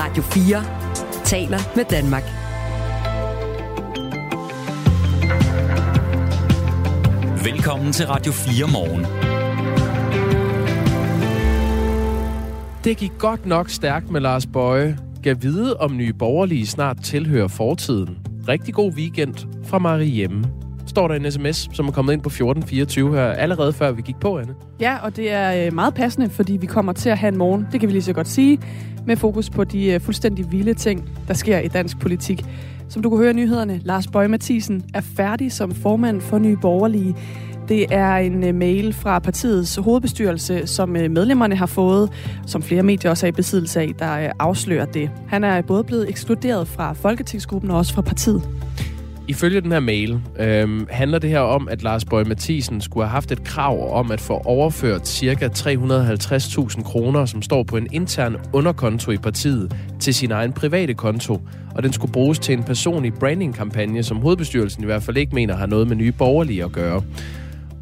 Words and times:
Radio 0.00 0.22
4 0.22 0.64
taler 1.24 1.58
med 1.76 1.84
Danmark. 1.84 2.22
Velkommen 7.44 7.92
til 7.92 8.06
Radio 8.06 8.32
4 8.32 8.66
morgen. 8.72 9.06
Det 12.84 12.96
gik 12.96 13.12
godt 13.18 13.46
nok 13.46 13.70
stærkt 13.70 14.10
med 14.10 14.20
Lars 14.20 14.46
Bøje. 14.46 14.98
Gav 15.22 15.36
vide, 15.40 15.76
om 15.76 15.96
nye 15.96 16.12
borgerlige 16.12 16.66
snart 16.66 17.02
tilhører 17.02 17.48
fortiden. 17.48 18.18
Rigtig 18.48 18.74
god 18.74 18.92
weekend 18.92 19.34
fra 19.64 19.78
Marie 19.78 20.06
Hjemme. 20.06 20.57
Står 20.88 21.08
der 21.08 21.14
en 21.14 21.32
sms, 21.32 21.68
som 21.72 21.88
er 21.88 21.92
kommet 21.92 22.12
ind 22.12 22.22
på 22.22 22.28
1424 22.28 23.14
her, 23.14 23.24
allerede 23.24 23.72
før 23.72 23.92
vi 23.92 24.02
gik 24.02 24.16
på, 24.20 24.38
Anne. 24.38 24.54
Ja, 24.80 24.98
og 25.02 25.16
det 25.16 25.32
er 25.32 25.66
øh, 25.66 25.74
meget 25.74 25.94
passende, 25.94 26.30
fordi 26.30 26.56
vi 26.56 26.66
kommer 26.66 26.92
til 26.92 27.10
at 27.10 27.18
have 27.18 27.28
en 27.28 27.38
morgen, 27.38 27.66
det 27.72 27.80
kan 27.80 27.88
vi 27.88 27.92
lige 27.92 28.02
så 28.02 28.12
godt 28.12 28.28
sige, 28.28 28.60
med 29.06 29.16
fokus 29.16 29.50
på 29.50 29.64
de 29.64 29.92
øh, 29.92 30.00
fuldstændig 30.00 30.52
vilde 30.52 30.74
ting, 30.74 31.08
der 31.28 31.34
sker 31.34 31.58
i 31.58 31.68
dansk 31.68 31.98
politik. 31.98 32.44
Som 32.88 33.02
du 33.02 33.10
kunne 33.10 33.20
høre 33.20 33.30
i 33.30 33.34
nyhederne, 33.34 33.80
Lars 33.84 34.06
Bøge 34.06 34.28
Mathisen 34.28 34.84
er 34.94 35.00
færdig 35.00 35.52
som 35.52 35.74
formand 35.74 36.20
for 36.20 36.38
Nye 36.38 36.56
Borgerlige. 36.56 37.16
Det 37.68 37.86
er 37.90 38.16
en 38.16 38.44
øh, 38.44 38.54
mail 38.54 38.92
fra 38.92 39.18
partiets 39.18 39.76
hovedbestyrelse, 39.76 40.66
som 40.66 40.88
medlemmerne 40.88 41.56
har 41.56 41.66
fået, 41.66 42.10
som 42.46 42.62
flere 42.62 42.82
medier 42.82 43.10
også 43.10 43.26
er 43.26 43.28
i 43.28 43.32
besiddelse 43.32 43.80
af, 43.80 43.90
der 43.98 44.32
afslører 44.38 44.84
det. 44.84 45.10
Han 45.28 45.44
er 45.44 45.62
både 45.62 45.84
blevet 45.84 46.08
ekskluderet 46.08 46.68
fra 46.68 46.92
Folketingsgruppen 46.92 47.70
og 47.70 47.78
også 47.78 47.94
fra 47.94 48.02
partiet. 48.02 48.48
Ifølge 49.28 49.60
den 49.60 49.72
her 49.72 49.80
mail 49.80 50.20
øhm, 50.38 50.86
handler 50.90 51.18
det 51.18 51.30
her 51.30 51.40
om, 51.40 51.68
at 51.68 51.82
Lars 51.82 52.04
Bøge 52.04 52.24
Mathisen 52.24 52.80
skulle 52.80 53.06
have 53.06 53.12
haft 53.12 53.32
et 53.32 53.44
krav 53.44 53.98
om 53.98 54.10
at 54.10 54.20
få 54.20 54.42
overført 54.44 55.08
ca. 55.08 55.48
350.000 55.48 56.82
kroner, 56.82 57.26
som 57.26 57.42
står 57.42 57.62
på 57.62 57.76
en 57.76 57.86
intern 57.92 58.36
underkonto 58.52 59.10
i 59.10 59.16
partiet, 59.16 59.76
til 60.00 60.14
sin 60.14 60.32
egen 60.32 60.52
private 60.52 60.94
konto. 60.94 61.40
Og 61.74 61.82
den 61.82 61.92
skulle 61.92 62.12
bruges 62.12 62.38
til 62.38 62.52
en 62.52 62.62
personlig 62.62 63.14
brandingkampagne, 63.14 64.02
som 64.02 64.16
hovedbestyrelsen 64.16 64.82
i 64.82 64.86
hvert 64.86 65.02
fald 65.02 65.16
ikke 65.16 65.34
mener 65.34 65.56
har 65.56 65.66
noget 65.66 65.88
med 65.88 65.96
nye 65.96 66.12
borgerlige 66.12 66.64
at 66.64 66.72
gøre. 66.72 67.02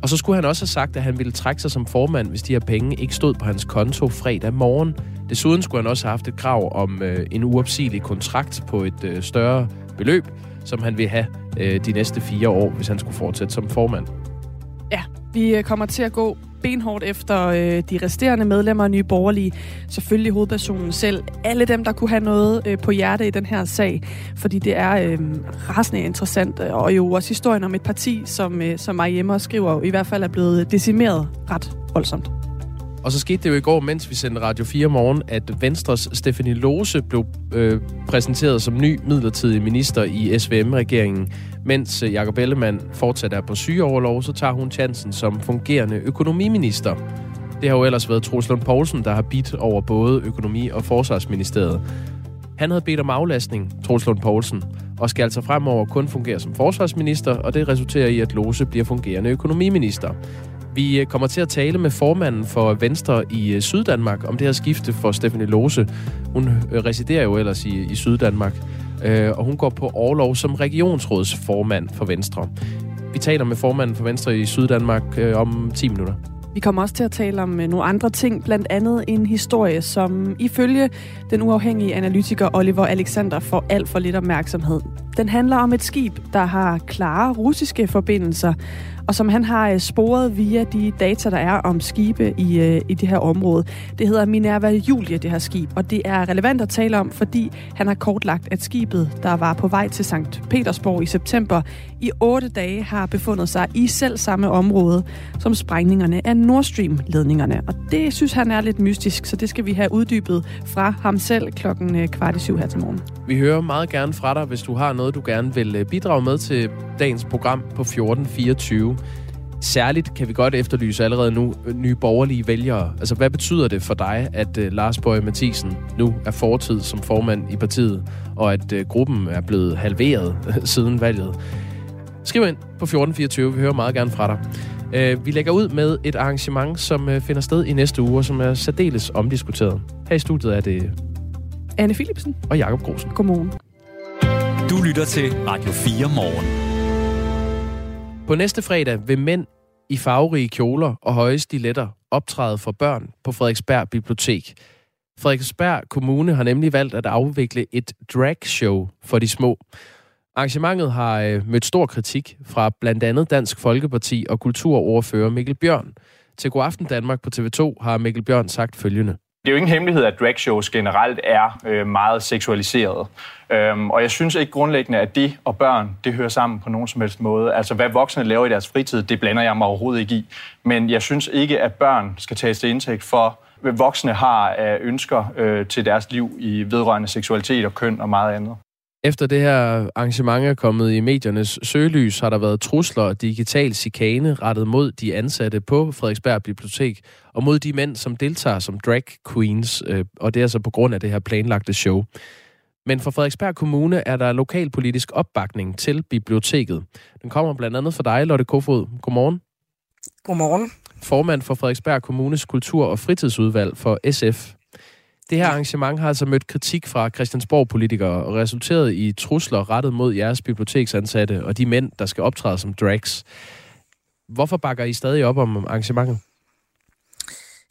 Og 0.03 0.09
så 0.09 0.17
skulle 0.17 0.37
han 0.37 0.45
også 0.45 0.63
have 0.63 0.69
sagt, 0.69 0.97
at 0.97 1.03
han 1.03 1.19
ville 1.19 1.33
trække 1.33 1.63
sig 1.63 1.71
som 1.71 1.87
formand, 1.87 2.29
hvis 2.29 2.43
de 2.43 2.53
her 2.53 2.61
penge 2.61 2.97
ikke 2.97 3.15
stod 3.15 3.35
på 3.35 3.45
hans 3.45 3.65
konto 3.65 4.09
fredag 4.09 4.55
morgen. 4.55 4.95
Desuden 5.29 5.63
skulle 5.63 5.83
han 5.83 5.91
også 5.91 6.07
have 6.07 6.11
haft 6.11 6.29
et 6.29 6.37
krav 6.37 6.77
om 6.77 7.03
øh, 7.03 7.27
en 7.31 7.45
uopsigelig 7.45 8.03
kontrakt 8.03 8.63
på 8.69 8.85
et 8.85 9.05
øh, 9.05 9.23
større 9.23 9.69
beløb, 9.99 10.25
som 10.67 10.83
han 10.83 10.99
vil 10.99 11.09
have 11.09 11.27
øh, 11.61 11.81
de 11.85 11.93
næste 11.93 12.21
fire 12.21 12.49
år, 12.49 12.71
hvis 12.71 12.89
han 12.89 12.99
skulle 12.99 13.15
fortsætte 13.15 13.55
som 13.55 13.69
formand. 13.69 14.07
Ja, 14.93 15.03
vi 15.33 15.57
øh, 15.57 15.65
kommer 15.65 15.87
til 15.87 16.03
at 16.03 16.13
gå 16.13 16.37
benhårdt 16.63 17.05
efter 17.05 17.47
øh, 17.47 17.83
de 17.91 17.99
resterende 18.03 18.45
medlemmer 18.45 18.85
af 18.85 18.91
Nye 18.91 19.03
Borgerlige. 19.03 19.53
Selvfølgelig 19.89 20.33
hovedpersonen 20.33 20.93
selv. 20.93 21.25
Alle 21.45 21.65
dem, 21.65 21.85
der 21.85 21.93
kunne 21.93 22.11
have 22.11 22.25
noget 22.25 22.67
øh, 22.67 22.79
på 22.79 22.91
hjerte 22.91 23.27
i 23.27 23.31
den 23.31 23.47
her 23.47 23.65
sag. 23.65 24.03
Fordi 24.37 24.59
det 24.59 24.77
er 24.77 24.97
øh, 24.97 25.19
rasende 25.79 26.01
interessant. 26.01 26.61
Øh, 26.61 26.75
og 26.75 26.97
jo 26.97 27.13
også 27.13 27.29
historien 27.29 27.65
om 27.65 27.75
et 27.75 27.83
parti, 27.83 28.23
som, 28.25 28.63
øh, 28.63 28.79
som 28.79 28.97
Marie 28.97 29.39
skriver, 29.39 29.83
i 29.83 29.91
hvert 29.91 30.07
fald 30.07 30.23
er 30.23 30.29
blevet 30.29 30.71
decimeret 30.71 31.29
ret 31.51 31.77
voldsomt. 31.95 32.31
Og 33.07 33.13
så 33.13 33.19
skete 33.19 33.43
det 33.43 33.51
jo 33.51 33.55
i 33.55 33.61
går, 33.61 33.81
mens 33.81 34.11
vi 34.11 34.15
sendte 34.15 34.41
Radio 34.41 34.65
4 34.65 34.89
morgen, 34.89 35.23
at 35.29 35.43
Venstres 35.61 36.09
Stefanie 36.13 36.55
Lose 36.55 37.03
blev 37.03 37.25
øh, 37.53 37.81
præsenteret 38.09 38.63
som 38.63 38.79
ny 38.79 39.01
midlertidig 39.09 39.63
minister 39.63 40.03
i 40.03 40.39
SVM-regeringen. 40.39 41.33
Mens 41.65 42.03
øh, 42.03 42.13
Jakob 42.13 42.39
Ellemann 42.39 42.81
fortsat 42.93 43.33
er 43.33 43.41
på 43.41 43.55
sygeoverlov, 43.55 44.23
så 44.23 44.33
tager 44.33 44.53
hun 44.53 44.71
chancen 44.71 45.13
som 45.13 45.41
fungerende 45.41 45.97
økonomiminister. 45.97 46.95
Det 47.61 47.69
har 47.69 47.77
jo 47.77 47.85
ellers 47.85 48.09
været 48.09 48.23
Troels 48.23 48.49
Lund 48.49 48.63
Poulsen, 48.63 49.05
der 49.05 49.15
har 49.15 49.23
bidt 49.23 49.55
over 49.55 49.81
både 49.81 50.23
økonomi- 50.25 50.69
og 50.69 50.85
forsvarsministeriet. 50.85 51.81
Han 52.59 52.71
havde 52.71 52.85
bedt 52.85 53.01
om 53.01 53.11
aflastning, 53.11 53.85
Troels 53.85 54.07
Lund 54.07 54.19
Poulsen, 54.19 54.63
og 55.01 55.11
skal 55.11 55.23
altså 55.23 55.41
fremover 55.41 55.85
kun 55.85 56.09
fungere 56.09 56.41
som 56.41 56.55
forsvarsminister, 56.55 57.37
og 57.37 57.55
det 57.55 57.69
resulterer 57.69 58.07
i, 58.07 58.21
at 58.21 58.35
Lose 58.35 58.67
bliver 58.67 58.85
fungerende 58.85 59.31
økonomiminister. 59.31 60.11
Vi 60.77 61.01
øh, 61.01 61.07
kommer 61.07 61.29
til 61.29 61.41
at 61.41 61.49
tale 61.49 61.79
med 61.79 61.91
formanden 61.91 62.45
for 62.45 62.75
Venstre 62.75 63.25
i 63.31 63.55
øh, 63.55 63.61
Syddanmark 63.61 64.29
om 64.29 64.37
det 64.37 64.47
her 64.47 64.53
skifte 64.53 64.93
for 64.93 65.13
Stephanie 65.13 65.47
Lose. 65.47 65.89
Hun 66.33 66.49
øh, 66.73 66.85
residerer 66.85 67.23
jo 67.23 67.37
ellers 67.37 67.65
i, 67.65 67.87
i 67.91 67.95
Syddanmark, 67.95 68.55
og 69.37 69.45
hun 69.45 69.57
går 69.57 69.71
på 69.71 69.91
overlov 69.95 70.35
som 70.35 70.55
regionsrådsformand 70.55 71.89
for 71.95 72.05
Venstre. 72.05 72.49
Vi 73.13 73.19
taler 73.19 73.45
med 73.45 73.57
formanden 73.57 73.97
for 73.97 74.05
Venstre 74.05 74.39
i 74.39 74.47
Syddanmark 74.47 75.19
om 75.35 75.71
10 75.75 75.89
minutter. 75.89 76.15
Vi 76.57 76.61
kommer 76.61 76.83
også 76.83 76.95
til 76.95 77.05
at 77.05 77.11
tale 77.11 77.43
om 77.43 77.49
nogle 77.49 77.83
andre 77.83 78.11
ting, 78.11 78.45
blandt 78.45 78.67
andet 78.71 79.05
en 79.09 79.27
historie, 79.27 79.83
som 79.83 80.37
ifølge 80.39 80.91
den 81.31 81.43
uafhængige 81.43 81.95
analytiker 81.95 82.49
Oliver 82.53 82.87
Alexander 82.87 83.39
får 83.39 83.65
alt 83.69 83.89
for 83.89 83.99
lidt 83.99 84.17
opmærksomhed. 84.17 84.81
Den 85.17 85.29
handler 85.29 85.57
om 85.57 85.73
et 85.73 85.83
skib, 85.83 86.19
der 86.33 86.45
har 86.45 86.79
klare 86.79 87.33
russiske 87.33 87.89
forbindelser, 87.89 88.55
og 89.09 89.15
som 89.15 89.29
han 89.29 89.45
har 89.45 89.71
øh, 89.71 89.79
sporet 89.79 90.37
via 90.37 90.65
de 90.65 90.93
data, 91.01 91.31
der 91.31 91.37
er 91.37 91.53
om 91.53 91.81
skibe 91.81 92.35
i, 92.37 92.61
øh, 92.61 92.81
i 92.89 92.95
det 92.95 93.09
her 93.09 93.19
område. 93.19 93.65
Det 93.99 94.09
hedder 94.09 94.27
Minerva 94.27 94.71
Julia, 94.71 95.17
det 95.17 95.31
her 95.31 95.39
skib, 95.39 95.71
og 95.77 95.91
det 95.91 96.03
er 96.05 96.29
relevant 96.29 96.61
at 96.61 96.69
tale 96.69 96.99
om, 96.99 97.11
fordi 97.11 97.53
han 97.75 97.87
har 97.87 97.95
kortlagt, 97.95 98.49
at 98.51 98.63
skibet, 98.63 99.11
der 99.23 99.35
var 99.35 99.53
på 99.53 99.69
vej 99.69 99.89
til 99.89 100.05
Sankt 100.05 100.43
Petersborg 100.51 101.03
i 101.03 101.07
september, 101.07 101.63
i 102.01 102.11
otte 102.21 102.49
dage 102.49 102.83
har 102.83 103.07
befundet 103.07 103.49
sig 103.49 103.69
i 103.75 103.87
selv 103.87 104.19
samme 104.19 104.51
område 104.51 105.03
som 105.39 105.55
sprængningerne 105.55 106.27
af 106.27 106.37
Nord 106.37 106.65
Stream-ledningerne. 106.65 107.61
Og 107.67 107.75
det 107.91 108.15
synes 108.15 108.33
han 108.33 108.51
er 108.51 108.61
lidt 108.61 108.81
mystisk, 108.81 109.27
så 109.27 109.37
det 109.37 109.49
skal 109.49 109.67
vi 109.67 109.73
have 109.73 109.93
uddybet 109.93 110.45
fra 110.67 110.91
ham 110.91 111.19
selv 111.19 111.53
klokken 111.53 111.97
øh, 111.97 112.09
kvart 112.09 112.37
i 112.37 112.39
syv 112.39 112.59
her 112.59 112.67
til 112.67 112.81
morgen. 112.81 113.01
Vi 113.27 113.39
hører 113.39 113.61
meget 113.61 113.89
gerne 113.89 114.13
fra 114.13 114.35
dig, 114.35 114.45
hvis 114.45 114.63
du 114.63 114.75
har 114.75 114.93
noget, 114.93 115.15
du 115.15 115.23
gerne 115.27 115.55
vil 115.55 115.85
bidrage 115.91 116.23
med 116.23 116.39
til 116.39 116.71
dagens 116.99 117.25
program 117.25 117.61
på 117.61 117.83
1424. 117.83 118.96
Særligt 119.61 120.15
kan 120.15 120.29
vi 120.29 120.33
godt 120.33 120.55
efterlyse 120.55 121.05
allerede 121.05 121.31
nu 121.31 121.55
øh, 121.67 121.77
nye 121.77 121.95
borgerlige 121.95 122.47
vælgere. 122.47 122.93
Altså, 122.99 123.15
hvad 123.15 123.31
betyder 123.31 123.69
det 123.69 123.83
for 123.83 123.95
dig, 123.95 124.29
at 124.33 124.59
uh, 124.59 124.65
Lars 124.73 124.99
Bøge 124.99 125.21
Mathisen 125.21 125.77
nu 125.99 126.15
er 126.25 126.31
fortid 126.31 126.81
som 126.81 127.03
formand 127.03 127.53
i 127.53 127.57
partiet, 127.57 128.03
og 128.37 128.53
at 128.53 128.73
uh, 128.73 128.81
gruppen 128.81 129.29
er 129.29 129.41
blevet 129.41 129.77
halveret 129.77 130.37
siden 130.65 131.01
valget? 131.01 131.35
Skriv 132.25 132.43
ind 132.43 132.57
på 132.57 132.85
1424, 132.85 133.55
vi 133.55 133.61
hører 133.61 133.73
meget 133.73 133.95
gerne 133.95 134.11
fra 134.11 134.27
dig. 134.27 134.39
Uh, 135.15 135.27
vi 135.27 135.31
lægger 135.31 135.53
ud 135.53 135.69
med 135.69 135.99
et 136.05 136.15
arrangement, 136.15 136.81
som 136.81 137.09
uh, 137.09 137.21
finder 137.21 137.43
sted 137.43 137.65
i 137.65 137.73
næste 137.73 138.03
uge, 138.03 138.25
som 138.25 138.41
er 138.41 138.55
særdeles 138.55 139.11
omdiskuteret. 139.15 139.81
Her 140.09 140.17
i 140.17 140.19
studiet 140.19 140.57
er 140.57 140.61
det 140.61 140.91
Anne 141.79 141.95
Philipsen 141.95 142.37
og 142.51 142.59
Jakob 142.59 142.83
Grosen. 142.83 143.11
Godmorgen. 143.11 143.51
Du 144.71 144.83
lytter 144.83 145.05
til 145.05 145.33
Radio 145.47 145.73
4 145.73 146.09
morgen. 146.15 146.66
På 148.27 148.35
næste 148.35 148.63
fredag 148.63 149.09
vil 149.09 149.19
mænd 149.19 149.47
i 149.89 149.97
farverige 149.97 150.49
kjoler 150.49 150.95
og 151.03 151.15
høje 151.15 151.39
stiletter 151.39 151.89
optræde 152.11 152.59
for 152.59 152.73
børn 152.73 153.11
på 153.25 153.33
Frederiksberg 153.33 153.91
Bibliotek. 153.91 154.55
Frederiksberg 155.19 155.83
Kommune 155.89 156.35
har 156.35 156.43
nemlig 156.43 156.73
valgt 156.73 156.95
at 156.95 157.07
afvikle 157.07 157.67
et 157.73 157.93
dragshow 158.15 158.89
for 159.05 159.19
de 159.19 159.29
små. 159.29 159.59
Arrangementet 160.37 160.93
har 160.93 161.21
øh, 161.21 161.49
mødt 161.49 161.65
stor 161.65 161.87
kritik 161.87 162.37
fra 162.45 162.71
blandt 162.81 163.03
andet 163.03 163.31
Dansk 163.31 163.59
Folkeparti 163.59 164.27
og 164.29 164.41
kulturordfører 164.41 165.31
Mikkel 165.31 165.55
Bjørn. 165.55 165.93
Til 166.39 166.51
God 166.51 166.65
Aften 166.65 166.87
Danmark 166.87 167.23
på 167.23 167.31
TV2 167.37 167.75
har 167.81 167.99
Mikkel 167.99 168.23
Bjørn 168.23 168.49
sagt 168.49 168.77
følgende. 168.77 169.17
Det 169.47 169.53
er 169.53 169.55
jo 169.55 169.57
ingen 169.57 169.73
hemmelighed, 169.73 170.05
at 170.05 170.21
dragshows 170.21 170.71
generelt 170.71 171.21
er 171.25 171.61
øh, 171.67 171.87
meget 171.87 172.23
seksualiseret. 172.23 173.07
Øhm, 173.51 173.91
og 173.91 174.03
jeg 174.03 174.11
synes 174.11 174.35
ikke 174.35 174.53
grundlæggende, 174.53 174.99
at 174.99 175.15
det 175.15 175.37
og 175.45 175.57
børn, 175.57 175.97
det 176.05 176.13
hører 176.13 176.29
sammen 176.29 176.61
på 176.61 176.71
nogen 176.71 176.89
som 176.89 177.01
helst 177.01 177.21
måde. 177.21 177.55
Altså, 177.55 177.75
hvad 177.75 177.89
voksne 177.89 178.25
laver 178.25 178.47
i 178.47 178.49
deres 178.49 178.69
fritid, 178.69 179.03
det 179.03 179.21
blander 179.21 179.43
jeg 179.43 179.57
mig 179.57 179.67
overhovedet 179.67 180.01
ikke 180.01 180.15
i. 180.15 180.27
Men 180.63 180.91
jeg 180.91 181.03
synes 181.03 181.31
ikke, 181.33 181.61
at 181.61 181.75
børn 181.75 182.15
skal 182.19 182.37
tages 182.37 182.59
til 182.59 182.71
indtægt 182.71 183.03
for, 183.03 183.39
hvad 183.61 183.73
voksne 183.73 184.13
har 184.13 184.49
af 184.49 184.79
ønsker 184.81 185.25
øh, 185.37 185.67
til 185.67 185.85
deres 185.85 186.13
liv 186.13 186.37
i 186.39 186.63
vedrørende 186.63 187.09
seksualitet 187.09 187.65
og 187.65 187.75
køn 187.75 188.01
og 188.01 188.09
meget 188.09 188.35
andet. 188.35 188.57
Efter 189.07 189.27
det 189.27 189.41
her 189.41 189.89
arrangement 189.95 190.45
er 190.45 190.55
kommet 190.55 190.93
i 190.93 191.01
mediernes 191.01 191.59
søgelys, 191.63 192.19
har 192.19 192.31
der 192.31 192.39
været 192.39 192.61
trusler 192.61 193.03
og 193.03 193.23
digital 193.23 193.75
chikane 193.75 194.35
rettet 194.35 194.69
mod 194.69 194.93
de 194.93 195.15
ansatte 195.15 195.61
på 195.61 195.93
Frederiksberg 195.93 196.43
Bibliotek 196.43 197.01
og 197.35 197.45
mod 197.45 197.59
de 197.59 197.73
mænd, 197.73 197.97
som 197.97 198.17
deltager 198.17 198.59
som 198.59 198.81
drag 198.81 199.03
queens, 199.33 199.83
øh, 199.87 200.05
og 200.21 200.35
det 200.35 200.43
er 200.43 200.47
så 200.47 200.59
på 200.59 200.71
grund 200.71 200.95
af 200.95 201.01
det 201.01 201.11
her 201.11 201.19
planlagte 201.19 201.75
show. 201.75 202.05
Men 202.87 203.01
for 203.01 203.11
Frederiksberg 203.11 203.55
Kommune 203.55 204.03
er 204.09 204.17
der 204.17 204.33
lokalpolitisk 204.33 205.11
opbakning 205.15 205.79
til 205.79 206.03
biblioteket. 206.03 206.85
Den 207.23 207.31
kommer 207.31 207.55
blandt 207.55 207.77
andet 207.77 207.95
fra 207.95 208.03
dig, 208.03 208.27
Lotte 208.27 208.45
Kofod. 208.45 208.87
Godmorgen. 209.03 209.41
Godmorgen. 210.25 210.71
Formand 211.03 211.43
for 211.43 211.55
Frederiksberg 211.55 212.03
Kommunes 212.03 212.45
kultur- 212.45 212.87
og 212.87 212.99
fritidsudvalg 212.99 213.77
for 213.77 213.99
SF. 214.11 214.56
Det 215.31 215.39
her 215.39 215.47
arrangement 215.47 216.01
har 216.01 216.09
altså 216.09 216.27
mødt 216.27 216.47
kritik 216.47 216.87
fra 216.87 217.11
Christiansborg-politikere 217.15 218.25
og 218.25 218.35
resulteret 218.35 218.93
i 218.95 219.13
trusler 219.13 219.71
rettet 219.71 219.93
mod 219.93 220.15
jeres 220.15 220.43
biblioteksansatte 220.43 221.45
og 221.45 221.59
de 221.59 221.67
mænd, 221.67 221.93
der 221.99 222.07
skal 222.07 222.23
optræde 222.23 222.59
som 222.59 222.75
drags. 222.75 223.25
Hvorfor 224.29 224.57
bakker 224.57 224.85
I 224.85 224.93
stadig 224.93 225.25
op 225.25 225.39
om 225.39 225.57
arrangementet? 225.57 226.19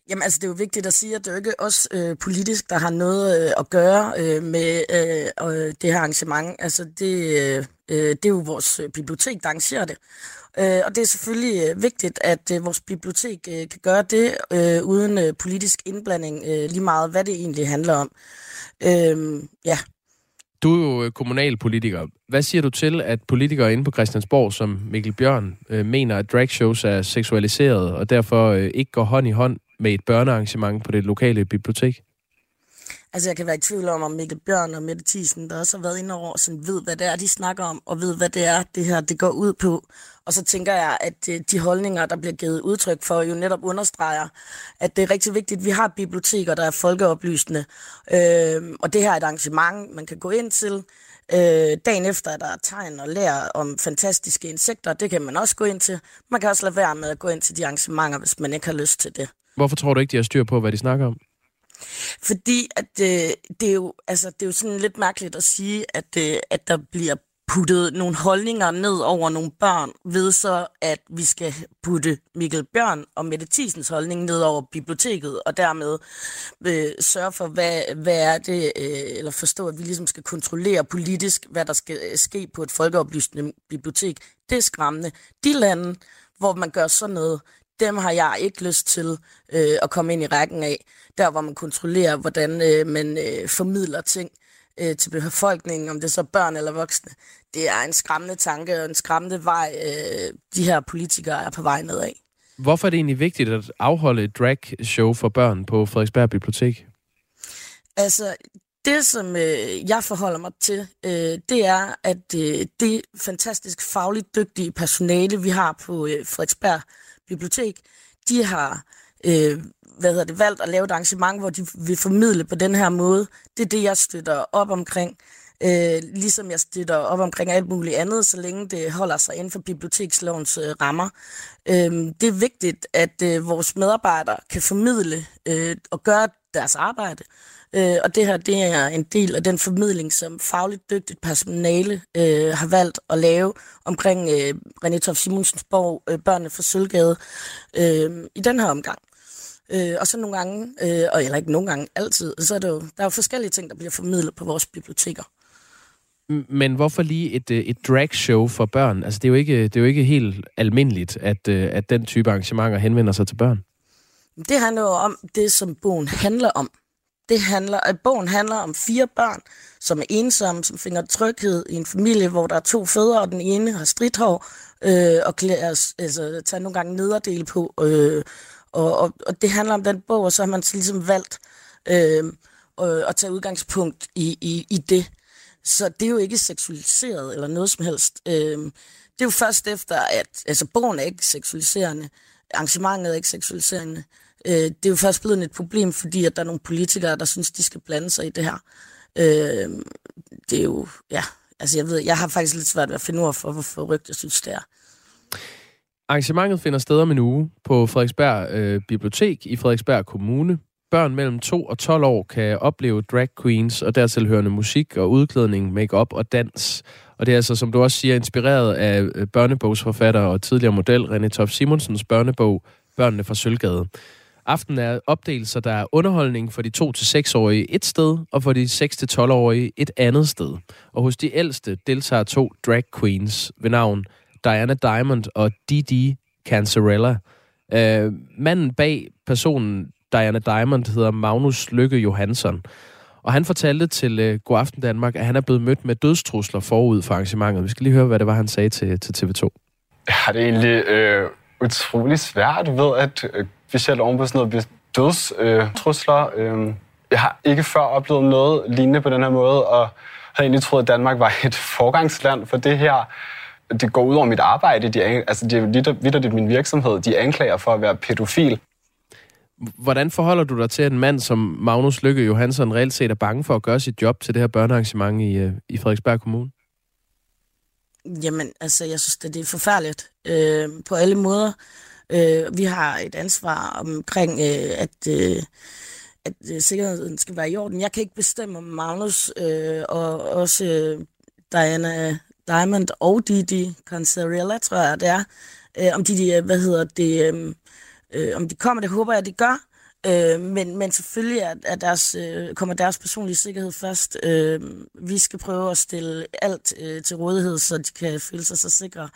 Jamen 0.09 0.23
altså, 0.23 0.39
det 0.39 0.43
er 0.43 0.47
jo 0.47 0.55
vigtigt 0.57 0.85
at 0.85 0.93
sige, 0.93 1.15
at 1.15 1.25
det 1.25 1.27
er 1.27 1.31
jo 1.31 1.37
ikke 1.37 1.59
os 1.59 1.87
øh, 1.91 2.17
politisk, 2.17 2.69
der 2.69 2.77
har 2.77 2.89
noget 2.89 3.45
øh, 3.45 3.51
at 3.57 3.69
gøre 3.69 4.13
øh, 4.17 4.43
med 4.43 4.83
øh, 4.93 5.47
øh, 5.47 5.73
det 5.81 5.91
her 5.91 5.97
arrangement. 5.97 6.55
Altså, 6.59 6.83
det, 6.99 7.15
øh, 7.41 7.65
øh 7.89 8.09
det 8.09 8.25
er 8.25 8.29
jo 8.29 8.41
vores 8.45 8.79
øh, 8.79 8.89
bibliotek, 8.89 9.43
der 9.43 9.49
arrangerer 9.49 9.85
det. 9.85 9.97
Øh, 10.59 10.81
og 10.85 10.95
det 10.95 11.01
er 11.01 11.05
selvfølgelig 11.05 11.61
øh, 11.69 11.83
vigtigt, 11.83 12.19
at 12.23 12.51
øh, 12.53 12.65
vores 12.65 12.81
bibliotek 12.81 13.39
øh, 13.49 13.69
kan 13.69 13.79
gøre 13.83 14.01
det 14.01 14.37
øh, 14.53 14.83
uden 14.83 15.17
øh, 15.17 15.33
politisk 15.39 15.79
indblanding, 15.85 16.43
øh, 16.47 16.69
lige 16.69 16.81
meget 16.81 17.11
hvad 17.11 17.23
det 17.23 17.35
egentlig 17.35 17.67
handler 17.67 17.93
om. 17.93 18.11
Øh, 18.83 19.43
ja. 19.65 19.77
Du 20.63 20.73
er 20.73 20.85
jo 20.85 21.03
øh, 21.03 21.11
kommunalpolitiker. 21.11 22.07
Hvad 22.27 22.41
siger 22.41 22.61
du 22.61 22.69
til, 22.69 23.01
at 23.01 23.19
politikere 23.27 23.73
inde 23.73 23.83
på 23.83 23.91
Christiansborg, 23.91 24.53
som 24.53 24.79
Mikkel 24.91 25.13
Bjørn, 25.13 25.57
øh, 25.69 25.85
mener, 25.85 26.17
at 26.17 26.31
dragshows 26.31 26.83
er 26.83 27.01
seksualiseret, 27.01 27.91
og 27.91 28.09
derfor 28.09 28.49
øh, 28.49 28.71
ikke 28.73 28.91
går 28.91 29.03
hånd 29.03 29.27
i 29.27 29.31
hånd 29.31 29.57
med 29.79 29.93
et 29.93 30.01
børnearrangement 30.05 30.83
på 30.83 30.91
det 30.91 31.03
lokale 31.03 31.45
bibliotek? 31.45 32.01
Altså, 33.15 33.29
jeg 33.29 33.37
kan 33.37 33.45
være 33.45 33.55
i 33.55 33.59
tvivl 33.59 33.89
om, 33.89 34.03
om 34.03 34.11
Mikkel 34.11 34.39
Bjørn 34.39 34.73
og 34.73 34.83
Mette 34.83 35.03
Thiesen, 35.07 35.49
der 35.49 35.59
også 35.59 35.77
har 35.77 35.81
været 35.81 35.99
inde 35.99 36.13
over, 36.13 36.37
sådan 36.37 36.67
ved, 36.67 36.81
hvad 36.83 36.95
det 36.95 37.07
er, 37.07 37.15
de 37.15 37.27
snakker 37.27 37.63
om, 37.63 37.81
og 37.85 38.01
ved, 38.01 38.17
hvad 38.17 38.29
det 38.29 38.45
er, 38.45 38.63
det 38.75 38.85
her 38.85 39.01
det 39.01 39.19
går 39.19 39.29
ud 39.29 39.53
på. 39.53 39.83
Og 40.25 40.33
så 40.33 40.43
tænker 40.43 40.73
jeg, 40.73 40.97
at 41.01 41.29
øh, 41.29 41.41
de 41.51 41.59
holdninger, 41.59 42.05
der 42.05 42.15
bliver 42.15 42.33
givet 42.33 42.61
udtryk 42.61 43.03
for, 43.03 43.21
jo 43.21 43.35
netop 43.35 43.59
understreger, 43.63 44.27
at 44.79 44.95
det 44.95 45.03
er 45.03 45.11
rigtig 45.11 45.33
vigtigt, 45.33 45.59
at 45.59 45.65
vi 45.65 45.69
har 45.69 45.93
biblioteker, 45.95 46.55
der 46.55 46.65
er 46.65 46.71
folkeoplysende. 46.71 47.65
Øh, 48.13 48.75
og 48.79 48.93
det 48.93 49.01
her 49.01 49.11
er 49.11 49.17
et 49.17 49.23
arrangement, 49.23 49.95
man 49.95 50.05
kan 50.05 50.19
gå 50.19 50.29
ind 50.29 50.51
til. 50.51 50.83
Øh, 51.33 51.77
dagen 51.85 52.05
efter 52.05 52.31
er 52.31 52.37
der 52.37 52.57
tegn 52.63 52.99
og 52.99 53.09
lærer 53.09 53.49
om 53.49 53.77
fantastiske 53.77 54.49
insekter, 54.49 54.93
det 54.93 55.09
kan 55.09 55.21
man 55.21 55.37
også 55.37 55.55
gå 55.55 55.65
ind 55.65 55.79
til. 55.79 55.99
Man 56.31 56.41
kan 56.41 56.49
også 56.49 56.65
lade 56.65 56.75
være 56.75 56.95
med 56.95 57.09
at 57.09 57.19
gå 57.19 57.27
ind 57.27 57.41
til 57.41 57.57
de 57.57 57.65
arrangementer, 57.65 58.19
hvis 58.19 58.39
man 58.39 58.53
ikke 58.53 58.65
har 58.65 58.73
lyst 58.73 58.99
til 58.99 59.15
det. 59.15 59.29
Hvorfor 59.55 59.75
tror 59.75 59.93
du 59.93 59.99
ikke, 59.99 60.11
de 60.11 60.17
har 60.17 60.23
styr 60.23 60.43
på, 60.43 60.59
hvad 60.59 60.71
de 60.71 60.77
snakker 60.77 61.05
om? 61.05 61.17
Fordi 62.23 62.69
at, 62.75 62.99
øh, 63.01 63.33
det, 63.59 63.69
er 63.69 63.73
jo, 63.73 63.93
altså, 64.07 64.29
det 64.29 64.41
er 64.41 64.45
jo 64.45 64.51
sådan 64.51 64.79
lidt 64.79 64.97
mærkeligt 64.97 65.35
at 65.35 65.43
sige, 65.43 65.85
at, 65.93 66.17
øh, 66.17 66.37
at 66.49 66.67
der 66.67 66.77
bliver 66.91 67.15
puttet 67.47 67.93
nogle 67.93 68.15
holdninger 68.15 68.71
ned 68.71 68.97
over 68.97 69.29
nogle 69.29 69.51
børn, 69.59 69.91
ved 70.05 70.31
så, 70.31 70.67
at 70.81 70.99
vi 71.09 71.23
skal 71.23 71.53
putte 71.83 72.17
Mikkel 72.35 72.65
Bjørn 72.73 73.05
og 73.15 73.25
Mette 73.25 73.47
Thiesens 73.51 73.87
holdning 73.87 74.23
ned 74.23 74.41
over 74.41 74.61
biblioteket, 74.71 75.41
og 75.45 75.57
dermed 75.57 75.97
øh, 76.65 76.91
sørge 76.99 77.31
for, 77.31 77.47
hvad, 77.47 77.95
hvad 77.95 78.17
er 78.17 78.37
det, 78.37 78.71
øh, 78.75 79.17
eller 79.17 79.31
forstå, 79.31 79.67
at 79.67 79.77
vi 79.77 79.83
ligesom 79.83 80.07
skal 80.07 80.23
kontrollere 80.23 80.83
politisk, 80.83 81.45
hvad 81.49 81.65
der 81.65 81.73
skal 81.73 81.99
øh, 82.11 82.17
ske 82.17 82.47
på 82.53 82.63
et 82.63 82.71
folkeoplysende 82.71 83.53
bibliotek. 83.69 84.17
Det 84.49 84.57
er 84.57 84.61
skræmmende. 84.61 85.11
De 85.43 85.53
lande, 85.53 85.95
hvor 86.37 86.53
man 86.53 86.69
gør 86.69 86.87
sådan 86.87 87.13
noget, 87.13 87.41
dem 87.79 87.97
har 87.97 88.11
jeg 88.11 88.37
ikke 88.39 88.63
lyst 88.63 88.87
til 88.87 89.17
øh, 89.53 89.77
at 89.81 89.89
komme 89.89 90.13
ind 90.13 90.23
i 90.23 90.27
rækken 90.27 90.63
af. 90.63 90.85
Der, 91.17 91.31
hvor 91.31 91.41
man 91.41 91.55
kontrollerer, 91.55 92.15
hvordan 92.15 92.61
øh, 92.61 92.87
man 92.87 93.17
øh, 93.17 93.49
formidler 93.49 94.01
ting 94.01 94.29
øh, 94.79 94.95
til 94.95 95.09
befolkningen, 95.09 95.89
om 95.89 95.95
det 95.95 96.03
er 96.03 96.11
så 96.11 96.23
børn 96.23 96.57
eller 96.57 96.71
voksne. 96.71 97.11
Det 97.53 97.69
er 97.69 97.81
en 97.81 97.93
skræmmende 97.93 98.35
tanke 98.35 98.79
og 98.79 98.85
en 98.85 98.95
skræmmende 98.95 99.45
vej, 99.45 99.75
øh, 99.85 100.33
de 100.55 100.63
her 100.63 100.79
politikere 100.79 101.43
er 101.43 101.49
på 101.49 101.61
vej 101.61 101.81
nedad. 101.81 102.11
Hvorfor 102.57 102.87
er 102.87 102.89
det 102.89 102.97
egentlig 102.97 103.19
vigtigt 103.19 103.49
at 103.49 103.71
afholde 103.79 104.23
et 104.23 104.37
drag-show 104.37 105.13
for 105.13 105.29
børn 105.29 105.65
på 105.65 105.85
Frederiksberg 105.85 106.29
Bibliotek? 106.29 106.85
Altså, 107.97 108.35
det, 108.85 109.05
som 109.05 109.35
øh, 109.35 109.89
jeg 109.89 110.03
forholder 110.03 110.37
mig 110.37 110.51
til, 110.59 110.87
øh, 111.05 111.39
det 111.49 111.65
er, 111.65 111.95
at 112.03 112.35
øh, 112.35 112.65
det 112.79 113.01
fantastisk 113.17 113.81
fagligt 113.81 114.35
dygtige 114.35 114.71
personale, 114.71 115.41
vi 115.41 115.49
har 115.49 115.81
på 115.85 116.07
øh, 116.07 116.25
Frederiksberg 116.25 116.81
Bibliotek, 117.27 117.79
de 118.29 118.43
har 118.43 118.83
øh, 119.25 119.63
hvad 119.99 120.11
hedder 120.11 120.23
det, 120.25 120.39
valgt 120.39 120.61
at 120.61 120.69
lave 120.69 120.83
et 120.83 120.91
arrangement, 120.91 121.39
hvor 121.39 121.49
de 121.49 121.67
vil 121.77 121.97
formidle 121.97 122.43
på 122.43 122.55
den 122.55 122.75
her 122.75 122.89
måde. 122.89 123.27
Det 123.57 123.65
er 123.65 123.69
det, 123.69 123.83
jeg 123.83 123.97
støtter 123.97 124.45
op 124.51 124.69
omkring. 124.69 125.17
Øh, 125.63 126.01
ligesom 126.13 126.51
jeg 126.51 126.59
støtter 126.59 126.95
op 126.95 127.19
omkring 127.19 127.51
alt 127.51 127.69
muligt 127.69 127.95
andet, 127.95 128.25
så 128.25 128.41
længe 128.41 128.67
det 128.67 128.91
holder 128.91 129.17
sig 129.17 129.35
inden 129.35 129.51
for 129.51 129.59
bibliotekslovens 129.59 130.57
øh, 130.57 130.75
rammer. 130.81 131.09
Øh, 131.69 132.13
det 132.21 132.23
er 132.23 132.31
vigtigt, 132.31 132.87
at 132.93 133.21
øh, 133.23 133.47
vores 133.47 133.75
medarbejdere 133.75 134.37
kan 134.49 134.61
formidle 134.61 135.25
øh, 135.45 135.77
og 135.91 136.03
gøre 136.03 136.27
deres 136.53 136.75
arbejde. 136.75 137.23
Øh, 137.23 137.54
og 138.03 138.15
det 138.15 138.25
her 138.25 138.37
det 138.37 138.63
er 138.63 138.87
en 138.87 139.03
del 139.03 139.35
af 139.35 139.43
den 139.43 139.57
formidling, 139.59 140.13
som 140.13 140.39
fagligt 140.39 140.89
dygtigt 140.89 141.21
personale 141.21 142.01
øh, 142.17 142.53
har 142.53 142.67
valgt 142.67 142.99
at 143.09 143.17
lave 143.19 143.53
omkring 143.85 144.29
øh, 144.29 144.53
René 144.85 144.97
Tof 144.97 145.17
Simonsens 145.17 145.63
bog 145.63 146.03
øh, 146.09 146.19
Børnene 146.19 146.49
fra 146.49 146.63
Sølvgade 146.63 147.15
øh, 147.77 148.23
i 148.35 148.41
den 148.41 148.59
her 148.59 148.67
omgang. 148.67 148.99
Øh, 149.71 149.95
og 149.99 150.07
så 150.07 150.17
nogle 150.17 150.37
gange, 150.37 150.67
øh, 150.81 151.07
og 151.13 151.23
eller 151.23 151.37
ikke 151.37 151.51
nogle 151.51 151.67
gange, 151.67 151.87
altid, 151.95 152.33
så 152.39 152.55
er 152.55 152.59
det 152.59 152.67
jo, 152.67 152.79
der 152.79 152.87
er 152.97 153.03
jo 153.03 153.09
forskellige 153.09 153.49
ting, 153.49 153.69
der 153.69 153.75
bliver 153.75 153.91
formidlet 153.91 154.35
på 154.35 154.45
vores 154.45 154.65
biblioteker. 154.65 155.23
Men 156.49 156.75
hvorfor 156.75 157.03
lige 157.03 157.31
et, 157.31 157.51
øh, 157.51 157.59
et 157.59 157.77
drag-show 157.87 158.47
for 158.47 158.65
børn? 158.65 159.03
Altså, 159.03 159.19
det 159.19 159.27
er 159.27 159.29
jo 159.29 159.35
ikke, 159.35 159.63
det 159.63 159.75
er 159.75 159.79
jo 159.79 159.85
ikke 159.85 160.03
helt 160.03 160.47
almindeligt, 160.57 161.17
at, 161.17 161.47
øh, 161.47 161.69
at 161.71 161.89
den 161.89 162.05
type 162.05 162.29
arrangementer 162.29 162.77
henvender 162.77 163.13
sig 163.13 163.27
til 163.27 163.35
børn. 163.35 163.63
Det 164.49 164.59
handler 164.59 164.81
jo 164.81 164.87
om 164.87 165.17
det, 165.35 165.51
som 165.51 165.75
bogen 165.81 166.07
handler 166.07 166.49
om. 166.49 166.69
Det 167.29 167.41
handler, 167.41 167.79
at 167.79 167.99
bogen 168.03 168.27
handler 168.27 168.55
om 168.55 168.75
fire 168.75 169.07
børn, 169.15 169.41
som 169.79 169.99
er 169.99 170.05
ensomme, 170.09 170.63
som 170.63 170.77
finder 170.77 171.05
tryghed 171.05 171.65
i 171.69 171.75
en 171.75 171.85
familie, 171.85 172.29
hvor 172.29 172.47
der 172.47 172.55
er 172.55 172.59
to 172.59 172.85
fædre, 172.85 173.21
og 173.21 173.31
den 173.31 173.41
ene 173.41 173.71
har 173.71 173.85
stridthår, 173.85 174.45
øh, 174.81 175.21
og 175.25 175.35
klæder, 175.35 175.93
altså, 175.99 176.41
tager 176.45 176.61
nogle 176.61 176.73
gange 176.73 176.95
nederdel 176.95 177.45
på, 177.45 177.73
øh, 177.81 178.23
og, 178.71 178.97
og, 178.97 179.13
og 179.27 179.41
det 179.41 179.49
handler 179.49 179.73
om 179.73 179.83
den 179.83 180.01
bog, 180.01 180.23
og 180.23 180.33
så 180.33 180.41
har 180.41 180.47
man 180.47 180.63
så 180.63 180.77
ligesom 180.77 181.07
valgt 181.07 181.39
øh, 181.87 182.23
at 183.07 183.15
tage 183.15 183.33
udgangspunkt 183.33 184.07
i, 184.15 184.37
i, 184.41 184.67
i 184.69 184.77
det. 184.77 185.11
Så 185.63 185.89
det 185.89 186.05
er 186.05 186.09
jo 186.09 186.17
ikke 186.17 186.37
seksualiseret 186.37 187.33
eller 187.33 187.47
noget 187.47 187.69
som 187.69 187.85
helst. 187.85 188.21
Øh, 188.27 188.57
det 189.15 189.21
er 189.21 189.25
jo 189.25 189.29
først 189.29 189.67
efter, 189.67 189.99
at 189.99 190.27
altså, 190.45 190.65
bogen 190.73 190.99
er 190.99 191.03
ikke 191.03 191.25
seksualiserende, 191.25 192.09
arrangementet 192.53 193.11
er 193.11 193.15
ikke 193.15 193.27
seksualiserende. 193.27 194.03
Øh, 194.47 194.53
det 194.53 194.85
er 194.85 194.89
jo 194.89 194.95
først 194.95 195.21
blevet 195.21 195.43
et 195.43 195.51
problem, 195.51 195.93
fordi 195.93 196.25
at 196.25 196.35
der 196.35 196.41
er 196.41 196.45
nogle 196.45 196.59
politikere, 196.59 197.15
der 197.15 197.25
synes, 197.25 197.51
de 197.51 197.63
skal 197.63 197.81
blande 197.81 198.09
sig 198.09 198.25
i 198.25 198.29
det 198.29 198.43
her. 198.43 198.57
Øh, 199.17 199.69
det 200.49 200.59
er 200.59 200.63
jo, 200.63 200.87
ja, 201.11 201.21
altså 201.59 201.77
jeg 201.77 201.87
ved, 201.87 201.97
jeg 201.97 202.17
har 202.17 202.27
faktisk 202.27 202.55
lidt 202.55 202.67
svært 202.67 202.89
ved 202.89 202.95
at 202.95 203.01
finde 203.01 203.21
ord 203.21 203.33
for, 203.33 203.51
hvorfor 203.51 203.73
forrygt 203.73 204.07
jeg 204.07 204.15
synes, 204.15 204.41
det 204.41 204.53
er. 204.53 204.65
Arrangementet 206.09 206.59
finder 206.59 206.79
sted 206.79 206.99
om 206.99 207.11
en 207.11 207.19
uge 207.19 207.51
på 207.63 207.87
Frederiksberg 207.87 208.51
øh, 208.51 208.81
Bibliotek 208.87 209.45
i 209.45 209.55
Frederiksberg 209.55 210.05
Kommune. 210.05 210.57
Børn 210.91 211.15
mellem 211.15 211.39
2 211.39 211.65
og 211.65 211.77
12 211.77 212.03
år 212.03 212.23
kan 212.23 212.59
opleve 212.59 213.01
drag 213.01 213.29
queens 213.41 213.81
og 213.81 213.95
dertil 213.95 214.27
hørende 214.27 214.49
musik 214.49 214.97
og 214.97 215.11
udklædning, 215.11 215.73
makeup 215.73 216.13
og 216.13 216.31
dans. 216.31 216.83
Og 217.17 217.25
det 217.25 217.31
er 217.31 217.35
altså, 217.35 217.55
som 217.55 217.71
du 217.71 217.83
også 217.83 217.97
siger, 217.97 218.15
inspireret 218.15 218.73
af 218.73 219.01
øh, 219.15 219.27
børnebogsforfatter 219.27 220.21
og 220.21 220.41
tidligere 220.41 220.73
model 220.73 221.01
René 221.01 221.27
Tof 221.27 221.49
Simonsens 221.49 222.03
børnebog 222.03 222.63
Børnene 222.97 223.23
fra 223.23 223.35
Sølvgade. 223.35 223.85
Aftenen 224.45 224.79
er 224.79 224.99
opdelt, 225.07 225.47
så 225.47 225.59
der 225.59 225.71
er 225.71 225.85
underholdning 225.91 226.53
for 226.53 226.61
de 226.61 226.71
2-6-årige 226.77 227.71
et 227.71 227.85
sted, 227.85 228.17
og 228.31 228.43
for 228.43 228.53
de 228.53 228.63
6-12-årige 228.63 229.71
et 229.77 229.91
andet 229.97 230.29
sted. 230.29 230.57
Og 230.93 231.03
hos 231.03 231.17
de 231.17 231.35
ældste 231.35 231.77
deltager 231.87 232.23
to 232.23 232.49
drag 232.65 232.83
queens 232.99 233.51
ved 233.61 233.69
navn 233.69 234.05
Diana 234.43 234.73
Diamond 234.73 235.23
og 235.35 235.51
Didi 235.69 236.15
Cancerella. 236.47 237.15
Øh, 237.73 238.13
manden 238.37 238.73
bag 238.73 239.07
personen 239.27 239.91
Diana 240.11 240.39
Diamond 240.39 240.93
hedder 240.93 241.11
Magnus 241.11 241.71
Lykke 241.71 241.97
Johansson. 241.97 242.63
Og 243.23 243.33
han 243.33 243.45
fortalte 243.45 243.87
til 243.87 244.33
uh, 244.33 244.39
God 244.39 244.59
Aften 244.59 244.81
Danmark, 244.81 245.15
at 245.15 245.25
han 245.25 245.35
er 245.35 245.41
blevet 245.41 245.61
mødt 245.61 245.85
med 245.85 245.95
dødstrusler 245.95 246.59
forud 246.59 247.01
for 247.01 247.13
arrangementet. 247.13 247.63
Vi 247.63 247.69
skal 247.69 247.83
lige 247.83 247.93
høre, 247.93 248.05
hvad 248.05 248.19
det 248.19 248.27
var, 248.27 248.33
han 248.33 248.47
sagde 248.47 248.69
til, 248.69 248.99
til 248.99 249.25
TV2. 249.25 249.49
Ja, 250.09 250.33
det 250.33 250.41
er 250.41 250.45
egentlig 250.45 250.87
øh, 250.87 251.29
utrolig 251.61 252.19
svært 252.19 252.67
ved, 252.67 252.97
at 252.97 253.23
øh, 253.33 253.45
specielt 253.75 254.01
oven 254.01 254.17
på 254.17 254.27
sådan 254.27 254.39
noget 254.39 254.67
dødstrusler. 254.95 256.29
Øh, 256.35 256.67
øh, 256.67 256.73
jeg 257.11 257.19
har 257.19 257.39
ikke 257.43 257.63
før 257.63 257.79
oplevet 257.79 258.23
noget 258.23 258.63
lignende 258.67 259.01
på 259.01 259.09
den 259.09 259.23
her 259.23 259.29
måde, 259.29 259.65
og 259.65 259.89
havde 260.33 260.45
egentlig 260.45 260.63
troet, 260.63 260.81
at 260.81 260.87
Danmark 260.87 261.19
var 261.19 261.33
et 261.45 261.55
forgangsland 261.55 262.45
for 262.45 262.57
det 262.57 262.77
her 262.77 263.05
det 263.79 263.93
går 263.93 264.03
ud 264.03 264.15
over 264.15 264.25
mit 264.25 264.39
arbejde. 264.39 264.89
De, 264.89 265.03
altså, 265.03 265.47
det 265.47 265.53
er 265.53 265.93
jo 266.03 266.19
lidt 266.19 266.33
min 266.33 266.49
virksomhed. 266.49 266.99
De 266.99 267.17
anklager 267.17 267.57
for 267.57 267.73
at 267.73 267.81
være 267.81 267.95
pædofil. 267.95 268.59
Hvordan 269.57 270.11
forholder 270.11 270.43
du 270.43 270.61
dig 270.61 270.69
til, 270.69 270.83
at 270.83 270.91
en 270.91 270.99
mand 270.99 271.19
som 271.19 271.37
Magnus 271.37 272.03
Lykke 272.03 272.25
Johansson 272.25 272.73
reelt 272.73 272.93
set 272.93 273.11
er 273.11 273.15
bange 273.15 273.43
for 273.43 273.55
at 273.55 273.61
gøre 273.61 273.79
sit 273.79 274.01
job 274.01 274.19
til 274.19 274.33
det 274.33 274.41
her 274.41 274.47
børnearrangement 274.47 275.21
i, 275.21 275.33
øh, 275.33 275.51
i 275.69 275.77
Frederiksberg 275.77 276.21
Kommune? 276.21 276.51
Jamen, 278.23 278.51
altså, 278.61 278.85
jeg 278.85 278.99
synes, 278.99 279.17
det 279.17 279.35
er 279.35 279.45
forfærdeligt 279.45 280.09
øh, 280.27 280.69
på 280.89 280.95
alle 280.95 281.15
måder. 281.15 281.51
Øh, 282.09 282.57
vi 282.57 282.63
har 282.63 282.99
et 282.99 283.15
ansvar 283.15 283.69
omkring, 283.69 284.31
øh, 284.31 284.71
at, 284.77 285.07
øh, 285.09 285.43
at 286.25 286.33
øh, 286.51 286.61
sikkerheden 286.61 287.17
skal 287.17 287.35
være 287.35 287.51
i 287.51 287.57
orden. 287.57 287.81
Jeg 287.81 287.91
kan 287.91 288.01
ikke 288.01 288.15
bestemme, 288.15 288.57
om 288.57 288.63
Magnus 288.63 289.31
øh, 289.37 289.83
og 289.89 290.19
også 290.19 290.65
øh, 290.65 291.05
Diana 291.51 292.17
Diamond 292.47 292.87
og 292.99 293.27
Didi 293.27 293.73
Concerella, 293.85 294.57
tror 294.57 294.77
jeg, 294.77 294.99
det 294.99 295.07
er. 295.07 295.23
Øh, 295.79 295.91
om 295.93 296.03
de, 296.03 296.33
øh, 296.33 296.45
hvad 296.45 296.59
hedder 296.59 296.83
det, 296.83 297.33
øh, 297.33 297.55
øh, 298.13 298.35
om 298.35 298.49
de 298.49 298.55
kommer, 298.55 298.81
det 298.81 298.89
håber 298.89 299.13
jeg, 299.13 299.25
de 299.25 299.31
gør. 299.31 299.65
Øh, 300.05 300.41
men, 300.41 300.77
men 300.77 300.91
selvfølgelig 300.91 301.39
er, 301.39 301.55
er 301.63 301.75
deres, 301.75 302.15
øh, 302.15 302.53
kommer 302.53 302.75
deres 302.75 302.99
personlige 302.99 303.35
sikkerhed 303.35 303.71
først. 303.71 304.17
Øh, 304.23 304.61
vi 304.93 305.17
skal 305.17 305.39
prøve 305.39 305.71
at 305.71 305.77
stille 305.77 306.25
alt 306.41 306.73
øh, 306.79 307.03
til 307.03 307.17
rådighed, 307.17 307.57
så 307.57 307.77
de 307.77 307.91
kan 307.99 308.19
føle 308.19 308.45
sig 308.45 308.59
så 308.59 308.69
sikre 308.69 309.09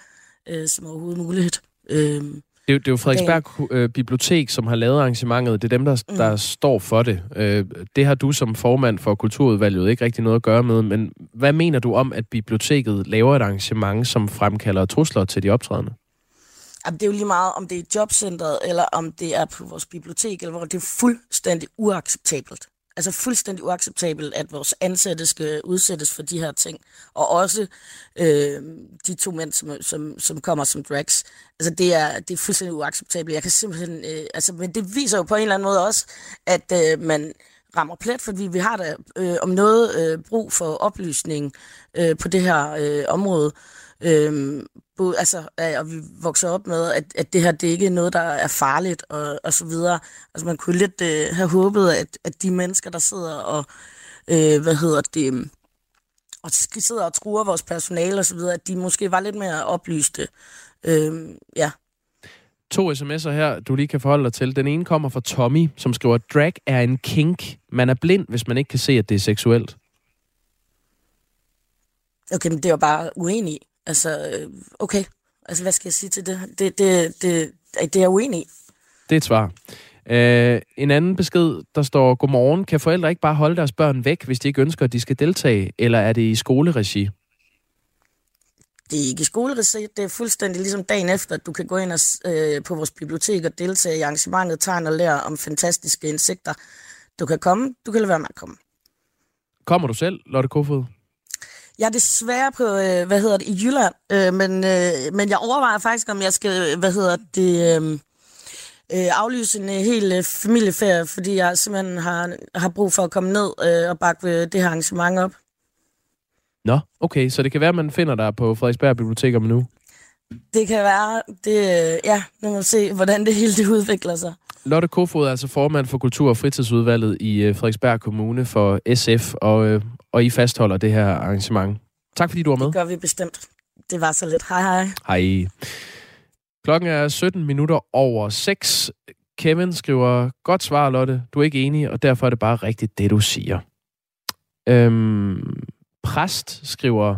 øh, 0.48 0.67
som 0.67 0.86
overhovedet 0.86 1.17
muligt. 1.17 1.62
Øh, 1.89 2.24
det, 2.70 2.76
er, 2.76 2.80
det 2.80 2.88
er 2.88 2.92
jo 2.92 2.98
Frederiksberg 2.98 3.68
øh, 3.72 3.90
Bibliotek, 3.90 4.50
som 4.50 4.68
har 4.68 4.76
lavet 4.76 5.00
arrangementet. 5.00 5.62
Det 5.62 5.74
er 5.74 5.78
dem, 5.78 5.86
der, 5.86 6.04
mm. 6.10 6.16
der 6.16 6.36
står 6.36 6.80
for 6.80 7.04
det. 7.04 7.24
Øh, 7.36 7.66
det 7.96 8.06
har 8.06 8.16
du 8.16 8.32
som 8.32 8.56
formand 8.56 9.00
for 9.00 9.16
Kulturudvalget 9.16 9.90
ikke 9.90 10.06
rigtig 10.06 10.24
noget 10.24 10.36
at 10.36 10.42
gøre 10.42 10.64
med. 10.64 10.82
Men 10.82 11.12
hvad 11.34 11.54
mener 11.54 11.80
du 11.80 11.94
om, 11.94 12.14
at 12.14 12.24
biblioteket 12.32 13.08
laver 13.08 13.36
et 13.36 13.42
arrangement, 13.42 14.08
som 14.08 14.28
fremkalder 14.28 14.86
trusler 14.86 15.26
til 15.26 15.44
de 15.44 15.50
optrædende? 15.50 15.94
Jamen, 16.86 16.98
det 16.98 17.04
er 17.04 17.08
jo 17.08 17.14
lige 17.14 17.26
meget, 17.26 17.52
om 17.58 17.68
det 17.68 17.80
er 17.80 17.84
jobcentret, 17.96 18.58
eller 18.68 18.84
om 18.84 19.12
det 19.12 19.36
er 19.38 19.46
på 19.46 19.64
vores 19.64 19.86
bibliotek, 19.86 20.42
eller 20.42 20.52
hvor 20.52 20.66
det 20.66 20.74
er 20.74 20.96
fuldstændig 21.00 21.70
uacceptabelt. 21.78 22.68
Altså 23.00 23.12
fuldstændig 23.12 23.63
uacceptabelt, 23.63 24.34
at 24.34 24.51
vores 24.51 24.75
ansatte 24.82 25.25
skal 25.25 25.62
udsættes 25.63 26.13
for 26.13 26.22
de 26.22 26.39
her 26.39 26.51
ting. 26.51 26.79
Og 27.13 27.29
også 27.29 27.68
øh, 28.15 28.62
de 29.08 29.15
to 29.15 29.32
mænd, 29.32 29.51
som, 29.51 29.82
som, 29.82 30.20
som 30.20 30.41
kommer 30.41 30.63
som 30.63 30.84
drags. 30.84 31.24
Altså 31.60 31.74
det 31.74 31.94
er, 31.94 32.20
det 32.20 32.34
er 32.34 32.38
fuldstændig 32.38 32.74
uacceptabelt. 32.74 33.34
Jeg 33.34 33.41
kan 33.41 33.51
simpelthen... 33.51 34.06
Øh, 34.06 34.25
altså, 34.34 34.53
men 34.53 34.72
det 34.72 34.96
viser 34.96 35.18
jo 35.18 35.24
på 35.24 35.36
en 35.36 35.41
eller 35.41 35.56
anden 35.56 35.63
måde 35.63 35.86
også, 35.88 36.06
at 36.46 36.72
øh, 36.74 37.01
man 37.01 37.34
rammer 37.77 37.96
plet, 37.96 38.22
fordi 38.22 38.48
vi 38.48 38.60
har 38.60 38.77
da 38.77 38.96
øh, 39.15 39.38
om 39.41 39.50
noget 39.50 39.96
øh, 39.96 40.24
brug 40.29 40.51
for 40.53 40.75
oplysning 40.75 41.53
øh, 41.98 42.18
på 42.18 42.27
det 42.27 42.41
her 42.41 42.72
øh, 42.72 43.06
område. 43.08 43.51
Øh, 44.01 44.63
både, 45.00 45.18
altså, 45.18 45.38
og 45.79 45.91
vi 45.91 45.96
vokser 46.22 46.50
op 46.50 46.68
med, 46.68 46.91
at, 46.91 47.03
at 47.15 47.34
det 47.34 47.41
her 47.41 47.51
det 47.51 47.68
ikke 47.68 47.86
er 47.86 47.89
noget, 47.89 48.13
der 48.13 48.20
er 48.20 48.48
farligt, 48.48 49.03
og, 49.10 49.39
og 49.44 49.53
så 49.53 49.65
videre. 49.65 50.00
Altså, 50.34 50.46
man 50.46 50.58
kunne 50.58 50.77
lidt 50.77 51.01
øh, 51.01 51.36
have 51.36 51.50
håbet, 51.50 51.89
at, 51.91 52.18
at 52.24 52.41
de 52.41 52.51
mennesker, 52.51 52.89
der 52.89 53.00
sidder 53.00 53.36
og, 53.36 53.65
øh, 54.27 54.62
hvad 54.62 54.75
hedder 54.75 55.01
det, 55.13 55.50
og 56.44 56.51
sidder 56.51 57.06
og 57.06 57.13
truer 57.13 57.44
vores 57.44 57.63
personale 57.63 58.20
og 58.20 58.25
så 58.25 58.36
videre, 58.36 58.53
at 58.53 58.68
de 58.68 58.75
måske 58.75 59.12
var 59.12 59.20
lidt 59.20 59.36
mere 59.36 59.65
oplyste. 59.65 60.27
Øh, 60.84 61.29
ja. 61.56 61.72
To 62.72 62.91
sms'er 62.91 63.29
her, 63.29 63.60
du 63.60 63.75
lige 63.75 63.88
kan 63.88 64.01
forholde 64.01 64.24
dig 64.24 64.34
til. 64.34 64.56
Den 64.56 64.68
ene 64.68 64.86
kommer 64.86 65.10
fra 65.10 65.22
Tommy, 65.22 65.70
som 65.75 65.94
skriver, 65.94 66.18
drag 66.18 66.53
er 66.65 66.82
en 66.82 66.98
kink. 66.98 67.58
Man 67.72 67.89
er 67.89 67.94
blind, 67.94 68.25
hvis 68.29 68.48
man 68.48 68.58
ikke 68.58 68.68
kan 68.68 68.79
se, 68.79 68.91
at 68.91 69.10
det 69.10 69.15
er 69.15 69.20
seksuelt. 69.20 69.77
Okay, 72.32 72.50
men 72.50 72.63
det 72.63 72.72
var 72.72 72.77
bare 72.77 73.10
uenig 73.15 73.60
Altså, 73.89 74.10
øh, 74.10 74.50
okay. 74.79 75.03
Altså, 75.46 75.63
hvad 75.63 75.72
skal 75.72 75.88
jeg 75.88 75.93
sige 75.93 76.10
til 76.10 76.25
det? 76.25 76.39
Det, 76.60 76.77
det, 76.77 77.22
det, 77.22 77.51
det 77.74 77.96
er 77.96 78.00
jeg 78.00 78.10
uenig 78.10 78.39
i. 78.39 78.46
Det 79.10 79.15
er 79.15 79.17
et 79.17 79.24
svar. 79.24 79.51
Uh, 80.05 80.62
en 80.77 80.91
anden 80.91 81.15
besked, 81.15 81.62
der 81.75 81.81
står, 81.81 82.15
Godmorgen, 82.15 82.65
kan 82.65 82.79
forældre 82.79 83.10
ikke 83.10 83.22
bare 83.22 83.36
holde 83.36 83.55
deres 83.55 83.72
børn 83.72 84.05
væk, 84.05 84.25
hvis 84.25 84.39
de 84.39 84.48
ikke 84.48 84.62
ønsker, 84.62 84.86
at 84.86 84.91
de 84.91 85.00
skal 85.00 85.19
deltage, 85.19 85.72
eller 85.77 86.00
er 86.00 86.13
det 86.13 86.22
i 86.22 86.36
skoleregi? 86.36 87.10
Det 88.91 89.00
er 89.00 89.08
ikke 89.08 89.22
i 89.22 89.24
skoleregi, 89.24 89.88
det 89.98 90.03
er 90.03 90.08
fuldstændig 90.08 90.62
ligesom 90.62 90.84
dagen 90.84 91.10
efter, 91.10 91.36
at 91.36 91.46
du 91.46 91.51
kan 91.51 91.67
gå 91.67 91.77
ind 91.77 91.91
og, 91.91 92.00
øh, 92.25 92.63
på 92.63 92.75
vores 92.75 92.91
bibliotek 92.91 93.46
og 93.46 93.60
deltage 93.60 93.98
i 93.98 94.01
arrangementet, 94.01 94.60
tegn 94.60 94.88
og 94.88 94.93
lære 94.93 95.24
om 95.24 95.38
fantastiske 95.38 96.10
insekter. 96.10 96.53
Du 97.19 97.25
kan 97.25 97.39
komme, 97.39 97.75
du 97.86 97.91
kan 97.91 98.01
lade 98.01 98.10
være 98.10 98.19
med 98.19 98.27
at 98.29 98.36
komme. 98.36 98.55
Kommer 99.65 99.88
du 99.88 99.93
selv, 99.93 100.19
Lotte 100.25 100.50
Kofod? 100.50 100.84
Jeg 101.80 101.86
er 101.86 101.90
desværre 101.90 102.52
på, 102.52 102.64
øh, 102.64 103.08
hvad 103.08 103.22
hedder 103.22 103.38
det, 103.38 103.48
i 103.48 103.66
Jylland, 103.66 103.94
øh, 104.12 104.34
men, 104.34 104.52
øh, 104.64 105.14
men 105.14 105.30
jeg 105.30 105.38
overvejer 105.38 105.78
faktisk, 105.78 106.10
om 106.10 106.22
jeg 106.22 106.34
skal, 106.34 106.78
hvad 106.78 106.94
hedder 106.94 107.18
det, 107.36 107.82
øh, 107.82 108.00
øh, 108.94 109.22
aflyse 109.22 109.60
en 109.60 109.70
øh, 109.70 109.76
hel 109.76 110.12
øh, 110.12 110.24
familieferie, 110.24 111.06
fordi 111.06 111.36
jeg 111.36 111.58
simpelthen 111.58 111.98
har, 111.98 112.36
har 112.56 112.70
brug 112.70 112.94
for 112.94 113.04
at 113.04 113.12
komme 113.12 113.34
ned 113.34 113.54
øh, 113.64 113.90
og 113.90 114.00
bakke 114.00 114.28
øh, 114.28 114.48
det 114.52 114.62
her 114.62 114.68
arrangement 114.68 115.20
op. 115.20 115.32
Nå, 116.66 116.80
okay, 117.00 117.30
så 117.30 117.44
det 117.44 117.52
kan 117.52 117.62
være, 117.62 117.74
man 117.74 117.92
finder 117.92 118.16
dig 118.16 118.36
på 118.36 118.56
Frederiksberg 118.56 118.98
Bibliotek 118.98 119.36
om 119.36 119.44
nu? 119.44 119.68
Det 120.54 120.68
kan 120.68 120.84
være, 120.84 121.22
det, 121.44 121.58
øh, 121.58 122.00
ja, 122.04 122.24
nu 122.42 122.50
må 122.50 122.62
se, 122.62 122.94
hvordan 122.94 123.26
det 123.26 123.36
hele 123.36 123.54
det 123.54 123.68
udvikler 123.68 124.16
sig. 124.16 124.34
Lotte 124.66 124.88
Kofod 124.88 125.25
er 125.25 125.30
altså 125.30 125.48
formand 125.48 125.86
for 125.86 125.98
Kultur- 125.98 126.30
og 126.30 126.38
Fritidsudvalget 126.38 127.18
i 127.20 127.42
øh, 127.42 127.56
Frederiksberg 127.56 128.00
Kommune 128.00 128.46
for 128.46 128.96
SF, 128.96 129.34
og, 129.34 129.68
øh, 129.68 129.82
og 130.12 130.25
I 130.25 130.30
fastholder 130.30 130.78
det 130.78 130.92
her 130.92 131.06
arrangement. 131.06 131.78
Tak 132.16 132.30
fordi 132.30 132.44
du 132.44 132.50
var 132.50 132.58
med. 132.58 132.66
Det 132.66 132.74
gør 132.74 132.86
vi 132.86 132.96
bestemt. 132.96 133.39
Det 133.89 134.01
var 134.01 134.12
så 134.12 134.25
lidt. 134.25 134.50
Hej 134.50 134.62
hej. 134.62 134.88
Hej. 135.08 135.48
Klokken 136.63 136.89
er 136.89 137.08
17 137.08 137.46
minutter 137.46 137.80
over 137.94 138.30
6. 138.30 138.92
Kevin 139.38 139.74
skriver, 139.74 140.30
godt 140.44 140.63
svar, 140.63 140.89
Lotte. 140.89 141.24
Du 141.34 141.39
er 141.39 141.44
ikke 141.44 141.62
enig, 141.62 141.89
og 141.89 142.01
derfor 142.01 142.25
er 142.25 142.30
det 142.30 142.39
bare 142.39 142.56
rigtigt, 142.56 142.98
det 142.98 143.10
du 143.10 143.20
siger. 143.20 143.60
Øhm, 144.70 145.63
præst 146.04 146.68
skriver, 146.68 147.16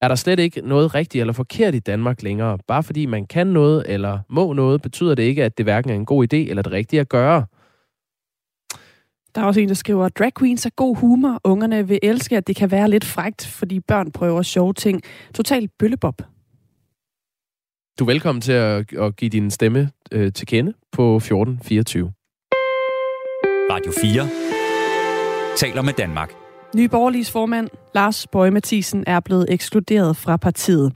er 0.00 0.08
der 0.08 0.14
slet 0.14 0.38
ikke 0.38 0.60
noget 0.60 0.94
rigtigt 0.94 1.20
eller 1.20 1.32
forkert 1.32 1.74
i 1.74 1.78
Danmark 1.78 2.22
længere. 2.22 2.58
Bare 2.66 2.82
fordi 2.82 3.06
man 3.06 3.26
kan 3.26 3.46
noget 3.46 3.84
eller 3.88 4.18
må 4.28 4.52
noget, 4.52 4.82
betyder 4.82 5.14
det 5.14 5.22
ikke, 5.22 5.44
at 5.44 5.58
det 5.58 5.66
hverken 5.66 5.90
er 5.90 5.94
en 5.94 6.06
god 6.06 6.24
idé 6.32 6.36
eller 6.36 6.62
det 6.62 6.72
rigtige 6.72 7.00
at 7.00 7.08
gøre. 7.08 7.46
Der 9.34 9.40
er 9.40 9.46
også 9.46 9.60
en, 9.60 9.68
der 9.68 9.74
skriver, 9.74 10.08
drag 10.08 10.32
queens 10.38 10.66
er 10.66 10.70
god 10.70 10.96
humor. 10.96 11.40
Ungerne 11.44 11.88
vil 11.88 11.98
elske, 12.02 12.36
at 12.36 12.46
det 12.46 12.56
kan 12.56 12.70
være 12.70 12.90
lidt 12.90 13.04
frægt, 13.04 13.46
fordi 13.46 13.80
børn 13.80 14.12
prøver 14.12 14.42
sjove 14.42 14.72
ting. 14.72 15.02
Total 15.34 15.68
bøllebob. 15.78 16.22
Du 17.98 18.04
er 18.04 18.06
velkommen 18.06 18.42
til 18.42 18.52
at, 18.52 18.92
at 18.92 19.16
give 19.16 19.28
din 19.28 19.50
stemme 19.50 19.90
øh, 20.12 20.32
til 20.32 20.46
kende 20.46 20.72
på 20.92 21.16
1424. 21.16 22.12
Radio 23.70 23.92
4 24.00 24.28
taler 25.56 25.82
med 25.82 25.92
Danmark. 25.92 26.47
Nye 26.74 26.88
Borgerliges 26.88 27.30
formand, 27.30 27.68
Lars 27.94 28.26
Bøge 28.26 28.50
Mathisen, 28.50 29.04
er 29.06 29.20
blevet 29.20 29.46
ekskluderet 29.48 30.16
fra 30.16 30.36
partiet. 30.36 30.92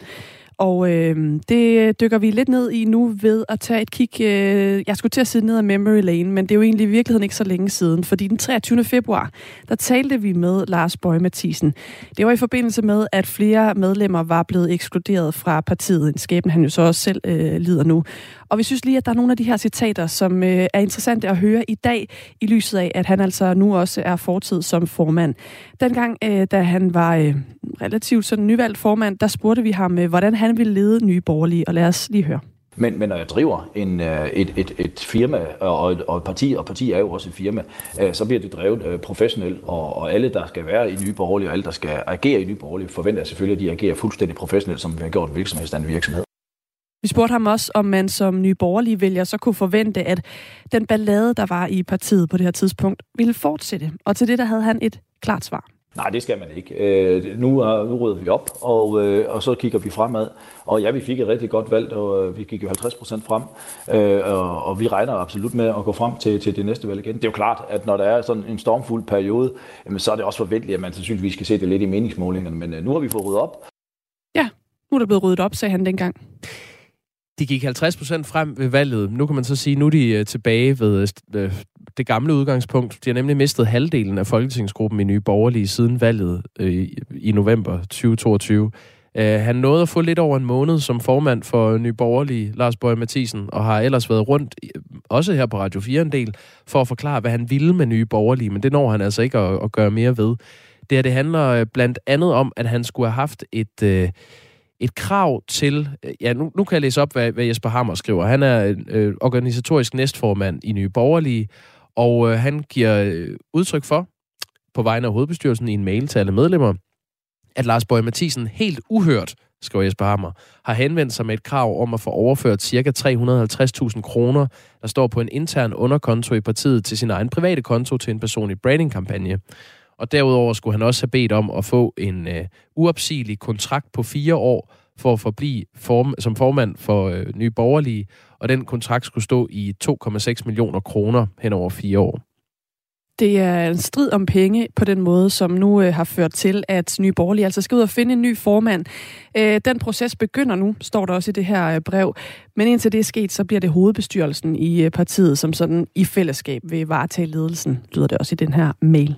Og 0.63 0.91
øh, 0.91 1.41
det 1.49 2.01
dykker 2.01 2.19
vi 2.19 2.31
lidt 2.31 2.49
ned 2.49 2.71
i 2.71 2.85
nu 2.85 3.15
ved 3.23 3.45
at 3.49 3.61
tage 3.61 3.83
et 3.83 3.91
kig. 3.91 4.21
Øh, 4.21 4.83
jeg 4.87 4.97
skulle 4.97 5.11
til 5.11 5.21
at 5.21 5.27
sidde 5.27 5.47
ned 5.47 5.57
ad 5.57 5.63
Memory 5.63 6.01
Lane, 6.03 6.31
men 6.31 6.45
det 6.45 6.51
er 6.51 6.55
jo 6.55 6.63
egentlig 6.63 6.85
i 6.85 6.91
virkeligheden 6.91 7.23
ikke 7.23 7.35
så 7.35 7.45
længe 7.45 7.69
siden. 7.69 8.05
Fordi 8.05 8.29
den 8.29 8.39
23. 8.39 8.85
februar, 8.85 9.31
der 9.69 9.75
talte 9.75 10.21
vi 10.21 10.33
med 10.33 10.67
Lars 10.67 10.97
Bøge 10.97 11.21
Mathisen. 11.21 11.75
Det 12.17 12.27
var 12.27 12.33
i 12.33 12.37
forbindelse 12.37 12.83
med, 12.83 13.07
at 13.13 13.27
flere 13.27 13.75
medlemmer 13.75 14.23
var 14.23 14.43
blevet 14.43 14.73
ekskluderet 14.73 15.35
fra 15.35 15.61
partiet. 15.61 16.09
En 16.09 16.19
skæbne, 16.19 16.53
han 16.53 16.63
jo 16.63 16.69
så 16.69 16.83
også 16.83 17.01
selv 17.01 17.21
øh, 17.25 17.57
lider 17.57 17.85
nu. 17.85 18.05
Og 18.53 18.59
vi 18.59 18.63
synes 18.63 18.85
lige, 18.85 18.97
at 18.97 19.07
der 19.07 19.13
er 19.13 19.17
nogle 19.17 19.31
af 19.31 19.37
de 19.37 19.45
her 19.45 19.57
citater, 19.57 20.07
som 20.07 20.43
øh, 20.43 20.67
er 20.75 20.79
interessante 20.79 21.29
at 21.29 21.37
høre 21.37 21.65
i 21.69 21.75
dag, 21.75 22.09
i 22.41 22.47
lyset 22.47 22.79
af, 22.79 22.93
at 22.95 23.07
han 23.07 23.21
altså 23.21 23.55
nu 23.55 23.77
også 23.77 24.03
er 24.05 24.17
fortid 24.17 24.63
som 24.63 24.87
formand. 24.87 25.35
Dengang, 25.81 26.19
øh, 26.25 26.47
da 26.51 26.63
han 26.63 26.95
var 26.95 27.17
øh, 27.17 27.35
relativt 27.83 28.25
sådan 28.25 28.47
nyvalgt 28.47 28.79
formand, 28.79 29.19
der 29.19 29.27
spurgte 29.27 29.63
vi 29.63 29.71
ham, 29.71 29.99
øh, 29.99 30.09
hvordan 30.09 30.35
han 30.35 30.52
ville 30.59 30.75
lede 30.75 31.07
Nye 31.07 31.21
Borgerlige, 31.21 31.69
og 31.69 31.75
lad 31.75 31.87
os 31.87 32.09
lige 32.11 32.25
høre. 32.25 32.41
Men, 32.77 32.99
men 32.99 33.09
når 33.09 33.17
jeg 33.17 33.29
driver 33.29 33.71
en, 33.75 34.01
øh, 34.01 34.29
et, 34.29 34.53
et, 34.57 34.73
et 34.79 35.01
firma 35.01 35.39
og 35.61 35.93
et, 35.93 36.03
og 36.03 36.17
et 36.17 36.25
parti, 36.25 36.55
og 36.59 36.65
parti 36.65 36.93
er 36.93 36.99
jo 36.99 37.11
også 37.11 37.29
et 37.29 37.35
firma, 37.35 37.63
øh, 38.01 38.15
så 38.15 38.25
bliver 38.25 38.41
det 38.41 38.53
drevet 38.53 38.83
øh, 38.87 38.99
professionelt, 38.99 39.61
og, 39.63 39.97
og 39.97 40.13
alle, 40.13 40.29
der 40.29 40.47
skal 40.47 40.67
være 40.67 40.91
i 40.91 40.97
Nye 41.05 41.13
Borgerlige, 41.13 41.49
og 41.49 41.53
alle, 41.53 41.65
der 41.65 41.71
skal 41.71 42.03
agere 42.07 42.41
i 42.41 42.45
Nye 42.45 42.55
Borgerlige, 42.55 42.89
forventer 42.89 43.25
selvfølgelig, 43.25 43.57
at 43.57 43.61
de 43.61 43.71
agerer 43.71 43.95
fuldstændig 43.95 44.37
professionelt, 44.37 44.81
som 44.81 44.97
vi 44.99 45.03
har 45.03 45.09
gjort 45.09 45.31
en 45.31 45.37
virksomhedsstand 45.37 45.87
virksomhed. 45.87 46.25
Vi 47.03 47.09
spurgte 47.09 47.33
ham 47.33 47.47
også, 47.47 47.73
om 47.75 47.85
man 47.85 48.09
som 48.09 48.43
nye 48.43 48.55
borgerlige 48.55 49.01
vælger 49.01 49.25
så 49.25 49.39
kunne 49.39 49.55
forvente, 49.55 50.03
at 50.03 50.25
den 50.73 50.87
ballade, 50.87 51.35
der 51.35 51.47
var 51.47 51.67
i 51.67 51.83
partiet 51.83 52.29
på 52.29 52.37
det 52.37 52.45
her 52.45 52.51
tidspunkt, 52.51 53.03
ville 53.15 53.35
fortsætte. 53.35 53.93
Og 54.05 54.17
til 54.17 54.29
det, 54.29 54.39
der 54.39 54.45
havde 54.45 54.63
han 54.63 54.79
et 54.83 55.01
klart 55.21 55.45
svar. 55.45 55.67
Nej, 55.97 56.11
det 56.11 56.23
skal 56.23 56.39
man 56.39 56.49
ikke. 56.57 56.75
Øh, 56.75 57.39
nu, 57.39 57.59
er, 57.59 57.85
nu 57.85 57.97
rydder 57.97 58.17
vi 58.17 58.29
op, 58.29 58.51
og, 58.61 59.07
øh, 59.07 59.35
og 59.35 59.43
så 59.43 59.55
kigger 59.55 59.79
vi 59.79 59.91
fremad. 59.91 60.29
Og 60.65 60.83
ja, 60.83 60.91
vi 60.91 61.01
fik 61.01 61.21
et 61.21 61.29
rigtig 61.29 61.51
godt 61.51 61.71
valg, 61.71 61.93
og 61.93 62.27
øh, 62.27 62.39
vi 62.39 62.45
gik 62.45 62.63
jo 62.63 62.69
50 62.69 62.95
procent 62.95 63.25
frem. 63.25 63.43
Øh, 63.95 64.21
og, 64.25 64.65
og 64.65 64.81
vi 64.81 64.89
regner 64.89 65.13
absolut 65.13 65.55
med 65.55 65.69
at 65.69 65.85
gå 65.85 65.93
frem 65.93 66.17
til, 66.17 66.41
til 66.41 66.57
det 66.57 66.67
næste 66.67 66.89
valg 66.89 67.07
igen. 67.07 67.17
Det 67.17 67.25
er 67.25 67.29
jo 67.29 67.33
klart, 67.33 67.65
at 67.69 67.87
når 67.87 67.97
der 67.97 68.05
er 68.05 68.23
sådan 68.23 68.45
en 68.49 68.59
stormfuld 68.59 69.05
periode, 69.05 69.53
jamen, 69.87 69.99
så 69.99 70.13
er 70.13 70.17
det 70.17 70.25
også 70.25 70.37
forventeligt, 70.37 70.75
at 70.75 70.81
man 70.81 70.93
sandsynligvis 70.93 71.33
skal 71.33 71.47
se 71.47 71.59
det 71.59 71.69
lidt 71.69 71.83
i 71.83 71.87
meningsmålingerne. 71.87 72.57
Men 72.57 72.75
øh, 72.75 72.85
nu 72.85 72.93
har 72.93 72.99
vi 72.99 73.09
fået 73.09 73.25
ryddet 73.25 73.41
op. 73.41 73.65
Ja, 74.35 74.49
nu 74.91 74.95
er 74.95 74.99
der 74.99 75.07
blevet 75.07 75.23
ryddet 75.23 75.41
op, 75.41 75.55
sagde 75.55 75.71
han 75.71 75.87
dengang. 75.87 76.17
De 77.39 77.47
gik 77.47 77.65
50% 77.65 77.69
frem 78.23 78.55
ved 78.59 78.69
valget. 78.69 79.13
Nu 79.13 79.27
kan 79.27 79.35
man 79.35 79.45
så 79.45 79.57
sige, 79.57 79.77
nu 79.77 79.87
er 79.87 79.91
de 79.91 80.09
øh, 80.09 80.27
tilbage 80.27 80.81
ved 80.81 81.09
øh, 81.35 81.43
øh, 81.43 81.53
det 81.97 82.07
gamle 82.07 82.35
udgangspunkt. 82.35 82.99
De 83.05 83.11
har 83.11 83.15
nemlig 83.15 83.37
mistet 83.37 83.67
halvdelen 83.67 84.19
af 84.19 84.27
folketingsgruppen 84.27 85.01
i 85.01 85.05
Nye 85.05 85.21
Borgerlige 85.21 85.69
siden 85.69 86.01
valget 86.01 86.43
øh, 86.61 86.89
i 87.17 87.33
november 87.33 87.79
2022. 87.79 88.71
han 89.17 89.57
nåede 89.57 89.83
at 89.83 89.89
få 89.89 90.01
lidt 90.01 90.19
over 90.19 90.37
en 90.37 90.45
måned 90.45 90.81
som 90.81 91.01
formand 91.01 91.43
for 91.43 91.79
Nye 91.79 91.93
Borgerlige, 91.93 92.53
Lars 92.57 92.77
Bøge 92.77 92.97
Mathisen, 92.97 93.49
og 93.53 93.65
har 93.65 93.81
ellers 93.81 94.11
været 94.11 94.29
rundt, 94.29 94.55
også 95.11 95.33
her 95.33 95.47
på 95.47 95.59
Radio 95.59 95.81
4 95.81 96.03
en 96.03 96.13
del, 96.13 96.35
for 96.67 96.81
at 96.81 96.89
forklare, 96.89 97.21
hvad 97.21 97.31
han 97.31 97.51
ville 97.51 97.75
med 97.75 97.87
Nye 97.87 98.07
Borgerlige, 98.07 98.51
men 98.51 98.63
det 98.63 98.73
når 98.73 98.91
han 98.91 99.01
altså 99.01 99.23
ikke 99.23 99.39
at, 99.39 99.65
at 99.65 99.73
gøre 99.73 99.91
mere 99.91 100.17
ved. 100.17 100.37
Det 100.91 100.99
her 100.99 101.03
det 101.03 101.13
handler 101.13 101.65
blandt 101.65 101.99
andet 102.07 102.33
om, 102.33 102.53
at 102.57 102.67
han 102.67 102.85
skulle 102.85 103.09
have 103.09 103.15
haft 103.15 103.45
et, 103.53 103.83
et 104.83 104.95
krav 104.95 105.43
til... 105.49 105.89
Øh, 106.03 106.13
ja, 106.21 106.33
nu, 106.33 106.51
nu 106.57 106.65
kan 106.65 106.75
jeg 106.75 106.83
læse 106.83 107.03
op, 107.03 107.13
hvad, 107.13 107.33
hvad 107.33 107.45
Jesper 107.45 107.69
Hammer 107.69 107.95
skriver. 107.95 108.27
Han 108.27 108.43
er 108.43 108.75
øh, 108.89 109.15
organisatorisk 109.21 109.95
næstformand 109.95 110.61
i 110.65 110.73
Nye 110.73 110.89
Borgerlige, 110.89 111.49
og 111.97 112.31
øh, 112.31 112.39
han 112.39 112.65
giver 112.71 113.03
øh, 113.03 113.37
udtryk 113.55 113.85
for, 113.85 114.09
på 114.75 114.83
vegne 114.83 115.07
af 115.07 115.13
hovedbestyrelsen 115.13 115.69
i 115.69 115.73
en 115.73 115.85
mail 115.85 116.09
til 116.09 116.19
alle 116.19 116.33
medlemmer, 116.33 116.75
at 117.57 117.67
Lars 117.67 117.85
Bøge 117.85 118.03
Mathisen 118.03 118.47
helt 118.47 118.81
uhørt, 118.91 119.35
skriver 119.63 119.83
Jesper 119.83 120.05
Hammer, 120.05 120.33
har 120.65 120.75
henvendt 120.75 121.13
sig 121.13 121.27
med 121.27 121.35
et 121.35 121.43
krav 121.43 121.83
om 121.83 121.95
at 121.95 122.01
få 122.01 122.11
overført 122.11 122.63
ca. 122.63 122.93
350.000 122.99 124.01
kroner, 124.01 124.47
der 124.83 124.89
står 124.89 125.07
på 125.07 125.21
en 125.21 125.29
intern 125.33 125.73
underkonto 125.75 126.35
i 126.35 126.41
partiet 126.41 126.85
til 126.85 126.99
sin 126.99 127.11
egen 127.11 127.29
private 127.29 127.63
konto 127.63 127.99
til 127.99 128.11
en 128.11 128.21
personlig 128.21 128.61
brandingkampagne. 128.61 129.39
Og 130.03 130.13
derudover 130.13 130.53
skulle 130.53 130.75
han 130.75 130.83
også 130.83 131.03
have 131.03 131.11
bedt 131.11 131.33
om 131.33 131.51
at 131.51 131.65
få 131.65 131.95
en 131.99 132.29
øh, 132.29 132.45
uopsigelig 132.77 133.39
kontrakt 133.39 133.93
på 133.93 134.03
fire 134.03 134.35
år 134.35 134.75
for 134.99 135.13
at 135.13 135.21
forblive 135.21 135.65
form, 135.77 136.15
som 136.19 136.37
formand 136.37 136.77
for 136.77 137.09
øh, 137.09 137.27
Nye 137.35 137.51
Borgerlige, 137.51 138.07
og 138.39 138.49
den 138.49 138.65
kontrakt 138.65 139.07
skulle 139.07 139.25
stå 139.25 139.49
i 139.51 139.75
2,6 139.85 140.35
millioner 140.47 140.81
kroner 140.81 141.27
hen 141.41 141.53
over 141.53 141.71
fire 141.71 141.99
år. 141.99 142.21
Det 143.19 143.41
er 143.41 143.69
en 143.69 143.77
strid 143.77 144.13
om 144.13 144.27
penge 144.27 144.69
på 144.77 144.85
den 144.85 145.01
måde, 145.01 145.31
som 145.31 145.51
nu 145.51 145.83
øh, 145.83 145.95
har 145.95 146.05
ført 146.05 146.33
til, 146.33 146.65
at 146.69 146.97
Nye 147.01 147.13
Borgerlige 147.13 147.45
altså 147.45 147.63
skal 147.63 147.77
ud 147.77 147.81
og 147.81 147.89
finde 147.89 148.13
en 148.13 148.23
ny 148.23 148.37
formand. 148.37 148.85
Øh, 149.37 149.61
den 149.65 149.79
proces 149.79 150.17
begynder 150.17 150.57
nu, 150.57 150.75
står 150.81 151.07
der 151.07 151.15
også 151.15 151.31
i 151.31 151.33
det 151.33 151.45
her 151.45 151.75
øh, 151.75 151.81
brev. 151.81 152.15
Men 152.57 152.69
indtil 152.69 152.93
det 152.93 153.01
er 153.01 153.05
sket, 153.05 153.33
så 153.33 153.45
bliver 153.45 153.61
det 153.61 153.71
hovedbestyrelsen 153.71 154.57
i 154.57 154.83
øh, 154.83 154.91
partiet, 154.91 155.39
som 155.39 155.53
sådan 155.53 155.87
i 155.95 156.05
fællesskab 156.05 156.63
vil 156.65 156.87
varetage 156.87 157.27
ledelsen, 157.27 157.79
lyder 157.95 158.07
det 158.07 158.19
også 158.19 158.35
i 158.35 158.37
den 158.37 158.53
her 158.53 158.73
mail. 158.81 159.17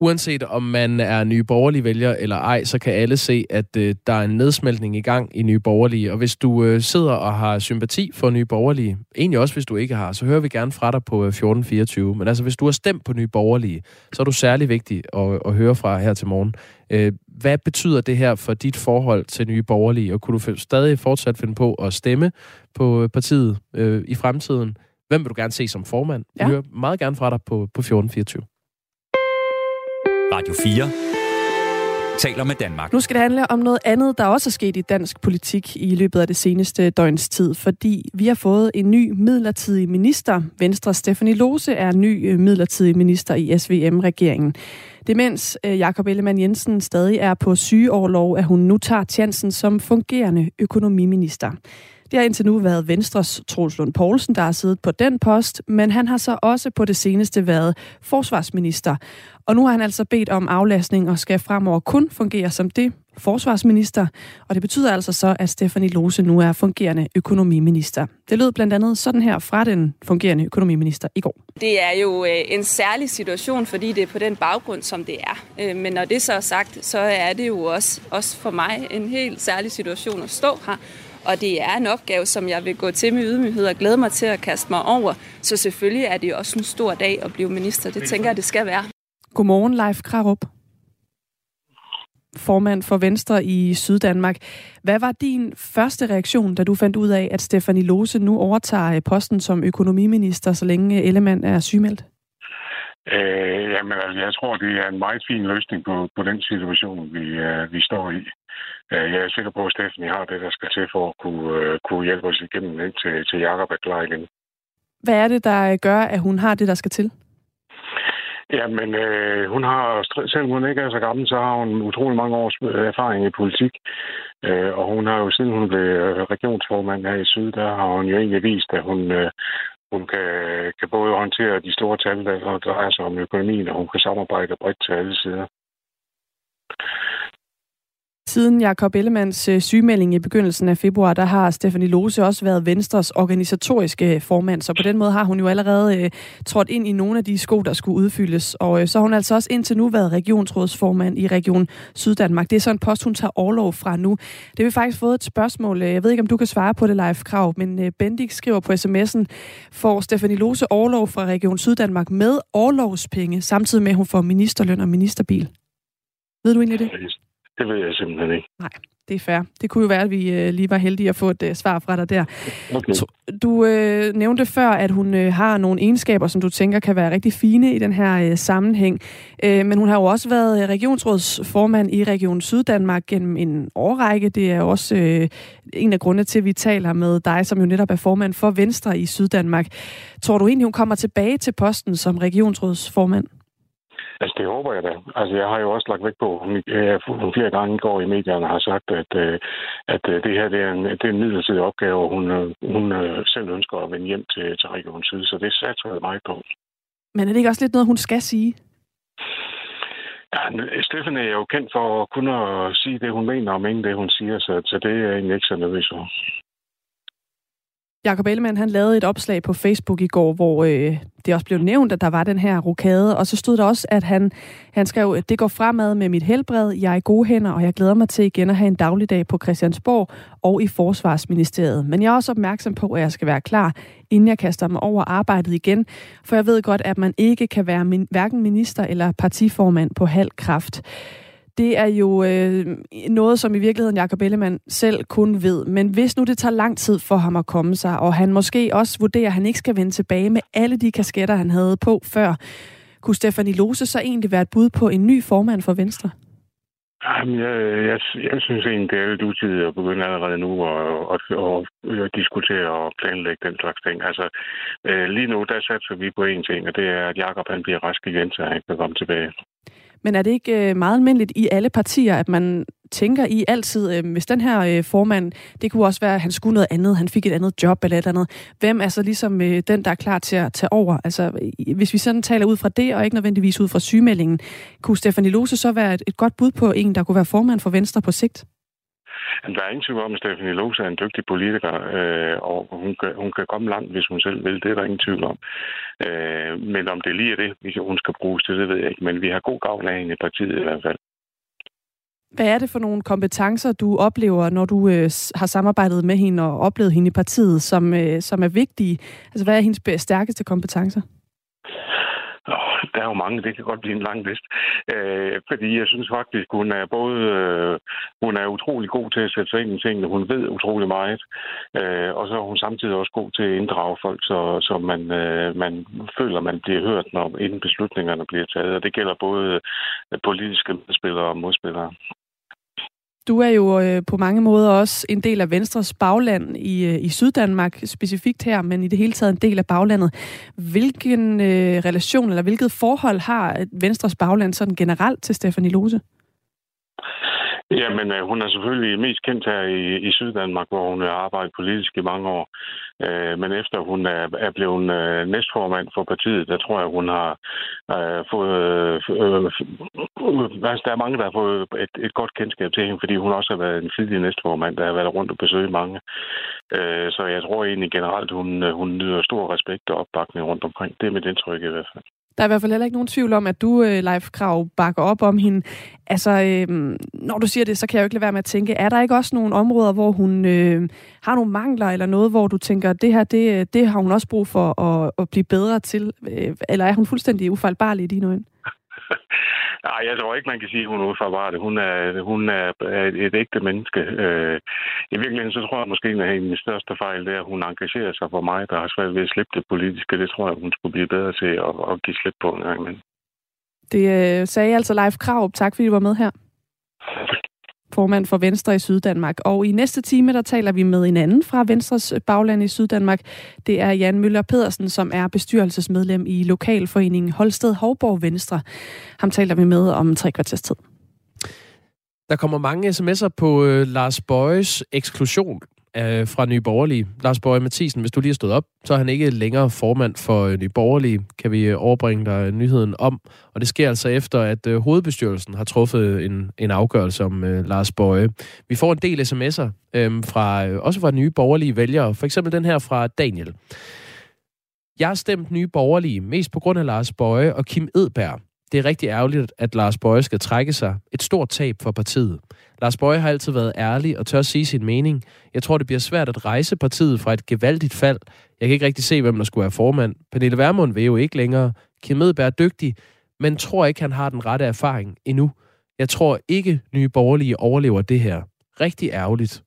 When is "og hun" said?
124.78-125.06, 133.68-133.88, 292.50-292.96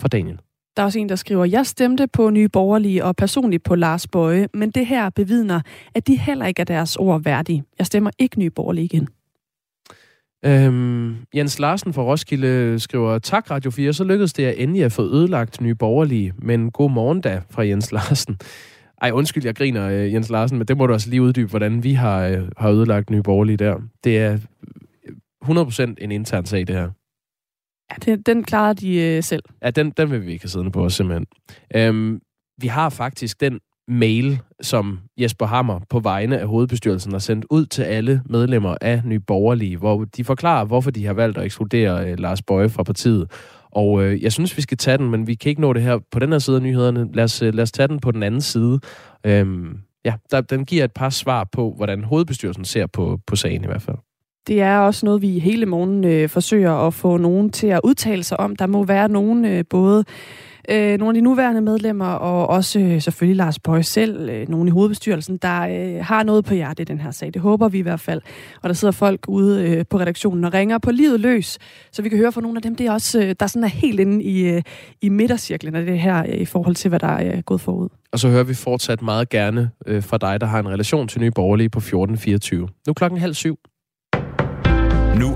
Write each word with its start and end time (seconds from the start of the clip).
For 0.00 0.08
Daniel. 0.08 0.38
Der 0.76 0.82
er 0.82 0.86
også 0.86 0.98
en, 0.98 1.08
der 1.08 1.16
skriver, 1.16 1.44
jeg 1.44 1.66
stemte 1.66 2.06
på 2.06 2.30
Nye 2.30 2.48
Borgerlige 2.48 3.04
og 3.04 3.16
personligt 3.16 3.62
på 3.62 3.74
Lars 3.74 4.06
Bøje, 4.06 4.48
men 4.54 4.70
det 4.70 4.86
her 4.86 5.10
bevidner, 5.10 5.60
at 5.94 6.06
de 6.06 6.16
heller 6.16 6.46
ikke 6.46 6.60
er 6.60 6.64
deres 6.64 6.96
ord 6.96 7.22
værdige. 7.22 7.64
Jeg 7.78 7.86
stemmer 7.86 8.10
ikke 8.18 8.38
Nye 8.38 8.50
Borgerlige 8.50 8.84
igen. 8.84 9.08
Øhm, 10.44 11.16
Jens 11.34 11.58
Larsen 11.58 11.92
fra 11.92 12.02
Roskilde 12.02 12.78
skriver, 12.78 13.18
tak 13.18 13.50
Radio 13.50 13.70
4, 13.70 13.92
så 13.92 14.04
lykkedes 14.04 14.32
det 14.32 14.44
at 14.44 14.54
endelig 14.58 14.84
at 14.84 14.92
få 14.92 15.02
ødelagt 15.02 15.60
Nye 15.60 15.74
Borgerlige, 15.74 16.32
men 16.38 16.70
god 16.70 16.90
morgen 16.90 17.20
da 17.20 17.42
fra 17.50 17.66
Jens 17.66 17.92
Larsen. 17.92 18.38
Ej, 19.02 19.10
undskyld, 19.10 19.44
jeg 19.44 19.54
griner, 19.54 19.88
øh, 19.88 20.12
Jens 20.12 20.30
Larsen, 20.30 20.58
men 20.58 20.68
det 20.68 20.76
må 20.76 20.86
du 20.86 20.92
også 20.92 21.10
lige 21.10 21.22
uddybe, 21.22 21.50
hvordan 21.50 21.84
vi 21.84 21.92
har, 21.92 22.26
øh, 22.26 22.48
har 22.56 22.70
ødelagt 22.70 23.10
Nye 23.10 23.22
Borgerlige 23.22 23.56
der. 23.56 23.76
Det 24.04 24.18
er 24.18 24.32
øh, 24.32 24.38
100% 25.44 25.94
en 25.98 26.12
intern 26.12 26.46
sag, 26.46 26.66
det 26.66 26.76
her. 26.76 26.90
Ja, 27.92 28.12
den, 28.12 28.22
den 28.22 28.44
klarer 28.44 28.72
de 28.72 28.96
øh, 28.96 29.22
selv. 29.22 29.42
Ja, 29.62 29.70
den, 29.70 29.90
den 29.90 30.10
vil 30.10 30.26
vi 30.26 30.32
ikke 30.32 30.44
have 30.44 30.50
siddende 30.50 30.72
på 30.72 30.84
os, 30.84 30.94
simpelthen. 30.94 31.26
Øhm, 31.74 32.20
vi 32.60 32.66
har 32.66 32.88
faktisk 32.88 33.40
den 33.40 33.60
mail, 33.88 34.40
som 34.60 34.98
Jesper 35.18 35.46
Hammer 35.46 35.80
på 35.90 36.00
vegne 36.00 36.38
af 36.38 36.46
hovedbestyrelsen 36.46 37.12
har 37.12 37.18
sendt 37.18 37.46
ud 37.50 37.66
til 37.66 37.82
alle 37.82 38.22
medlemmer 38.26 38.76
af 38.80 39.02
Nye 39.04 39.20
Borgerlige, 39.20 39.76
hvor 39.76 40.04
de 40.04 40.24
forklarer, 40.24 40.64
hvorfor 40.64 40.90
de 40.90 41.06
har 41.06 41.12
valgt 41.12 41.38
at 41.38 41.44
ekskludere 41.44 42.10
øh, 42.10 42.18
Lars 42.18 42.42
Bøje 42.42 42.68
fra 42.68 42.82
partiet. 42.82 43.30
Og 43.70 44.02
øh, 44.04 44.22
jeg 44.22 44.32
synes, 44.32 44.56
vi 44.56 44.62
skal 44.62 44.78
tage 44.78 44.98
den, 44.98 45.10
men 45.10 45.26
vi 45.26 45.34
kan 45.34 45.48
ikke 45.48 45.60
nå 45.60 45.72
det 45.72 45.82
her 45.82 45.98
på 46.12 46.18
den 46.18 46.32
her 46.32 46.38
side 46.38 46.56
af 46.56 46.62
nyhederne. 46.62 47.08
Lad 47.12 47.24
os, 47.24 47.42
øh, 47.42 47.54
lad 47.54 47.62
os 47.62 47.72
tage 47.72 47.88
den 47.88 48.00
på 48.00 48.10
den 48.10 48.22
anden 48.22 48.40
side. 48.40 48.80
Øhm, 49.26 49.78
ja, 50.04 50.14
der, 50.30 50.40
den 50.40 50.64
giver 50.64 50.84
et 50.84 50.92
par 50.92 51.10
svar 51.10 51.48
på, 51.52 51.74
hvordan 51.76 52.04
hovedbestyrelsen 52.04 52.64
ser 52.64 52.86
på, 52.86 53.20
på 53.26 53.36
sagen 53.36 53.64
i 53.64 53.66
hvert 53.66 53.82
fald. 53.82 53.96
Det 54.46 54.60
er 54.60 54.78
også 54.78 55.06
noget, 55.06 55.22
vi 55.22 55.38
hele 55.38 55.66
morgen 55.66 56.04
øh, 56.04 56.28
forsøger 56.28 56.72
at 56.72 56.94
få 56.94 57.16
nogen 57.16 57.50
til 57.50 57.66
at 57.66 57.80
udtale 57.84 58.22
sig 58.22 58.40
om. 58.40 58.56
Der 58.56 58.66
må 58.66 58.84
være 58.84 59.08
nogen, 59.08 59.44
øh, 59.44 59.64
både 59.70 60.04
Øh, 60.70 60.98
nogle 60.98 61.08
af 61.08 61.14
de 61.14 61.20
nuværende 61.20 61.60
medlemmer, 61.60 62.06
og 62.06 62.46
også 62.46 62.80
øh, 62.80 63.02
selvfølgelig 63.02 63.36
Lars 63.36 63.58
Bøge 63.58 63.82
selv, 63.82 64.28
øh, 64.28 64.48
nogen 64.48 64.68
i 64.68 64.70
hovedbestyrelsen, 64.70 65.36
der 65.36 65.60
øh, 65.60 66.04
har 66.04 66.22
noget 66.22 66.44
på 66.44 66.54
hjertet 66.54 66.90
i 66.90 66.92
den 66.92 67.00
her 67.00 67.10
sag. 67.10 67.34
Det 67.34 67.42
håber 67.42 67.68
vi 67.68 67.78
i 67.78 67.82
hvert 67.82 68.00
fald. 68.00 68.20
Og 68.62 68.68
der 68.68 68.74
sidder 68.74 68.92
folk 68.92 69.28
ude 69.28 69.68
øh, 69.68 69.84
på 69.90 69.98
redaktionen 69.98 70.44
og 70.44 70.54
ringer 70.54 70.78
på 70.78 70.90
livet 70.90 71.20
løs, 71.20 71.58
så 71.92 72.02
vi 72.02 72.08
kan 72.08 72.18
høre 72.18 72.32
fra 72.32 72.40
nogle 72.40 72.58
af 72.58 72.62
dem, 72.62 72.74
det 72.74 72.86
er 72.86 72.92
også, 72.92 73.22
øh, 73.22 73.34
der 73.40 73.46
sådan 73.46 73.64
er 73.64 73.68
helt 73.68 74.00
inde 74.00 74.24
i, 74.24 74.48
øh, 74.48 74.62
i 75.02 75.08
midtercirklen 75.08 75.74
af 75.74 75.86
det 75.86 75.98
her, 75.98 76.18
øh, 76.18 76.34
i 76.34 76.44
forhold 76.44 76.74
til, 76.74 76.88
hvad 76.88 76.98
der 76.98 77.06
er 77.06 77.36
øh, 77.36 77.42
gået 77.42 77.60
forud. 77.60 77.88
Og 78.12 78.18
så 78.18 78.28
hører 78.28 78.44
vi 78.44 78.54
fortsat 78.54 79.02
meget 79.02 79.28
gerne 79.28 79.70
øh, 79.86 80.02
fra 80.02 80.18
dig, 80.18 80.40
der 80.40 80.46
har 80.46 80.58
en 80.60 80.68
relation 80.68 81.08
til 81.08 81.20
Nye 81.20 81.30
Borgerlige 81.30 81.68
på 81.68 81.78
1424. 81.78 82.68
Nu 82.86 82.92
klokken 82.92 83.20
halv 83.20 83.34
syv. 83.34 83.58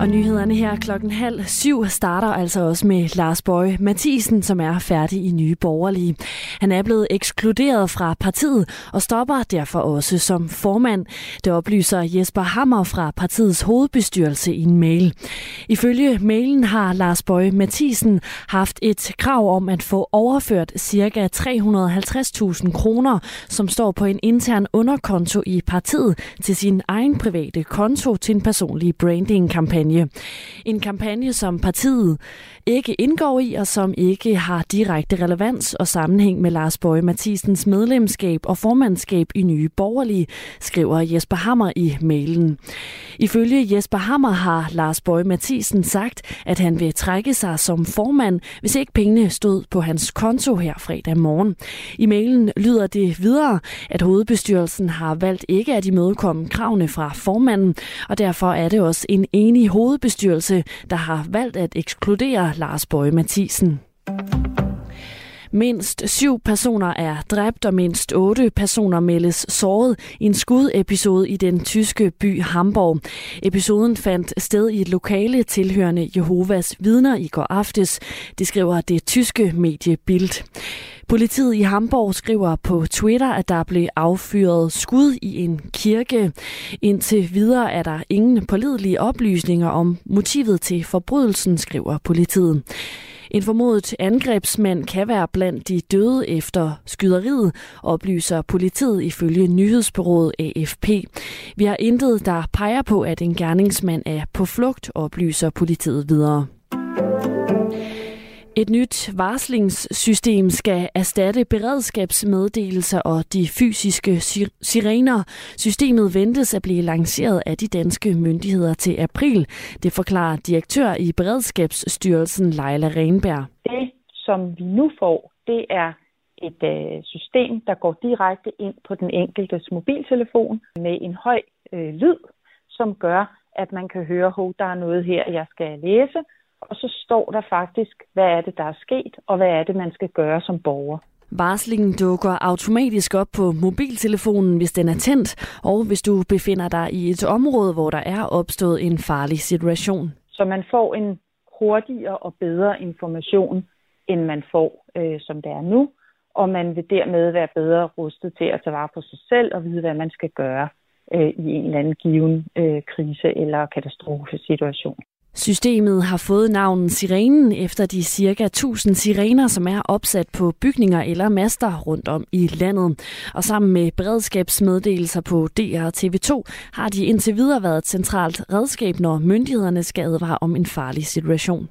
Og 0.00 0.08
nyhederne 0.08 0.54
her 0.54 0.76
klokken 0.76 1.10
halv 1.10 1.44
syv 1.44 1.86
starter 1.88 2.28
altså 2.28 2.60
også 2.60 2.86
med 2.86 3.16
Lars 3.16 3.42
Bøje 3.42 3.76
Mathisen, 3.80 4.42
som 4.42 4.60
er 4.60 4.78
færdig 4.78 5.24
i 5.24 5.30
Nye 5.30 5.56
Borgerlige. 5.56 6.16
Han 6.60 6.72
er 6.72 6.82
blevet 6.82 7.06
ekskluderet 7.10 7.90
fra 7.90 8.14
partiet 8.20 8.68
og 8.92 9.02
stopper 9.02 9.42
derfor 9.50 9.78
også 9.78 10.18
som 10.18 10.48
formand. 10.48 11.06
Det 11.44 11.52
oplyser 11.52 12.00
Jesper 12.00 12.42
Hammer 12.42 12.84
fra 12.84 13.10
partiets 13.16 13.62
hovedbestyrelse 13.62 14.54
i 14.54 14.62
en 14.62 14.76
mail. 14.76 15.14
Ifølge 15.68 16.18
mailen 16.18 16.64
har 16.64 16.92
Lars 16.92 17.22
Bøje 17.22 17.50
Mathisen 17.50 18.20
haft 18.48 18.78
et 18.82 19.12
krav 19.18 19.56
om 19.56 19.68
at 19.68 19.82
få 19.82 20.08
overført 20.12 20.72
ca. 20.78 21.28
350.000 21.36 22.72
kroner, 22.72 23.18
som 23.48 23.68
står 23.68 23.92
på 23.92 24.04
en 24.04 24.20
intern 24.22 24.66
underkonto 24.72 25.42
i 25.46 25.60
partiet, 25.66 26.18
til 26.42 26.56
sin 26.56 26.82
egen 26.88 27.18
private 27.18 27.64
konto 27.64 28.16
til 28.16 28.34
en 28.34 28.40
personlig 28.40 28.96
branding-kampagne 28.96 29.83
kampagne. 29.84 30.08
En 30.64 30.80
kampagne, 30.80 31.32
som 31.32 31.58
partiet 31.58 32.18
ikke 32.66 32.94
indgår 32.94 33.40
i, 33.40 33.54
og 33.54 33.66
som 33.66 33.94
ikke 33.96 34.36
har 34.36 34.64
direkte 34.72 35.16
relevans 35.16 35.74
og 35.74 35.88
sammenhæng 35.88 36.40
med 36.40 36.50
Lars 36.50 36.78
Bøge 36.78 37.02
Mathisens 37.02 37.66
medlemskab 37.66 38.40
og 38.44 38.58
formandskab 38.58 39.26
i 39.34 39.42
Nye 39.42 39.68
Borgerlige, 39.68 40.26
skriver 40.60 41.00
Jesper 41.00 41.36
Hammer 41.36 41.72
i 41.76 41.96
mailen. 42.00 42.58
Ifølge 43.18 43.74
Jesper 43.74 43.98
Hammer 43.98 44.30
har 44.30 44.68
Lars 44.72 45.00
Bøge 45.00 45.24
Mathisen 45.24 45.84
sagt, 45.84 46.22
at 46.46 46.58
han 46.58 46.80
vil 46.80 46.94
trække 46.94 47.34
sig 47.34 47.58
som 47.58 47.84
formand, 47.84 48.40
hvis 48.60 48.74
ikke 48.74 48.92
pengene 48.92 49.30
stod 49.30 49.62
på 49.70 49.80
hans 49.80 50.10
konto 50.10 50.56
her 50.56 50.74
fredag 50.78 51.18
morgen. 51.18 51.56
I 51.98 52.06
mailen 52.06 52.50
lyder 52.56 52.86
det 52.86 53.22
videre, 53.22 53.60
at 53.90 54.02
hovedbestyrelsen 54.02 54.88
har 54.88 55.14
valgt 55.14 55.44
ikke 55.48 55.74
at 55.74 55.86
imødekomme 55.86 56.48
kravene 56.48 56.88
fra 56.88 57.12
formanden, 57.14 57.74
og 58.08 58.18
derfor 58.18 58.52
er 58.52 58.68
det 58.68 58.80
også 58.80 59.06
en 59.08 59.26
enig 59.32 59.68
hovedbestyrelse, 59.74 60.64
der 60.90 60.96
har 60.96 61.26
valgt 61.28 61.56
at 61.56 61.72
ekskludere 61.76 62.52
Lars 62.56 62.86
Bøje 62.86 63.10
Mathisen. 63.10 63.80
Mindst 65.54 66.02
syv 66.06 66.40
personer 66.40 66.86
er 66.86 67.16
dræbt, 67.30 67.64
og 67.64 67.74
mindst 67.74 68.12
otte 68.12 68.50
personer 68.50 69.00
meldes 69.00 69.46
såret 69.48 69.98
i 70.20 70.24
en 70.24 70.34
skudepisode 70.34 71.28
i 71.28 71.36
den 71.36 71.64
tyske 71.64 72.10
by 72.10 72.42
Hamburg. 72.42 73.00
Episoden 73.42 73.96
fandt 73.96 74.34
sted 74.38 74.68
i 74.68 74.80
et 74.80 74.88
lokale 74.88 75.42
tilhørende 75.42 76.10
Jehovas 76.16 76.76
vidner 76.78 77.16
i 77.16 77.28
går 77.28 77.46
aftes. 77.50 78.00
Det 78.38 78.46
skriver 78.46 78.80
det 78.80 79.06
tyske 79.06 79.52
medie 79.54 79.96
Bild. 79.96 80.44
Politiet 81.08 81.54
i 81.54 81.60
Hamburg 81.60 82.14
skriver 82.14 82.56
på 82.56 82.86
Twitter, 82.90 83.32
at 83.32 83.48
der 83.48 83.64
blev 83.64 83.88
affyret 83.96 84.72
skud 84.72 85.18
i 85.22 85.44
en 85.44 85.60
kirke. 85.72 86.32
Indtil 86.82 87.34
videre 87.34 87.72
er 87.72 87.82
der 87.82 88.00
ingen 88.08 88.46
pålidelige 88.46 89.00
oplysninger 89.00 89.68
om 89.68 89.98
motivet 90.04 90.60
til 90.60 90.84
forbrydelsen, 90.84 91.58
skriver 91.58 91.98
politiet. 92.04 92.62
En 93.30 93.42
formodet 93.42 93.94
angrebsmand 93.98 94.84
kan 94.84 95.08
være 95.08 95.28
blandt 95.32 95.68
de 95.68 95.80
døde 95.80 96.28
efter 96.28 96.72
skyderiet, 96.86 97.54
oplyser 97.82 98.42
politiet 98.42 99.02
ifølge 99.02 99.48
nyhedsbyrået 99.48 100.32
AFP. 100.38 100.88
Vi 101.56 101.64
har 101.64 101.76
intet, 101.78 102.26
der 102.26 102.42
peger 102.52 102.82
på, 102.82 103.00
at 103.00 103.22
en 103.22 103.34
gerningsmand 103.34 104.02
er 104.06 104.24
på 104.32 104.44
flugt, 104.44 104.90
oplyser 104.94 105.50
politiet 105.50 106.08
videre. 106.08 106.46
Et 108.56 108.70
nyt 108.70 109.18
varslingssystem 109.18 110.50
skal 110.50 110.88
erstatte 110.94 111.44
beredskabsmeddelelser 111.44 113.00
og 113.00 113.18
de 113.32 113.42
fysiske 113.58 114.12
sirener. 114.70 115.18
Systemet 115.56 116.14
ventes 116.14 116.54
at 116.54 116.62
blive 116.62 116.82
lanceret 116.82 117.42
af 117.46 117.56
de 117.56 117.68
danske 117.78 118.08
myndigheder 118.26 118.74
til 118.74 118.94
april. 119.00 119.40
Det 119.82 119.92
forklarer 119.92 120.36
direktør 120.36 120.90
i 121.06 121.12
Beredskabsstyrelsen 121.16 122.50
Leila 122.50 122.88
Renberg. 122.98 123.44
Det, 123.64 123.90
som 124.14 124.58
vi 124.58 124.64
nu 124.64 124.90
får, 124.98 125.32
det 125.46 125.66
er 125.70 125.92
et 126.48 126.62
øh, 126.62 127.02
system, 127.04 127.60
der 127.60 127.74
går 127.74 127.94
direkte 128.02 128.50
ind 128.58 128.74
på 128.88 128.94
den 128.94 129.10
enkeltes 129.10 129.68
mobiltelefon 129.72 130.60
med 130.76 130.98
en 131.00 131.14
høj 131.14 131.40
øh, 131.72 131.94
lyd, 131.94 132.18
som 132.70 132.94
gør, 132.94 133.22
at 133.56 133.72
man 133.72 133.88
kan 133.88 134.04
høre, 134.04 134.26
at 134.26 134.54
der 134.58 134.64
er 134.64 134.74
noget 134.74 135.04
her, 135.04 135.22
jeg 135.30 135.46
skal 135.50 135.78
læse, 135.78 136.18
og 136.70 136.76
så 136.76 136.88
står 137.04 137.30
der 137.30 137.42
faktisk, 137.48 137.96
hvad 138.12 138.24
er 138.24 138.40
det, 138.40 138.58
der 138.58 138.64
er 138.64 138.76
sket, 138.80 139.14
og 139.26 139.36
hvad 139.36 139.48
er 139.48 139.64
det, 139.64 139.76
man 139.76 139.92
skal 139.92 140.08
gøre 140.08 140.40
som 140.40 140.58
borger. 140.58 140.98
Varslingen 141.30 141.92
dukker 142.00 142.38
automatisk 142.40 143.14
op 143.14 143.26
på 143.36 143.52
mobiltelefonen, 143.52 144.56
hvis 144.56 144.72
den 144.72 144.88
er 144.88 144.94
tændt, 144.94 145.60
og 145.64 145.86
hvis 145.88 146.02
du 146.02 146.22
befinder 146.28 146.68
dig 146.68 146.92
i 146.92 147.10
et 147.10 147.24
område, 147.24 147.72
hvor 147.74 147.90
der 147.90 148.02
er 148.16 148.22
opstået 148.38 148.86
en 148.86 148.98
farlig 148.98 149.38
situation. 149.38 150.12
Så 150.28 150.44
man 150.44 150.64
får 150.70 150.94
en 150.94 151.20
hurtigere 151.58 152.18
og 152.18 152.34
bedre 152.40 152.82
information, 152.82 153.66
end 154.08 154.24
man 154.24 154.42
får, 154.52 154.84
øh, 154.96 155.20
som 155.20 155.42
det 155.42 155.52
er 155.52 155.60
nu, 155.60 155.90
og 156.34 156.48
man 156.48 156.76
vil 156.76 156.90
dermed 156.90 157.30
være 157.30 157.48
bedre 157.54 157.84
rustet 157.98 158.32
til 158.38 158.44
at 158.44 158.60
tage 158.64 158.74
vare 158.74 158.88
på 158.94 159.00
sig 159.00 159.18
selv 159.28 159.54
og 159.54 159.64
vide, 159.64 159.80
hvad 159.80 159.94
man 159.94 160.10
skal 160.10 160.30
gøre 160.30 160.68
øh, 161.14 161.28
i 161.28 161.50
en 161.56 161.64
eller 161.64 161.78
anden 161.78 161.94
given 161.94 162.46
øh, 162.56 162.82
krise 162.82 163.28
eller 163.36 163.66
katastrofesituation. 163.66 164.98
Systemet 165.36 166.04
har 166.04 166.16
fået 166.16 166.50
navnet 166.50 166.92
Sirenen 166.92 167.52
efter 167.52 167.86
de 167.86 168.04
cirka 168.04 168.44
1000 168.44 168.94
sirener, 168.94 169.48
som 169.48 169.68
er 169.68 169.80
opsat 169.80 170.26
på 170.32 170.52
bygninger 170.60 171.02
eller 171.02 171.28
master 171.28 171.78
rundt 171.78 172.08
om 172.08 172.24
i 172.32 172.46
landet. 172.46 172.98
Og 173.34 173.44
sammen 173.44 173.72
med 173.72 173.90
beredskabsmeddelelser 173.96 175.20
på 175.20 175.48
DR 175.56 175.82
og 175.82 175.92
TV2 175.96 176.42
har 176.72 176.88
de 176.88 177.04
indtil 177.04 177.36
videre 177.36 177.62
været 177.62 177.78
et 177.78 177.86
centralt 177.86 178.42
redskab, 178.52 179.00
når 179.00 179.18
myndighederne 179.18 179.82
skal 179.82 180.04
advare 180.04 180.38
om 180.40 180.56
en 180.56 180.66
farlig 180.66 181.06
situation. 181.06 181.68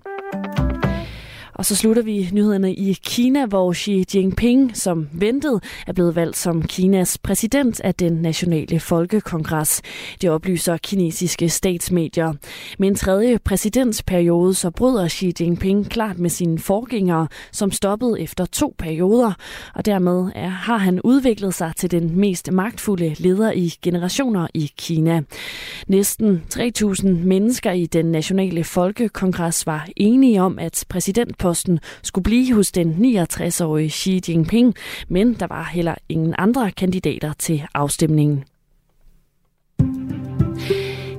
Og 1.64 1.68
så 1.68 1.76
slutter 1.76 2.04
vi 2.04 2.30
nyhederne 2.34 2.74
i 2.74 2.98
Kina, 3.04 3.46
hvor 3.46 3.74
Xi 3.74 4.06
Jinping, 4.16 4.78
som 4.78 5.08
ventet, 5.12 5.64
er 5.88 5.94
blevet 5.94 6.16
valgt 6.16 6.38
som 6.38 6.62
Kinas 6.62 7.18
præsident 7.18 7.82
af 7.82 7.96
den 7.96 8.14
nationale 8.14 8.80
folkekongres. 8.80 9.82
Det 10.22 10.30
oplyser 10.30 10.78
kinesiske 10.78 11.50
statsmedier. 11.50 12.34
Med 12.80 12.88
en 12.88 12.96
tredje 12.96 13.40
præsidentsperiode, 13.40 14.54
så 14.54 14.70
bryder 14.70 15.08
Xi 15.08 15.34
Jinping 15.40 15.90
klart 15.90 16.20
med 16.20 16.30
sine 16.30 16.60
forgængere, 16.60 17.28
som 17.52 17.72
stoppede 17.72 18.22
efter 18.22 18.46
to 18.46 18.76
perioder. 18.78 19.34
Og 19.76 19.86
dermed 19.86 20.32
er, 20.36 20.50
har 20.50 20.78
han 20.78 21.02
udviklet 21.02 21.54
sig 21.54 21.74
til 21.78 21.92
den 21.92 22.20
mest 22.20 22.52
magtfulde 22.52 23.16
leder 23.18 23.52
i 23.52 23.74
generationer 23.82 24.48
i 24.54 24.72
Kina. 24.78 25.22
Næsten 25.88 26.44
3.000 26.54 27.08
mennesker 27.08 27.72
i 27.72 27.86
den 27.86 28.06
nationale 28.06 28.64
folkekongres 28.64 29.66
var 29.66 29.88
enige 29.96 30.42
om, 30.42 30.60
at 30.60 30.86
præsident 30.90 31.38
posten 31.54 31.80
skulle 32.04 32.24
blive 32.24 32.56
hos 32.56 32.72
den 32.72 32.92
69-årige 32.92 33.90
Xi 33.90 34.22
Jinping, 34.28 34.76
men 35.08 35.34
der 35.34 35.48
var 35.48 35.64
heller 35.64 35.96
ingen 36.10 36.36
andre 36.38 36.72
kandidater 36.72 37.34
til 37.34 37.64
afstemningen. 37.74 38.44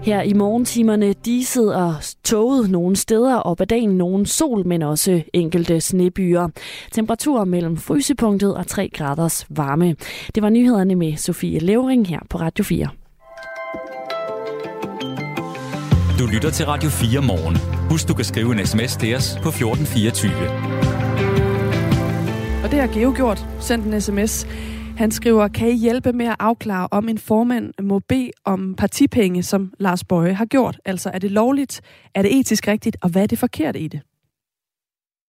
Her 0.03 0.23
i 0.23 0.33
morgentimerne 0.33 1.13
diset 1.13 1.75
og 1.75 1.95
toget 2.25 2.71
nogle 2.71 2.97
steder, 2.97 3.37
og 3.37 3.57
på 3.57 3.65
dagen 3.65 3.91
nogen 3.91 4.27
sol, 4.27 4.67
men 4.67 4.83
også 4.83 5.23
enkelte 5.33 5.81
snebyer. 5.81 6.49
Temperaturer 6.93 7.45
mellem 7.45 7.77
frysepunktet 7.77 8.57
og 8.57 8.67
3 8.67 8.91
graders 8.95 9.47
varme. 9.51 9.97
Det 10.35 10.43
var 10.43 10.51
nyhederne 10.51 10.95
med 10.95 11.17
Sofie 11.17 11.59
Levering 11.59 12.07
her 12.07 12.21
på 12.31 12.39
Radio 12.39 12.65
4. 12.65 12.89
Du 16.19 16.27
lytter 16.27 16.51
til 16.51 16.67
Radio 16.67 16.91
4 16.91 17.23
morgen. 17.23 17.57
Husk, 17.91 18.09
du 18.09 18.15
kan 18.15 18.25
skrive 18.25 18.53
en 18.53 18.67
sms 18.67 18.97
til 18.97 19.15
os 19.15 19.39
på 19.43 19.49
1424. 19.49 20.33
Og 22.65 22.71
det 22.71 22.81
har 22.81 22.91
Geo 22.95 23.13
gjort. 23.17 23.47
Sendt 23.61 23.87
en 23.87 24.01
sms. 24.01 24.47
Han 24.97 25.11
skriver, 25.11 25.49
kan 25.49 25.69
I 25.69 25.77
hjælpe 25.77 26.13
med 26.13 26.27
at 26.27 26.37
afklare, 26.39 26.89
om 26.91 27.09
en 27.09 27.19
formand 27.19 27.73
må 27.83 27.99
bede 27.99 28.31
om 28.45 28.75
partipenge, 28.75 29.43
som 29.43 29.73
Lars 29.79 30.05
Bøje 30.05 30.33
har 30.33 30.45
gjort? 30.45 30.81
Altså, 30.85 31.11
er 31.15 31.19
det 31.19 31.31
lovligt? 31.31 31.81
Er 32.15 32.23
det 32.23 32.39
etisk 32.39 32.69
rigtigt? 32.69 32.97
Og 33.03 33.09
hvad 33.09 33.23
er 33.23 33.27
det 33.27 33.39
forkerte 33.39 33.79
i 33.81 33.89
det? 33.89 34.01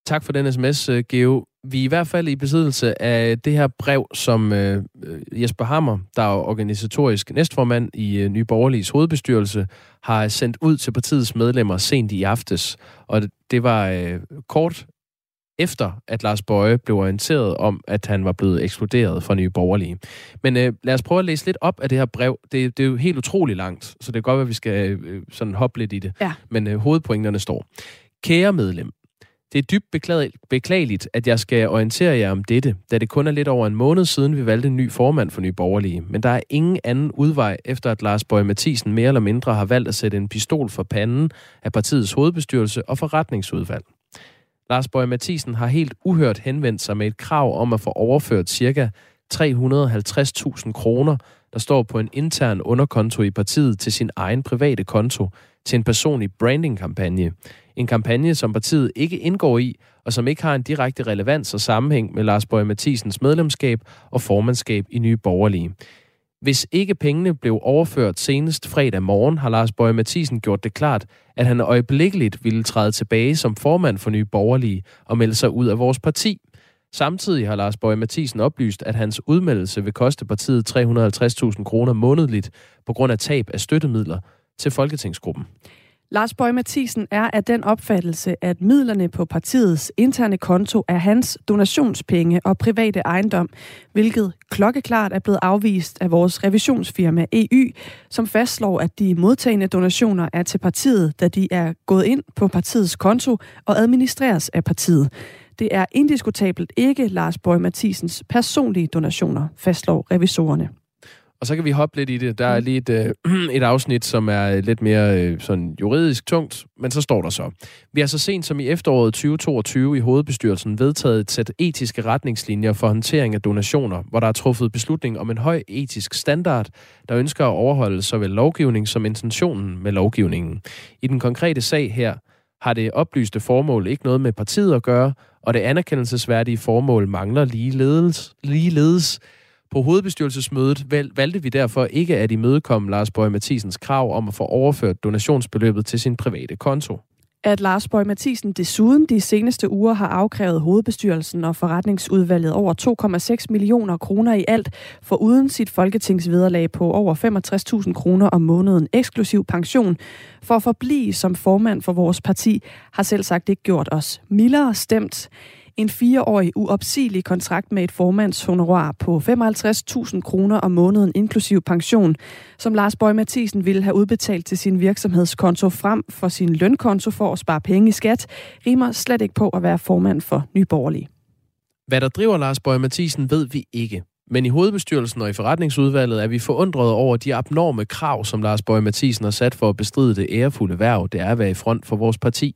Tak 0.06 0.24
for 0.24 0.32
den 0.32 0.54
sms, 0.54 0.90
øh, 0.90 1.04
Geo. 1.10 1.46
Vi 1.72 1.80
er 1.80 1.84
i 1.84 1.88
hvert 1.88 2.08
fald 2.08 2.28
i 2.28 2.36
besiddelse 2.36 3.02
af 3.02 3.40
det 3.40 3.54
her 3.54 3.68
brev, 3.80 4.08
som 4.14 4.54
øh, 4.54 4.84
Jesper 5.32 5.66
Hammer, 5.66 5.98
der 6.16 6.22
er 6.22 6.36
organisatorisk 6.36 7.32
næstformand 7.32 7.90
i 7.94 8.18
øh, 8.18 8.30
Nye 8.30 8.46
Borgerliges 8.46 8.90
hovedbestyrelse, 8.90 9.68
har 10.04 10.28
sendt 10.28 10.58
ud 10.62 10.78
til 10.78 10.92
partiets 10.92 11.36
medlemmer 11.36 11.78
sent 11.78 12.12
i 12.12 12.24
aftes. 12.24 12.78
Og 13.08 13.22
det, 13.22 13.32
det 13.52 13.64
var 13.64 13.90
øh, 13.90 14.20
kort 14.50 14.86
efter, 15.60 15.92
at 16.08 16.24
Lars 16.24 16.42
Bøje 16.42 16.78
blev 16.78 16.98
orienteret 16.98 17.58
om, 17.58 17.82
at 17.88 18.06
han 18.06 18.26
var 18.26 18.32
blevet 18.32 18.64
ekskluderet 18.64 19.24
fra 19.24 19.36
Nye 19.36 19.50
Borgerlige. 19.50 19.98
Men 20.44 20.58
øh, 20.58 20.74
lad 20.84 20.94
os 20.94 21.04
prøve 21.04 21.20
at 21.20 21.26
læse 21.26 21.46
lidt 21.46 21.58
op 21.62 21.80
af 21.80 21.90
det 21.90 21.98
her 21.98 22.06
brev. 22.06 22.40
Det, 22.52 22.78
det 22.78 22.84
er 22.84 22.88
jo 22.88 22.96
helt 22.96 23.18
utroligt 23.18 23.58
langt, 23.58 23.86
så 23.86 24.12
det 24.12 24.14
kan 24.14 24.22
godt 24.22 24.36
være, 24.36 24.42
at 24.42 24.48
vi 24.48 24.54
skal 24.54 24.92
øh, 24.92 25.24
sådan 25.32 25.54
hoppe 25.54 25.80
lidt 25.80 25.94
i 25.94 26.00
det. 26.00 26.14
Ja. 26.22 26.34
Men 26.52 26.68
øh, 26.68 26.78
hovedpointerne 26.78 27.40
står. 27.40 27.66
Kære 28.24 28.54
medlem, 28.54 28.92
det 29.56 29.62
er 29.62 29.66
dybt 29.66 29.86
beklageligt, 30.50 31.10
at 31.14 31.28
jeg 31.28 31.40
skal 31.40 31.70
orientere 31.70 32.18
jer 32.18 32.32
om 32.32 32.44
dette, 32.44 32.76
da 32.92 32.98
det 32.98 33.10
kun 33.10 33.28
er 33.28 33.32
lidt 33.32 33.48
over 33.48 33.68
en 33.68 33.76
måned 33.76 34.06
siden, 34.06 34.36
vi 34.36 34.46
valgte 34.46 34.68
en 34.68 34.76
ny 34.76 34.92
formand 34.92 35.32
for 35.32 35.42
Nye 35.42 35.52
Borgerlige. 35.52 36.02
Men 36.02 36.24
der 36.24 36.30
er 36.30 36.40
ingen 36.50 36.80
anden 36.84 37.12
udvej, 37.12 37.58
efter 37.66 37.92
at 37.92 38.02
Lars 38.02 38.24
Bøge 38.24 38.44
Mathisen 38.44 38.94
mere 38.94 39.08
eller 39.08 39.22
mindre 39.22 39.54
har 39.54 39.66
valgt 39.66 39.88
at 39.88 39.96
sætte 39.96 40.18
en 40.18 40.30
pistol 40.30 40.70
for 40.70 40.84
panden 40.84 41.32
af 41.64 41.72
partiets 41.72 42.12
hovedbestyrelse 42.12 42.90
og 42.90 42.98
forretningsudvalg. 42.98 43.84
Lars 44.70 44.88
Bøge 44.88 45.08
Mathisen 45.08 45.56
har 45.56 45.68
helt 45.68 45.94
uhørt 46.06 46.40
henvendt 46.40 46.82
sig 46.82 46.98
med 46.98 47.08
et 47.08 47.18
krav 47.18 47.62
om 47.62 47.74
at 47.74 47.82
få 47.82 47.92
overført 47.92 48.50
ca. 48.50 48.90
350.000 49.34 50.72
kroner, 50.72 51.18
der 51.54 51.60
står 51.60 51.84
på 51.84 52.00
en 52.00 52.10
intern 52.14 52.62
underkonto 52.62 53.22
i 53.22 53.32
partiet 53.32 53.80
til 53.80 53.92
sin 53.92 54.10
egen 54.16 54.44
private 54.44 54.84
konto, 54.84 55.30
til 55.66 55.78
en 55.78 55.84
personlig 55.84 56.30
brandingkampagne. 56.40 57.32
En 57.76 57.88
kampagne, 57.88 58.36
som 58.36 58.54
partiet 58.54 58.92
ikke 58.96 59.18
indgår 59.18 59.58
i, 59.58 59.76
og 60.06 60.14
som 60.14 60.28
ikke 60.28 60.44
har 60.44 60.56
en 60.56 60.64
direkte 60.64 61.04
relevans 61.04 61.54
og 61.54 61.62
sammenhæng 61.62 62.14
med 62.14 62.24
Lars 62.24 62.46
Bøge 62.46 62.66
Mathisens 62.66 63.22
medlemskab 63.22 63.80
og 64.12 64.22
formandskab 64.22 64.86
i 64.90 65.00
Nye 65.00 65.18
Borgerlige. 65.18 65.72
Hvis 66.42 66.68
ikke 66.72 66.96
pengene 66.96 67.36
blev 67.36 67.60
overført 67.62 68.20
senest 68.20 68.68
fredag 68.68 69.04
morgen, 69.04 69.38
har 69.38 69.50
Lars 69.50 69.72
Bøge 69.72 69.94
Mathisen 69.94 70.42
gjort 70.42 70.64
det 70.64 70.74
klart, 70.74 71.06
at 71.36 71.46
han 71.46 71.60
øjeblikkeligt 71.60 72.44
ville 72.44 72.64
træde 72.64 72.92
tilbage 72.92 73.36
som 73.36 73.56
formand 73.56 73.98
for 73.98 74.10
Nye 74.10 74.26
Borgerlige 74.26 74.84
og 75.06 75.18
melde 75.18 75.36
sig 75.36 75.50
ud 75.50 75.68
af 75.68 75.80
vores 75.80 76.00
parti. 76.00 76.38
Samtidig 76.94 77.48
har 77.48 77.56
Lars 77.56 77.78
Bøge 77.78 77.96
Mathisen 77.96 78.40
oplyst, 78.40 78.84
at 78.84 78.96
hans 78.96 79.22
udmeldelse 79.28 79.84
vil 79.84 79.94
koste 79.94 80.26
partiet 80.26 80.78
350.000 80.78 81.64
kroner 81.64 81.94
månedligt 81.94 82.50
på 82.86 82.94
grund 82.94 83.12
af 83.12 83.20
tab 83.20 83.50
af 83.54 83.60
støttemidler 83.60 84.20
til 84.60 84.72
Folketingsgruppen. 84.72 85.46
Lars 86.12 86.34
Bøge 86.34 86.54
Mathisen 86.54 87.08
er 87.12 87.30
af 87.34 87.44
den 87.44 87.64
opfattelse, 87.64 88.36
at 88.42 88.62
midlerne 88.62 89.10
på 89.10 89.26
partiets 89.26 89.92
interne 89.98 90.38
konto 90.38 90.84
er 90.88 90.98
hans 90.98 91.38
donationspenge 91.48 92.42
og 92.46 92.58
private 92.58 93.00
ejendom, 93.00 93.50
hvilket 93.94 94.34
klokkeklart 94.50 95.14
er 95.14 95.20
blevet 95.20 95.40
afvist 95.42 95.98
af 96.02 96.12
vores 96.12 96.44
revisionsfirma 96.44 97.26
EU, 97.34 97.70
som 98.10 98.28
fastslår, 98.28 98.80
at 98.80 99.00
de 99.00 99.16
modtagende 99.16 99.68
donationer 99.68 100.30
er 100.34 100.44
til 100.44 100.58
partiet, 100.58 101.20
da 101.20 101.28
de 101.28 101.48
er 101.52 101.74
gået 101.86 102.06
ind 102.06 102.24
på 102.36 102.48
partiets 102.48 102.96
konto 102.96 103.38
og 103.66 103.80
administreres 103.80 104.50
af 104.50 104.64
partiet. 104.64 105.14
Det 105.60 105.70
er 105.72 105.86
indiskutabelt 105.92 106.74
ikke 106.78 107.08
Lars 107.08 107.38
Bøge 107.38 107.60
Mathisens 107.60 108.24
personlige 108.30 108.88
donationer, 108.88 109.48
fastslår 109.58 110.08
revisorerne. 110.12 110.70
Og 111.42 111.48
så 111.48 111.56
kan 111.56 111.66
vi 111.66 111.72
hoppe 111.72 111.98
lidt 111.98 112.10
i 112.10 112.18
det. 112.18 112.38
Der 112.38 112.48
er 112.48 112.60
lige 112.60 112.78
et, 112.78 112.90
øh, 112.90 113.34
et 113.58 113.64
afsnit, 113.64 114.06
som 114.06 114.30
er 114.30 114.62
lidt 114.62 114.82
mere 114.82 115.22
øh, 115.22 115.40
sådan 115.40 115.76
juridisk 115.82 116.26
tungt, 116.26 116.66
men 116.80 116.92
så 116.92 117.02
står 117.02 117.22
der 117.22 117.30
så. 117.30 117.52
Vi 117.94 118.02
har 118.02 118.08
så 118.08 118.18
sent 118.18 118.46
som 118.46 118.60
i 118.60 118.68
efteråret 118.68 119.14
2022 119.14 119.98
i 119.98 120.00
hovedbestyrelsen 120.00 120.80
vedtaget 120.80 121.20
et 121.20 121.32
sæt 121.32 121.52
etiske 121.58 122.02
retningslinjer 122.02 122.74
for 122.74 122.88
håndtering 122.88 123.36
af 123.36 123.42
donationer, 123.42 124.04
hvor 124.10 124.20
der 124.20 124.28
er 124.28 124.32
truffet 124.32 124.72
beslutning 124.72 125.20
om 125.20 125.32
en 125.32 125.38
høj 125.38 125.64
etisk 125.68 126.14
standard, 126.14 126.68
der 127.10 127.18
ønsker 127.18 127.46
at 127.46 127.50
overholde 127.50 128.02
såvel 128.02 128.30
lovgivning 128.30 128.88
som 128.88 129.06
intentionen 129.06 129.84
med 129.84 129.92
lovgivningen. 129.92 130.62
I 131.02 131.08
den 131.08 131.20
konkrete 131.20 131.62
sag 131.62 131.94
her 131.94 132.16
har 132.62 132.74
det 132.74 132.92
oplyste 132.92 133.40
formål 133.40 133.88
ikke 133.88 134.06
noget 134.06 134.22
med 134.22 134.34
partiet 134.34 134.74
at 134.74 134.84
gøre, 134.84 135.14
og 135.42 135.54
det 135.54 135.60
anerkendelsesværdige 135.60 136.58
formål 136.58 137.08
mangler 137.08 137.46
ligeledes, 137.46 138.36
ligeledes 138.44 139.20
på 139.76 139.82
hovedbestyrelsesmødet 139.82 140.86
valgte 141.16 141.44
vi 141.44 141.50
derfor 141.50 141.86
ikke 141.86 142.18
at 142.18 142.32
imødekomme 142.32 142.92
Lars 142.92 143.12
Bøge 143.12 143.30
Mathisens 143.30 143.78
krav 143.78 144.16
om 144.16 144.28
at 144.28 144.34
få 144.34 144.44
overført 144.44 145.04
donationsbeløbet 145.04 145.86
til 145.86 146.00
sin 146.00 146.18
private 146.18 146.56
konto. 146.56 147.00
At 147.44 147.60
Lars 147.60 147.88
Bøge 147.88 148.06
Mathisen 148.06 148.52
desuden 148.52 149.06
de 149.06 149.22
seneste 149.22 149.72
uger 149.72 149.94
har 149.94 150.08
afkrævet 150.08 150.62
hovedbestyrelsen 150.62 151.44
og 151.44 151.56
forretningsudvalget 151.56 152.54
over 152.54 152.74
2,6 153.40 153.46
millioner 153.50 153.98
kroner 153.98 154.34
i 154.34 154.46
alt, 154.48 154.70
for 155.02 155.16
uden 155.16 155.50
sit 155.50 155.70
folketingsvederlag 155.70 156.72
på 156.72 156.92
over 156.92 157.16
65.000 157.86 157.94
kroner 157.94 158.28
om 158.28 158.42
måneden 158.42 158.88
eksklusiv 158.94 159.46
pension, 159.46 159.98
for 160.44 160.56
at 160.56 160.64
forblive 160.64 161.14
som 161.14 161.36
formand 161.36 161.82
for 161.82 161.94
vores 161.94 162.22
parti, 162.22 162.64
har 162.92 163.04
selv 163.04 163.24
sagt 163.24 163.50
ikke 163.50 163.64
gjort 163.64 163.90
os 163.92 164.22
mildere 164.30 164.74
stemt 164.74 165.30
en 165.78 165.90
fireårig 165.90 166.52
uopsigelig 166.56 167.24
kontrakt 167.24 167.72
med 167.72 167.84
et 167.84 167.92
formandshonorar 167.92 168.92
på 168.92 169.18
55.000 169.18 170.22
kroner 170.22 170.58
om 170.58 170.72
måneden 170.72 171.12
inklusiv 171.16 171.62
pension, 171.62 172.16
som 172.58 172.74
Lars 172.74 172.96
Bøge 172.96 173.14
Mathisen 173.14 173.66
ville 173.66 173.82
have 173.82 173.96
udbetalt 173.96 174.46
til 174.46 174.58
sin 174.58 174.80
virksomhedskonto 174.80 175.70
frem 175.70 176.04
for 176.10 176.28
sin 176.28 176.56
lønkonto 176.56 177.12
for 177.12 177.34
at 177.34 177.40
spare 177.40 177.62
penge 177.62 177.90
i 177.90 177.92
skat, 177.92 178.28
rimer 178.68 178.92
slet 178.92 179.22
ikke 179.22 179.34
på 179.34 179.50
at 179.50 179.64
være 179.64 179.80
formand 179.80 180.22
for 180.22 180.46
Nyborgerlige. 180.56 181.08
Hvad 181.88 182.02
der 182.02 182.10
driver 182.10 182.38
Lars 182.38 182.60
Bøge 182.60 182.80
Mathisen, 182.80 183.32
ved 183.32 183.48
vi 183.48 183.66
ikke. 183.74 184.04
Men 184.32 184.46
i 184.46 184.50
hovedbestyrelsen 184.50 185.22
og 185.22 185.30
i 185.30 185.34
forretningsudvalget 185.34 186.24
er 186.24 186.28
vi 186.28 186.40
forundrede 186.40 186.94
over 186.94 187.18
de 187.18 187.36
abnorme 187.36 187.86
krav, 187.86 188.26
som 188.26 188.42
Lars 188.42 188.62
Bøge 188.62 188.82
Mathisen 188.82 189.24
har 189.24 189.32
sat 189.32 189.56
for 189.56 189.70
at 189.70 189.78
bestride 189.78 190.16
det 190.16 190.28
ærefulde 190.30 190.80
værv, 190.80 191.08
det 191.12 191.22
er 191.22 191.30
at 191.30 191.40
være 191.40 191.50
i 191.50 191.54
front 191.54 191.86
for 191.86 191.96
vores 191.96 192.18
parti. 192.18 192.56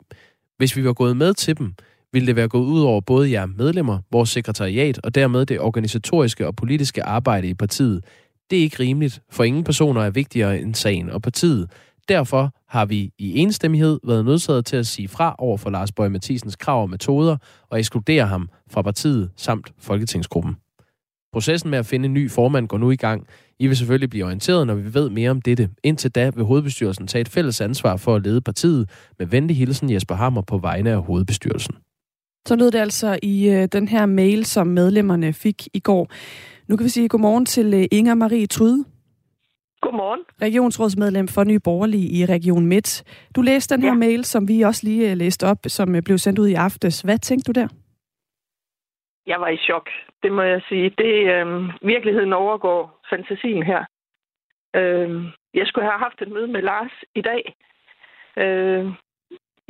Hvis 0.58 0.78
vi 0.78 0.86
var 0.86 0.94
gået 0.94 1.18
med 1.18 1.34
til 1.34 1.58
dem, 1.58 1.74
ville 2.14 2.28
det 2.28 2.36
være 2.36 2.48
gået 2.48 2.66
ud 2.66 2.82
over 2.82 3.02
både 3.02 3.32
jer 3.32 3.46
medlemmer, 3.46 4.00
vores 4.12 4.30
sekretariat 4.30 5.00
og 5.04 5.16
dermed 5.16 5.46
det 5.46 5.60
organisatoriske 5.60 6.48
og 6.48 6.56
politiske 6.56 7.04
arbejde 7.04 7.48
i 7.48 7.54
partiet. 7.54 8.06
Det 8.50 8.60
er 8.60 8.64
ikke 8.64 8.80
rimeligt, 8.80 9.22
for 9.32 9.44
ingen 9.44 9.64
personer 9.64 10.02
er 10.02 10.10
vigtigere 10.10 10.60
end 10.60 10.76
sagen 10.76 11.10
og 11.10 11.22
partiet. 11.22 11.72
Derfor 12.10 12.56
har 12.68 12.86
vi 12.86 13.12
i 13.18 13.38
enstemmighed 13.38 14.00
været 14.04 14.26
nødsaget 14.26 14.66
til 14.66 14.78
at 14.78 14.88
sige 14.88 15.08
fra 15.08 15.36
over 15.38 15.58
for 15.58 15.70
Lars 15.70 15.92
Bøge 15.92 16.10
Mathisens 16.10 16.56
krav 16.56 16.82
og 16.82 16.90
metoder 16.90 17.38
og 17.70 17.80
ekskludere 17.80 18.28
ham 18.28 18.50
fra 18.72 18.82
partiet 18.82 19.30
samt 19.36 19.74
Folketingsgruppen. 19.80 20.56
Processen 21.34 21.70
med 21.70 21.80
at 21.80 21.86
finde 21.86 22.06
en 22.06 22.14
ny 22.14 22.32
formand 22.32 22.68
går 22.68 22.78
nu 22.78 22.92
i 22.92 22.96
gang. 22.96 23.28
I 23.60 23.68
vil 23.68 23.78
selvfølgelig 23.78 24.10
blive 24.10 24.26
orienteret, 24.26 24.68
når 24.68 24.76
vi 24.76 24.94
ved 24.94 25.10
mere 25.10 25.32
om 25.32 25.42
dette. 25.42 25.70
Indtil 25.84 26.12
da 26.12 26.30
vil 26.30 26.44
hovedbestyrelsen 26.44 27.08
tage 27.08 27.22
et 27.22 27.30
fælles 27.30 27.62
ansvar 27.62 27.98
for 27.98 28.16
at 28.16 28.24
lede 28.24 28.42
partiet 28.42 28.90
med 29.20 29.28
venlig 29.28 29.58
hilsen 29.58 29.94
Jesper 29.94 30.16
Hammer 30.16 30.42
på 30.42 30.58
vegne 30.58 30.92
af 30.92 31.04
hovedbestyrelsen. 31.04 31.76
Så 32.46 32.56
lød 32.56 32.72
det 32.72 32.80
altså 32.80 33.20
i 33.24 33.50
øh, 33.50 33.68
den 33.72 33.88
her 33.88 34.06
mail, 34.06 34.46
som 34.46 34.68
medlemmerne 34.68 35.34
fik 35.34 35.68
i 35.74 35.80
går. 35.80 36.08
Nu 36.68 36.78
kan 36.78 36.84
vi 36.84 36.90
sige 36.90 37.10
godmorgen 37.10 37.46
til 37.46 37.74
øh, 37.74 37.86
Inger 37.92 38.16
Marie 38.16 38.48
Tryde. 38.48 38.86
Godmorgen. 39.82 40.24
Regionsrådsmedlem 40.42 41.28
for 41.28 41.44
Nye 41.44 41.60
Borgerlige 41.60 42.10
i 42.20 42.26
Region 42.26 42.66
Midt. 42.66 43.04
Du 43.36 43.42
læste 43.42 43.76
den 43.76 43.84
her 43.84 43.94
ja. 43.94 44.04
mail, 44.06 44.26
som 44.26 44.48
vi 44.48 44.62
også 44.62 44.82
lige 44.88 45.12
øh, 45.12 45.18
læste 45.18 45.44
op, 45.48 45.58
som 45.68 45.96
øh, 45.96 46.02
blev 46.02 46.18
sendt 46.18 46.40
ud 46.40 46.48
i 46.48 46.54
aftes. 46.54 47.02
Hvad 47.02 47.18
tænkte 47.18 47.54
du 47.54 47.60
der? 47.60 47.68
Jeg 49.28 49.42
var 49.42 49.48
i 49.48 49.58
chok, 49.58 49.90
det 50.24 50.32
må 50.32 50.42
jeg 50.42 50.62
sige. 50.70 50.90
Det 50.90 51.14
øh, 51.36 51.48
Virkeligheden 51.82 52.34
overgår 52.34 53.00
fantasien 53.10 53.64
her. 53.64 53.82
Øh, 54.76 55.10
jeg 55.54 55.66
skulle 55.68 55.86
have 55.90 56.00
haft 56.00 56.22
et 56.22 56.32
møde 56.32 56.48
med 56.48 56.62
Lars 56.62 56.96
i 57.16 57.22
dag. 57.22 57.56
Øh, 58.44 58.86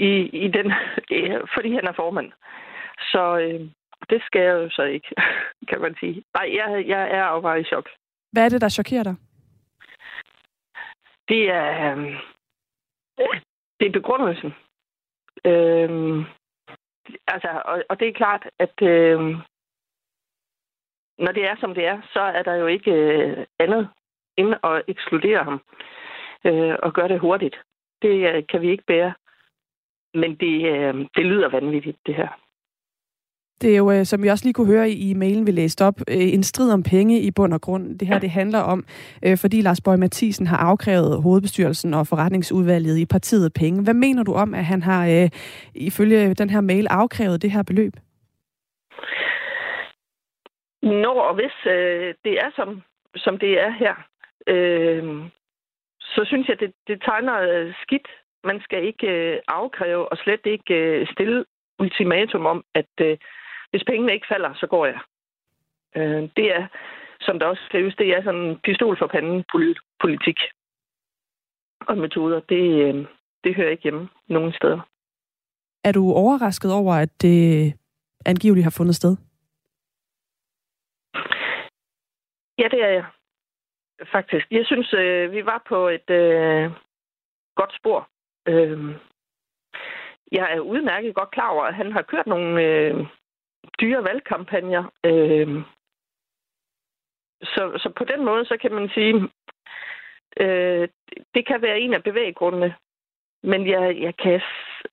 i, 0.08 0.12
i 0.46 0.48
den, 0.48 0.68
fordi 1.54 1.70
han 1.74 1.88
er 1.88 1.94
formand. 2.02 2.32
Så 3.12 3.38
øh, 3.38 3.62
det 4.10 4.22
skal 4.26 4.42
jeg 4.42 4.54
jo 4.54 4.70
så 4.70 4.84
ikke, 4.84 5.10
kan 5.70 5.82
man 5.82 5.96
sige. 6.00 6.24
Nej, 6.34 6.48
jeg, 6.56 6.88
jeg 6.88 7.04
er 7.12 7.32
jo 7.34 7.42
bare 7.42 7.62
i 7.62 7.64
chok. 7.64 7.90
Hvad 8.32 8.46
er 8.46 8.50
det, 8.50 8.62
der 8.62 8.70
chokerer 8.70 9.04
dig? 9.04 9.16
Det 11.28 11.50
er, 11.50 11.96
øh, 13.20 13.42
det 13.80 13.88
er 13.88 13.92
begrundelsen. 13.92 14.54
Øh, 15.46 16.26
altså, 17.28 17.62
og, 17.66 17.84
og 17.90 18.00
det 18.00 18.08
er 18.08 18.14
klart, 18.14 18.50
at 18.60 18.82
øh, 18.82 19.20
når 21.18 21.32
det 21.32 21.44
er, 21.50 21.56
som 21.60 21.74
det 21.74 21.86
er, 21.86 22.02
så 22.14 22.20
er 22.20 22.44
der 22.44 22.56
jo 22.56 22.68
ikke 22.68 22.92
øh, 22.92 23.46
andet 23.60 23.90
end 24.38 24.54
at 24.64 24.84
ekskludere 24.88 25.44
ham 25.44 25.62
øh, 26.46 26.76
og 26.84 26.94
gøre 26.94 27.08
det 27.08 27.20
hurtigt. 27.20 27.56
Det 28.02 28.36
øh, 28.36 28.44
kan 28.50 28.62
vi 28.62 28.72
ikke 28.72 28.84
bære. 28.88 29.14
Men 30.14 30.36
det, 30.36 30.66
øh, 30.74 30.94
det 31.16 31.26
lyder 31.26 31.50
vanvittigt, 31.50 31.98
det 32.06 32.16
her. 32.16 32.28
Det 33.62 33.74
er 33.74 33.78
jo, 33.78 33.92
øh, 33.92 34.06
som 34.06 34.24
vi 34.24 34.28
også 34.28 34.46
lige 34.46 34.54
kunne 34.54 34.74
høre 34.74 34.90
i 34.90 35.14
mailen, 35.14 35.48
vi 35.48 35.52
læste 35.52 35.86
op, 35.86 36.00
øh, 36.08 36.34
en 36.34 36.44
strid 36.44 36.72
om 36.74 36.84
penge 36.84 37.20
i 37.20 37.32
bund 37.32 37.54
og 37.54 37.62
grund. 37.62 38.00
Det 38.00 38.08
her 38.08 38.20
det 38.20 38.30
handler 38.30 38.60
om, 38.60 38.84
fordi 39.42 39.62
Lars 39.62 39.82
Bøge 39.82 39.98
Mathisen 39.98 40.48
har 40.48 40.58
afkrævet 40.58 41.22
hovedbestyrelsen 41.22 41.94
og 41.94 42.08
forretningsudvalget 42.08 42.98
i 42.98 43.06
partiet 43.06 43.54
penge. 43.54 43.84
Hvad 43.84 43.94
mener 43.94 44.24
du 44.24 44.34
om, 44.34 44.54
at 44.54 44.66
han 44.66 44.82
har 44.82 45.30
ifølge 45.76 46.34
den 46.34 46.50
her 46.50 46.62
mail 46.62 46.88
afkrævet 46.90 47.42
det 47.42 47.52
her 47.52 47.64
beløb? 47.64 47.94
Når 50.82 51.22
og 51.22 51.36
hvis 51.36 51.58
øh, 51.66 52.14
det 52.24 52.34
er, 52.44 52.50
som, 52.56 52.82
som 53.16 53.38
det 53.38 53.60
er 53.60 53.72
her, 53.72 53.96
øh, 54.48 55.04
så 56.00 56.22
synes 56.26 56.48
jeg, 56.48 56.60
det, 56.60 56.74
det 56.88 57.02
tegner 57.02 57.42
øh, 57.42 57.74
skidt. 57.82 58.08
Man 58.44 58.62
skal 58.62 58.84
ikke 58.84 59.08
øh, 59.08 59.40
afkræve 59.48 60.12
og 60.12 60.18
slet 60.18 60.46
ikke 60.46 60.74
øh, 60.74 61.08
stille 61.12 61.46
ultimatum 61.80 62.46
om, 62.46 62.64
at 62.76 62.92
øh, 63.02 63.18
hvis 63.70 63.84
pengene 63.88 64.14
ikke 64.14 64.28
falder, 64.30 64.54
så 64.54 64.68
går 64.68 64.86
jeg. 64.86 65.00
Øh, 65.96 66.30
det 66.38 66.56
er, 66.56 66.68
som 67.22 67.40
der 67.40 67.46
også 67.46 67.64
skrives, 67.66 67.96
det 67.96 68.08
er 68.10 68.24
sådan 68.24 68.40
en 68.40 68.60
pistol 68.60 68.98
for 68.98 69.08
panden 69.08 69.44
politik 70.02 70.40
og 71.88 71.98
metoder. 71.98 72.40
Det, 72.40 72.64
øh, 72.86 73.06
det 73.44 73.56
hører 73.56 73.70
ikke 73.70 73.84
hjemme 73.84 74.10
nogen 74.28 74.54
steder. 74.54 74.80
Er 75.84 75.92
du 75.92 76.14
overrasket 76.14 76.74
over, 76.74 76.94
at 76.94 77.22
det 77.22 77.74
angiveligt 78.26 78.64
har 78.64 78.76
fundet 78.78 78.96
sted? 78.96 79.18
Ja, 82.58 82.68
det 82.72 82.82
er 82.84 82.90
jeg. 82.90 83.06
Faktisk. 84.12 84.46
Jeg 84.52 84.66
synes, 84.66 84.94
øh, 84.94 85.32
vi 85.32 85.46
var 85.46 85.64
på 85.68 85.88
et 85.88 86.10
øh, 86.10 86.72
godt 87.56 87.76
spor. 87.80 88.10
Øh, 88.50 88.96
jeg 90.32 90.56
er 90.56 90.60
udmærket 90.60 91.16
godt 91.16 91.32
klar 91.32 91.50
over, 91.50 91.64
at 91.64 91.76
han 91.76 91.92
har 91.92 92.02
kørt 92.02 92.28
nogle 92.28 92.64
øh, 92.64 93.06
dyre 93.82 94.04
valgkampagner. 94.04 94.84
Øh, 95.06 95.64
så, 97.44 97.64
så 97.84 97.92
på 97.98 98.04
den 98.04 98.26
måde, 98.26 98.46
så 98.46 98.58
kan 98.62 98.72
man 98.72 98.90
sige, 98.90 99.14
øh, 100.40 100.88
det 101.36 101.48
kan 101.48 101.62
være 101.62 101.80
en 101.80 101.94
af 101.94 102.04
bevæggrundene. 102.04 102.76
Men 103.44 103.68
jeg, 103.68 103.98
jeg, 104.02 104.14
kan, 104.24 104.42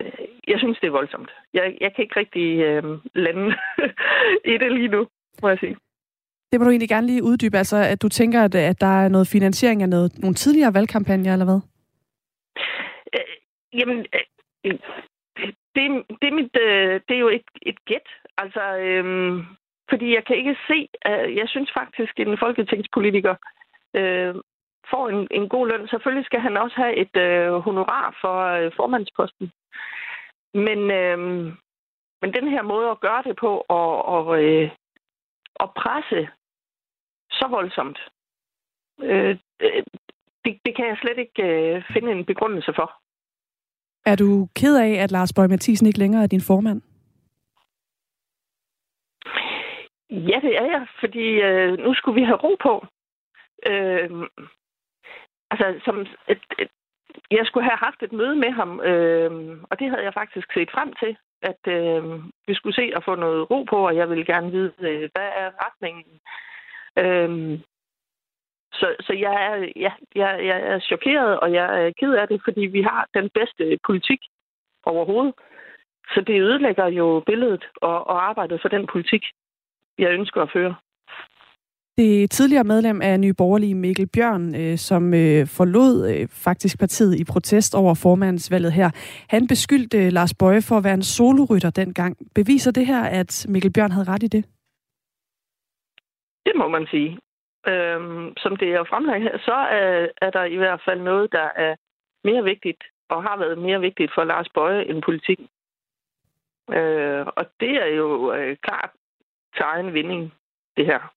øh, 0.00 0.26
jeg 0.48 0.58
synes, 0.58 0.78
det 0.78 0.86
er 0.86 0.98
voldsomt. 0.98 1.30
Jeg, 1.54 1.78
jeg 1.80 1.94
kan 1.94 2.02
ikke 2.02 2.20
rigtig 2.20 2.58
øh, 2.58 2.84
lande 3.14 3.46
i 4.52 4.58
det 4.58 4.72
lige 4.72 4.88
nu, 4.88 5.06
må 5.42 5.48
jeg 5.48 5.58
sige. 5.58 5.76
Det 6.52 6.60
må 6.60 6.64
du 6.64 6.70
egentlig 6.70 6.88
gerne 6.88 7.06
lige 7.06 7.22
uddybe. 7.22 7.56
Altså, 7.56 7.76
at 7.76 8.02
du 8.02 8.08
tænker, 8.08 8.44
at, 8.44 8.54
at 8.54 8.80
der 8.80 9.02
er 9.04 9.08
noget 9.08 9.28
finansiering 9.28 9.82
af 9.82 9.88
noget, 9.88 10.18
nogle 10.18 10.34
tidligere 10.34 10.74
valgkampagner, 10.74 11.32
eller 11.32 11.44
hvad? 11.44 11.60
Jamen, 13.78 14.06
øh, 14.14 14.78
det, 15.74 16.04
det, 16.20 16.28
er 16.28 16.34
mit, 16.34 16.56
øh, 16.60 17.00
det 17.08 17.14
er 17.14 17.18
jo 17.18 17.28
et, 17.28 17.48
et 17.62 17.84
gæt. 17.84 18.08
Altså, 18.38 18.76
øhm, 18.76 19.44
fordi 19.90 20.14
jeg 20.14 20.24
kan 20.24 20.36
ikke 20.36 20.56
se, 20.68 20.88
at 21.02 21.36
jeg 21.36 21.48
synes 21.48 21.70
faktisk, 21.78 22.20
at 22.20 22.28
en 22.28 22.38
folketingspolitiker 22.38 23.34
øh, 23.94 24.34
får 24.90 25.08
en, 25.08 25.28
en 25.30 25.48
god 25.48 25.68
løn. 25.68 25.88
Selvfølgelig 25.88 26.26
skal 26.26 26.40
han 26.40 26.56
også 26.56 26.76
have 26.76 26.94
et 26.96 27.16
øh, 27.16 27.52
honorar 27.52 28.18
for 28.20 28.36
øh, 28.58 28.72
formandsposten. 28.76 29.52
Men, 30.54 30.90
øh, 30.90 31.18
men 32.22 32.34
den 32.34 32.48
her 32.48 32.62
måde 32.62 32.90
at 32.90 33.00
gøre 33.00 33.22
det 33.22 33.36
på 33.36 33.64
og, 33.68 34.04
og, 34.04 34.44
øh, 34.44 34.70
og 35.54 35.74
presse 35.74 36.28
så 37.30 37.46
voldsomt, 37.50 37.98
øh, 39.02 39.38
det, 40.44 40.60
det 40.64 40.76
kan 40.76 40.86
jeg 40.86 40.98
slet 41.00 41.18
ikke 41.18 41.42
øh, 41.42 41.82
finde 41.92 42.12
en 42.12 42.24
begrundelse 42.24 42.72
for. 42.76 43.05
Er 44.06 44.16
du 44.16 44.48
ked 44.56 44.76
af, 44.76 45.02
at 45.02 45.10
Lars 45.10 45.32
Bøge 45.32 45.48
Mathisen 45.48 45.86
ikke 45.86 45.98
længere 45.98 46.22
er 46.22 46.26
din 46.26 46.40
formand? 46.40 46.82
Ja, 50.10 50.38
det 50.46 50.56
er 50.56 50.66
jeg, 50.74 50.86
fordi 51.00 51.26
øh, 51.48 51.78
nu 51.78 51.94
skulle 51.94 52.20
vi 52.20 52.26
have 52.26 52.36
ro 52.44 52.56
på. 52.62 52.86
Øh, 53.70 54.10
altså, 55.50 55.80
som 55.84 56.00
et, 56.00 56.42
et, 56.58 56.68
jeg 57.30 57.46
skulle 57.46 57.64
have 57.64 57.78
haft 57.86 58.02
et 58.02 58.12
møde 58.12 58.36
med 58.36 58.50
ham, 58.50 58.80
øh, 58.80 59.58
og 59.70 59.78
det 59.78 59.90
havde 59.90 60.04
jeg 60.04 60.14
faktisk 60.14 60.52
set 60.54 60.70
frem 60.70 60.92
til, 60.92 61.16
at 61.42 61.62
øh, 61.76 62.04
vi 62.46 62.54
skulle 62.54 62.74
se 62.74 62.92
at 62.96 63.04
få 63.04 63.14
noget 63.14 63.50
ro 63.50 63.62
på, 63.62 63.86
og 63.86 63.96
jeg 63.96 64.08
ville 64.08 64.24
gerne 64.24 64.50
vide, 64.50 64.72
øh, 64.78 65.08
hvad 65.14 65.28
er 65.42 65.50
retningen. 65.64 66.20
Øh, 67.02 67.60
så, 68.80 68.86
så 69.06 69.12
jeg, 69.12 69.34
er, 69.48 69.56
ja, 69.84 69.92
jeg, 70.14 70.30
jeg 70.50 70.58
er 70.72 70.78
chokeret, 70.80 71.40
og 71.40 71.52
jeg 71.52 71.66
er 71.80 71.92
ked 72.00 72.12
af 72.12 72.28
det, 72.28 72.40
fordi 72.44 72.60
vi 72.60 72.82
har 72.82 73.08
den 73.14 73.30
bedste 73.34 73.78
politik 73.86 74.20
overhovedet. 74.84 75.34
Så 76.14 76.20
det 76.26 76.42
ødelægger 76.42 76.86
jo 76.86 77.22
billedet 77.26 77.64
og, 77.82 78.06
og 78.06 78.28
arbejdet 78.28 78.58
for 78.62 78.68
den 78.68 78.86
politik, 78.92 79.22
jeg 79.98 80.10
ønsker 80.10 80.42
at 80.42 80.50
føre. 80.52 80.74
Det 81.96 82.30
tidligere 82.30 82.64
medlem 82.64 83.02
af 83.02 83.20
Nye 83.20 83.34
Borgerlige, 83.34 83.74
Mikkel 83.74 84.08
Bjørn, 84.08 84.54
øh, 84.54 84.78
som 84.78 85.14
øh, 85.14 85.46
forlod 85.46 86.10
øh, 86.10 86.28
faktisk 86.28 86.78
partiet 86.78 87.20
i 87.20 87.24
protest 87.24 87.74
over 87.74 87.94
formandsvalget 87.94 88.72
her, 88.72 88.90
han 89.28 89.46
beskyldte 89.46 89.98
øh, 89.98 90.12
Lars 90.12 90.34
Bøje 90.34 90.62
for 90.62 90.76
at 90.76 90.84
være 90.84 90.94
en 90.94 91.02
solorytter 91.02 91.70
dengang. 91.70 92.16
Beviser 92.34 92.70
det 92.70 92.86
her, 92.86 93.02
at 93.04 93.46
Mikkel 93.48 93.72
Bjørn 93.72 93.90
havde 93.90 94.08
ret 94.08 94.22
i 94.22 94.26
det? 94.26 94.44
Det 96.46 96.52
må 96.56 96.68
man 96.68 96.86
sige. 96.90 97.18
Øhm, 97.68 98.36
som 98.36 98.56
det 98.56 98.68
er 98.74 98.84
fremlagt 98.84 99.22
her, 99.22 99.38
så 99.38 99.54
er, 99.54 100.08
er 100.22 100.30
der 100.30 100.44
i 100.44 100.56
hvert 100.56 100.82
fald 100.84 101.00
noget, 101.00 101.32
der 101.32 101.48
er 101.56 101.76
mere 102.24 102.44
vigtigt, 102.44 102.84
og 103.08 103.22
har 103.22 103.36
været 103.36 103.58
mere 103.58 103.80
vigtigt 103.80 104.12
for 104.14 104.24
Lars 104.24 104.48
Bøje 104.54 104.84
end 104.84 105.02
politik. 105.02 105.40
Øh, 106.70 107.26
og 107.26 107.44
det 107.60 107.70
er 107.70 107.86
jo 107.86 108.32
øh, 108.32 108.56
klart 108.56 108.90
til 109.54 109.62
egen 109.62 109.94
vinding, 109.94 110.34
det 110.76 110.86
her. 110.86 111.12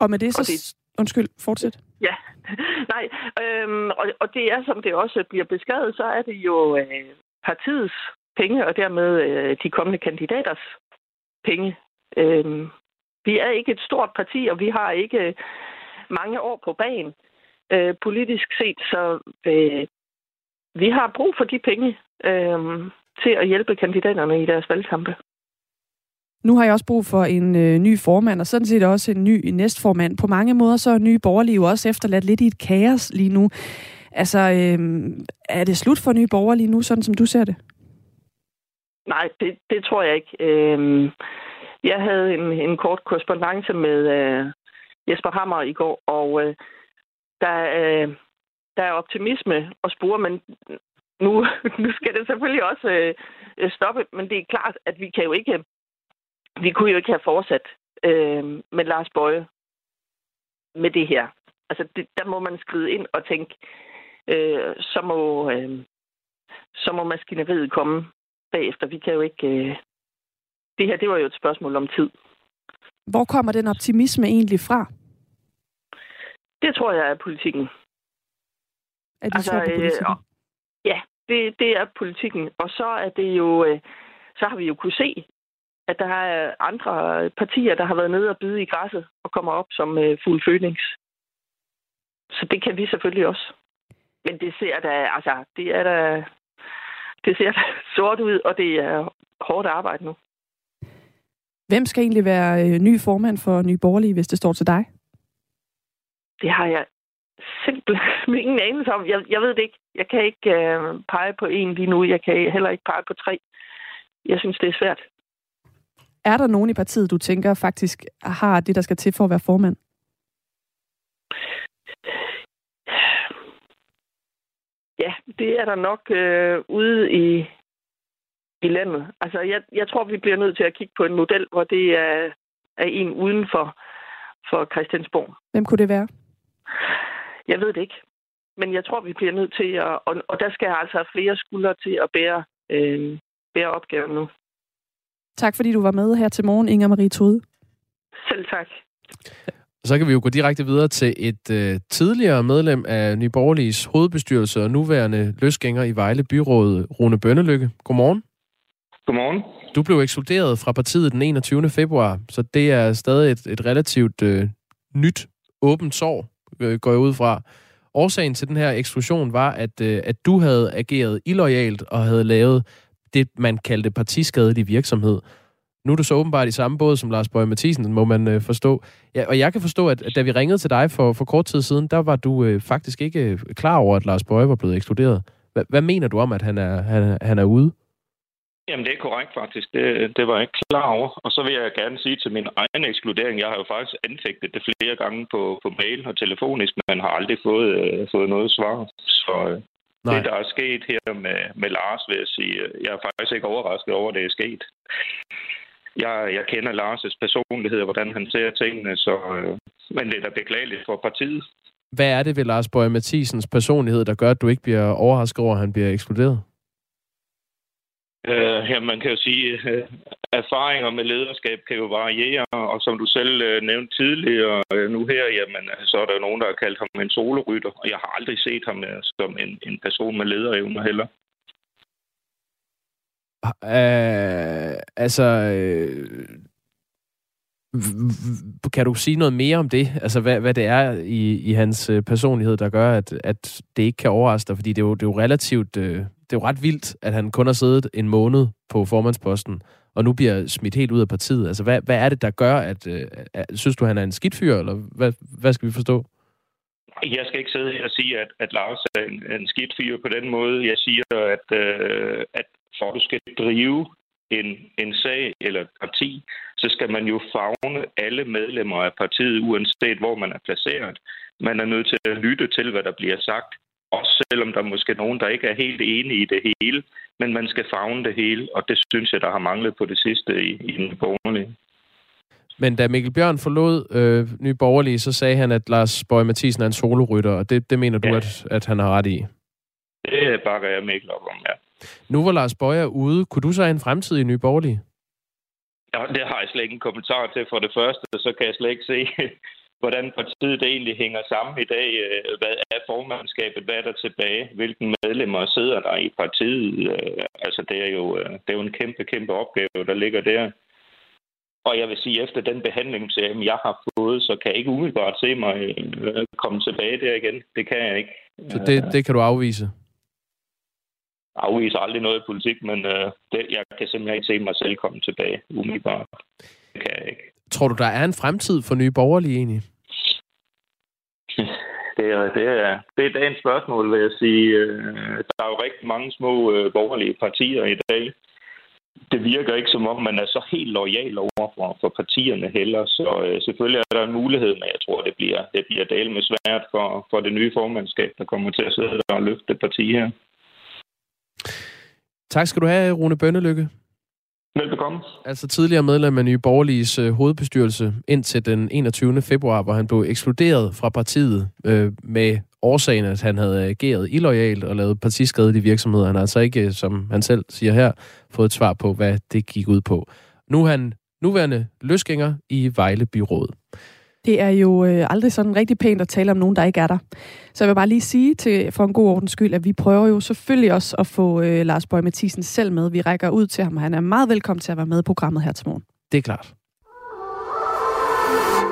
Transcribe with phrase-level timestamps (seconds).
[0.00, 0.42] Og med det så...
[0.42, 1.78] det, undskyld, fortsæt.
[2.00, 2.14] Ja,
[2.94, 3.08] nej.
[3.42, 7.06] Øhm, og, og det er, som det også bliver beskrevet, så er det jo øh,
[7.44, 7.94] partiets
[8.36, 10.64] penge, og dermed øh, de kommende kandidaters
[11.44, 11.76] penge.
[12.16, 12.70] Øhm,
[13.24, 15.34] vi er ikke et stort parti, og vi har ikke
[16.10, 17.12] mange år på banen
[17.72, 19.86] øh, politisk set, så øh,
[20.74, 22.58] vi har brug for de penge øh,
[23.22, 25.14] til at hjælpe kandidaterne i deres valgkampe.
[26.44, 29.24] Nu har jeg også brug for en øh, ny formand, og sådan set også en
[29.24, 30.18] ny næstformand.
[30.18, 33.34] På mange måder så er nye borgerlige jo også efterladt lidt i et kaos lige
[33.34, 33.48] nu.
[34.12, 34.78] Altså, øh,
[35.48, 37.56] er det slut for nye borgerlige nu, sådan som du ser det?
[39.06, 40.36] Nej, det, det tror jeg ikke.
[40.40, 41.10] Øh,
[41.84, 44.52] jeg havde en, en kort korrespondence med øh,
[45.08, 46.54] Jesper Hammer i går, og øh,
[47.40, 48.16] der, øh,
[48.76, 50.42] der er optimisme og spore, men
[51.20, 51.46] nu,
[51.82, 53.14] nu skal det selvfølgelig også
[53.58, 54.06] øh, stoppe.
[54.12, 55.64] Men det er klart, at vi kan jo ikke
[56.60, 57.66] vi kunne jo ikke have fortsat
[58.04, 59.46] øh, med Lars Bøje
[60.74, 61.28] med det her.
[61.70, 63.54] Altså, det, der må man skride ind og tænke,
[64.28, 65.84] øh, så, må, øh,
[66.74, 68.06] så må maskineriet komme
[68.52, 68.86] bagefter.
[68.86, 69.46] Vi kan jo ikke...
[69.46, 69.76] Øh,
[70.80, 72.10] det her, det var jo et spørgsmål om tid.
[73.06, 74.80] Hvor kommer den optimisme egentlig fra?
[76.62, 77.68] Det tror jeg er politikken.
[79.22, 80.06] Er det altså, på politikken?
[80.10, 80.16] Øh,
[80.84, 82.50] ja, det, det er politikken.
[82.58, 83.64] Og så er det jo...
[83.64, 83.80] Øh,
[84.38, 85.24] så har vi jo kunne se
[85.90, 86.94] at der er andre
[87.30, 90.40] partier, der har været nede og bide i græsset og kommer op som øh, fuld
[90.44, 90.84] fønings.
[92.30, 93.52] Så det kan vi selvfølgelig også.
[94.24, 96.24] Men det ser da, altså, det er da,
[97.24, 97.62] det ser da
[97.96, 100.14] sort ud, og det er hårdt arbejde nu.
[101.70, 104.82] Hvem skal egentlig være øh, ny formand for Nye Borgerlige, hvis det står til dig?
[106.42, 106.84] Det har jeg
[107.64, 109.06] simpelthen ingen anelse om.
[109.06, 109.78] Jeg, jeg ved det ikke.
[109.94, 112.04] Jeg kan ikke øh, pege på en lige nu.
[112.04, 113.40] Jeg kan heller ikke pege på tre.
[114.26, 115.00] Jeg synes, det er svært.
[116.24, 119.30] Er der nogen i partiet, du tænker faktisk har det, der skal til for at
[119.30, 119.76] være formand?
[124.98, 127.46] Ja, det er der nok øh, ude i
[128.62, 129.06] i landet.
[129.20, 131.98] Altså, jeg, jeg tror, vi bliver nødt til at kigge på en model, hvor det
[131.98, 132.30] er,
[132.78, 133.76] er en uden for,
[134.50, 135.34] for Christiansborg.
[135.52, 136.08] Hvem kunne det være?
[137.48, 138.00] Jeg ved det ikke.
[138.56, 139.98] Men jeg tror, vi bliver nødt til at...
[140.06, 143.18] Og, og der skal altså have flere skuldre til at bære, øh,
[143.54, 144.28] bære opgaven nu.
[145.36, 147.40] Tak fordi du var med her til morgen, Inger Marie Tode.
[148.28, 148.68] Selv tak.
[149.84, 154.62] Så kan vi jo gå direkte videre til et øh, tidligere medlem af Nyborgerliges hovedbestyrelse
[154.62, 157.70] og nuværende løsgænger i Vejle Byråd, Rune Bønnelykke.
[157.84, 158.22] Godmorgen.
[159.10, 159.42] Godmorgen.
[159.74, 161.70] Du blev ekskluderet fra partiet den 21.
[161.70, 164.48] februar, så det er stadig et, et relativt øh,
[164.94, 165.26] nyt,
[165.62, 166.26] åbent sår,
[166.60, 167.42] øh, går jeg ud fra.
[167.94, 172.24] Årsagen til den her eksklusion var, at, øh, at du havde ageret illoyalt og havde
[172.24, 172.66] lavet
[173.14, 175.20] det, man kaldte partiskadelig virksomhed.
[175.84, 178.40] Nu er du så åbenbart i samme båd som Lars Bøge Mathisen, må man øh,
[178.40, 178.82] forstå.
[179.14, 181.44] Ja, og jeg kan forstå, at, at da vi ringede til dig for, for kort
[181.44, 184.54] tid siden, der var du øh, faktisk ikke øh, klar over, at Lars Bøge var
[184.54, 185.22] blevet ekskluderet.
[185.56, 187.72] H- hvad mener du om, at han er, han, han er ude?
[188.70, 189.66] Jamen, det er korrekt faktisk.
[189.76, 189.84] Det,
[190.16, 191.08] det var jeg ikke klar over.
[191.24, 194.54] Og så vil jeg gerne sige til min egen ekskludering, jeg har jo faktisk anfægtet
[194.54, 198.50] det flere gange på, på mail og telefonisk, men har aldrig fået, øh, fået noget
[198.56, 198.76] svar.
[199.24, 199.58] Så øh,
[200.04, 200.14] Nej.
[200.14, 203.32] det, der er sket her med, med Lars, vil jeg sige, øh, jeg er faktisk
[203.34, 204.62] ikke overrasket over, at det er sket.
[206.04, 209.52] Jeg, jeg kender Lars' personlighed og hvordan han ser tingene, så, øh,
[209.96, 211.42] men det er da beklageligt for partiet.
[211.96, 215.44] Hvad er det ved Lars Bøge Mathisens personlighed, der gør, at du ikke bliver overrasket
[215.44, 216.38] over, at han bliver ekskluderet?
[218.28, 219.88] Uh, ja, man kan jo sige, uh,
[220.32, 225.06] erfaringer med lederskab kan jo variere, og som du selv uh, nævnte tidligere, uh, nu
[225.06, 227.96] her, jamen, så er der jo nogen, der har kaldt ham en solorytter, og jeg
[227.96, 231.06] har aldrig set ham uh, som en, en person med lederevner heller.
[233.44, 236.30] Uh, altså, uh,
[238.72, 239.86] kan du sige noget mere om det?
[240.02, 243.96] Altså, hvad, hvad det er i, i hans personlighed, der gør, at, at det ikke
[243.96, 244.56] kan overraske dig?
[244.56, 245.76] Fordi det er jo, det er jo relativt...
[245.76, 249.62] Uh, det er jo ret vildt, at han kun har siddet en måned på formandsposten,
[249.94, 251.46] og nu bliver smidt helt ud af partiet.
[251.46, 252.86] Altså, hvad, hvad er det, der gør, at...
[252.86, 253.06] Øh,
[253.54, 256.04] synes du, han er en skidt fyr, eller hvad, hvad skal vi forstå?
[257.02, 259.96] Jeg skal ikke sidde her og sige, at, at Lars er en, en skidt fyr
[260.04, 260.66] på den måde.
[260.66, 261.04] Jeg siger,
[261.36, 262.44] at, øh, at
[262.78, 263.86] for at du skal drive
[264.30, 264.46] en,
[264.78, 266.24] en sag eller et parti,
[266.56, 270.98] så skal man jo fagne alle medlemmer af partiet, uanset hvor man er placeret.
[271.40, 273.52] Man er nødt til at lytte til, hvad der bliver sagt.
[273.90, 276.82] Også selvom der er måske nogen, der ikke er helt enige i det hele,
[277.18, 279.98] men man skal fagne det hele, og det synes jeg, der har manglet på det
[279.98, 281.56] sidste i, i den borgerlige.
[282.58, 286.62] Men da Mikkel Bjørn forlod øh, Nye Borgerlige, så sagde han, at Lars Bøge Mathisen
[286.62, 288.16] er en solorytter, og det, det mener du, ja.
[288.16, 289.26] at, at han har ret i?
[290.04, 291.54] Det bakker jeg Mikkel op om, ja.
[292.08, 294.80] Nu hvor Lars Bøge er ude, kunne du så have en fremtid i Nye Borgerlige?
[295.94, 297.46] Ja, det har jeg slet ikke en kommentar til.
[297.50, 298.98] For det første, så kan jeg slet ikke se,
[299.80, 301.88] hvordan partiet det egentlig hænger sammen i dag.
[302.04, 303.64] Øh, hvad er formandskabet?
[303.64, 304.50] Hvad er der tilbage?
[304.54, 306.68] Hvilke medlemmer sidder der i partiet?
[306.92, 310.20] Øh, altså, det er jo, øh, det er jo en kæmpe, kæmpe opgave, der ligger
[310.20, 310.50] der.
[311.64, 314.70] Og jeg vil sige, efter den behandling, som jeg har fået, så kan jeg ikke
[314.70, 315.56] umiddelbart se mig
[316.38, 317.42] komme tilbage der igen.
[317.56, 318.14] Det kan jeg ikke.
[318.48, 319.64] Så det, det kan du afvise?
[321.36, 322.78] Jeg afviser aldrig noget i politik, men
[323.32, 326.06] det, jeg kan simpelthen ikke se mig selv komme tilbage umiddelbart.
[326.72, 327.22] Det kan jeg ikke.
[327.50, 329.62] Tror du, der er en fremtid for nye borgerlige egentlig?
[331.96, 334.46] Det er, det, er, det er dagens spørgsmål, vil jeg sige.
[334.56, 338.12] Øh, der er jo rigtig mange små øh, borgerlige partier i dag.
[339.12, 342.82] Det virker ikke som om, man er så helt lojal over for, for partierne heller.
[342.86, 346.10] Så øh, selvfølgelig er der en mulighed, men jeg tror, det bliver, det bliver del
[346.10, 349.54] med svært for, for det nye formandskab, der kommer til at sidde der og løfte
[349.54, 350.10] parti her.
[352.30, 353.68] Tak skal du have, Rune Bønnelykke.
[354.56, 354.98] Velbekomme.
[355.24, 359.22] Altså tidligere medlem af Nye Borgerliges øh, hovedbestyrelse indtil den 21.
[359.22, 364.64] februar, hvor han blev ekskluderet fra partiet øh, med årsagen, at han havde ageret illoyalt
[364.64, 366.06] og lavet partiskadelige virksomheder.
[366.06, 367.92] Han har altså ikke, øh, som han selv siger her,
[368.30, 370.10] fået et svar på, hvad det gik ud på.
[370.50, 370.92] Nu er han
[371.22, 373.48] nuværende løsgænger i Vejle Byråd.
[374.24, 376.86] Det er jo øh, aldrig sådan rigtig pænt at tale om nogen, der ikke er
[376.86, 376.98] der.
[377.54, 380.06] Så jeg vil bare lige sige til, for en god ordens skyld, at vi prøver
[380.06, 382.90] jo selvfølgelig også at få øh, Lars Bøge Mathisen selv med.
[382.90, 385.02] Vi rækker ud til ham, og han er meget velkommen til at være med i
[385.02, 385.82] programmet her til morgen.
[386.12, 386.54] Det er klart.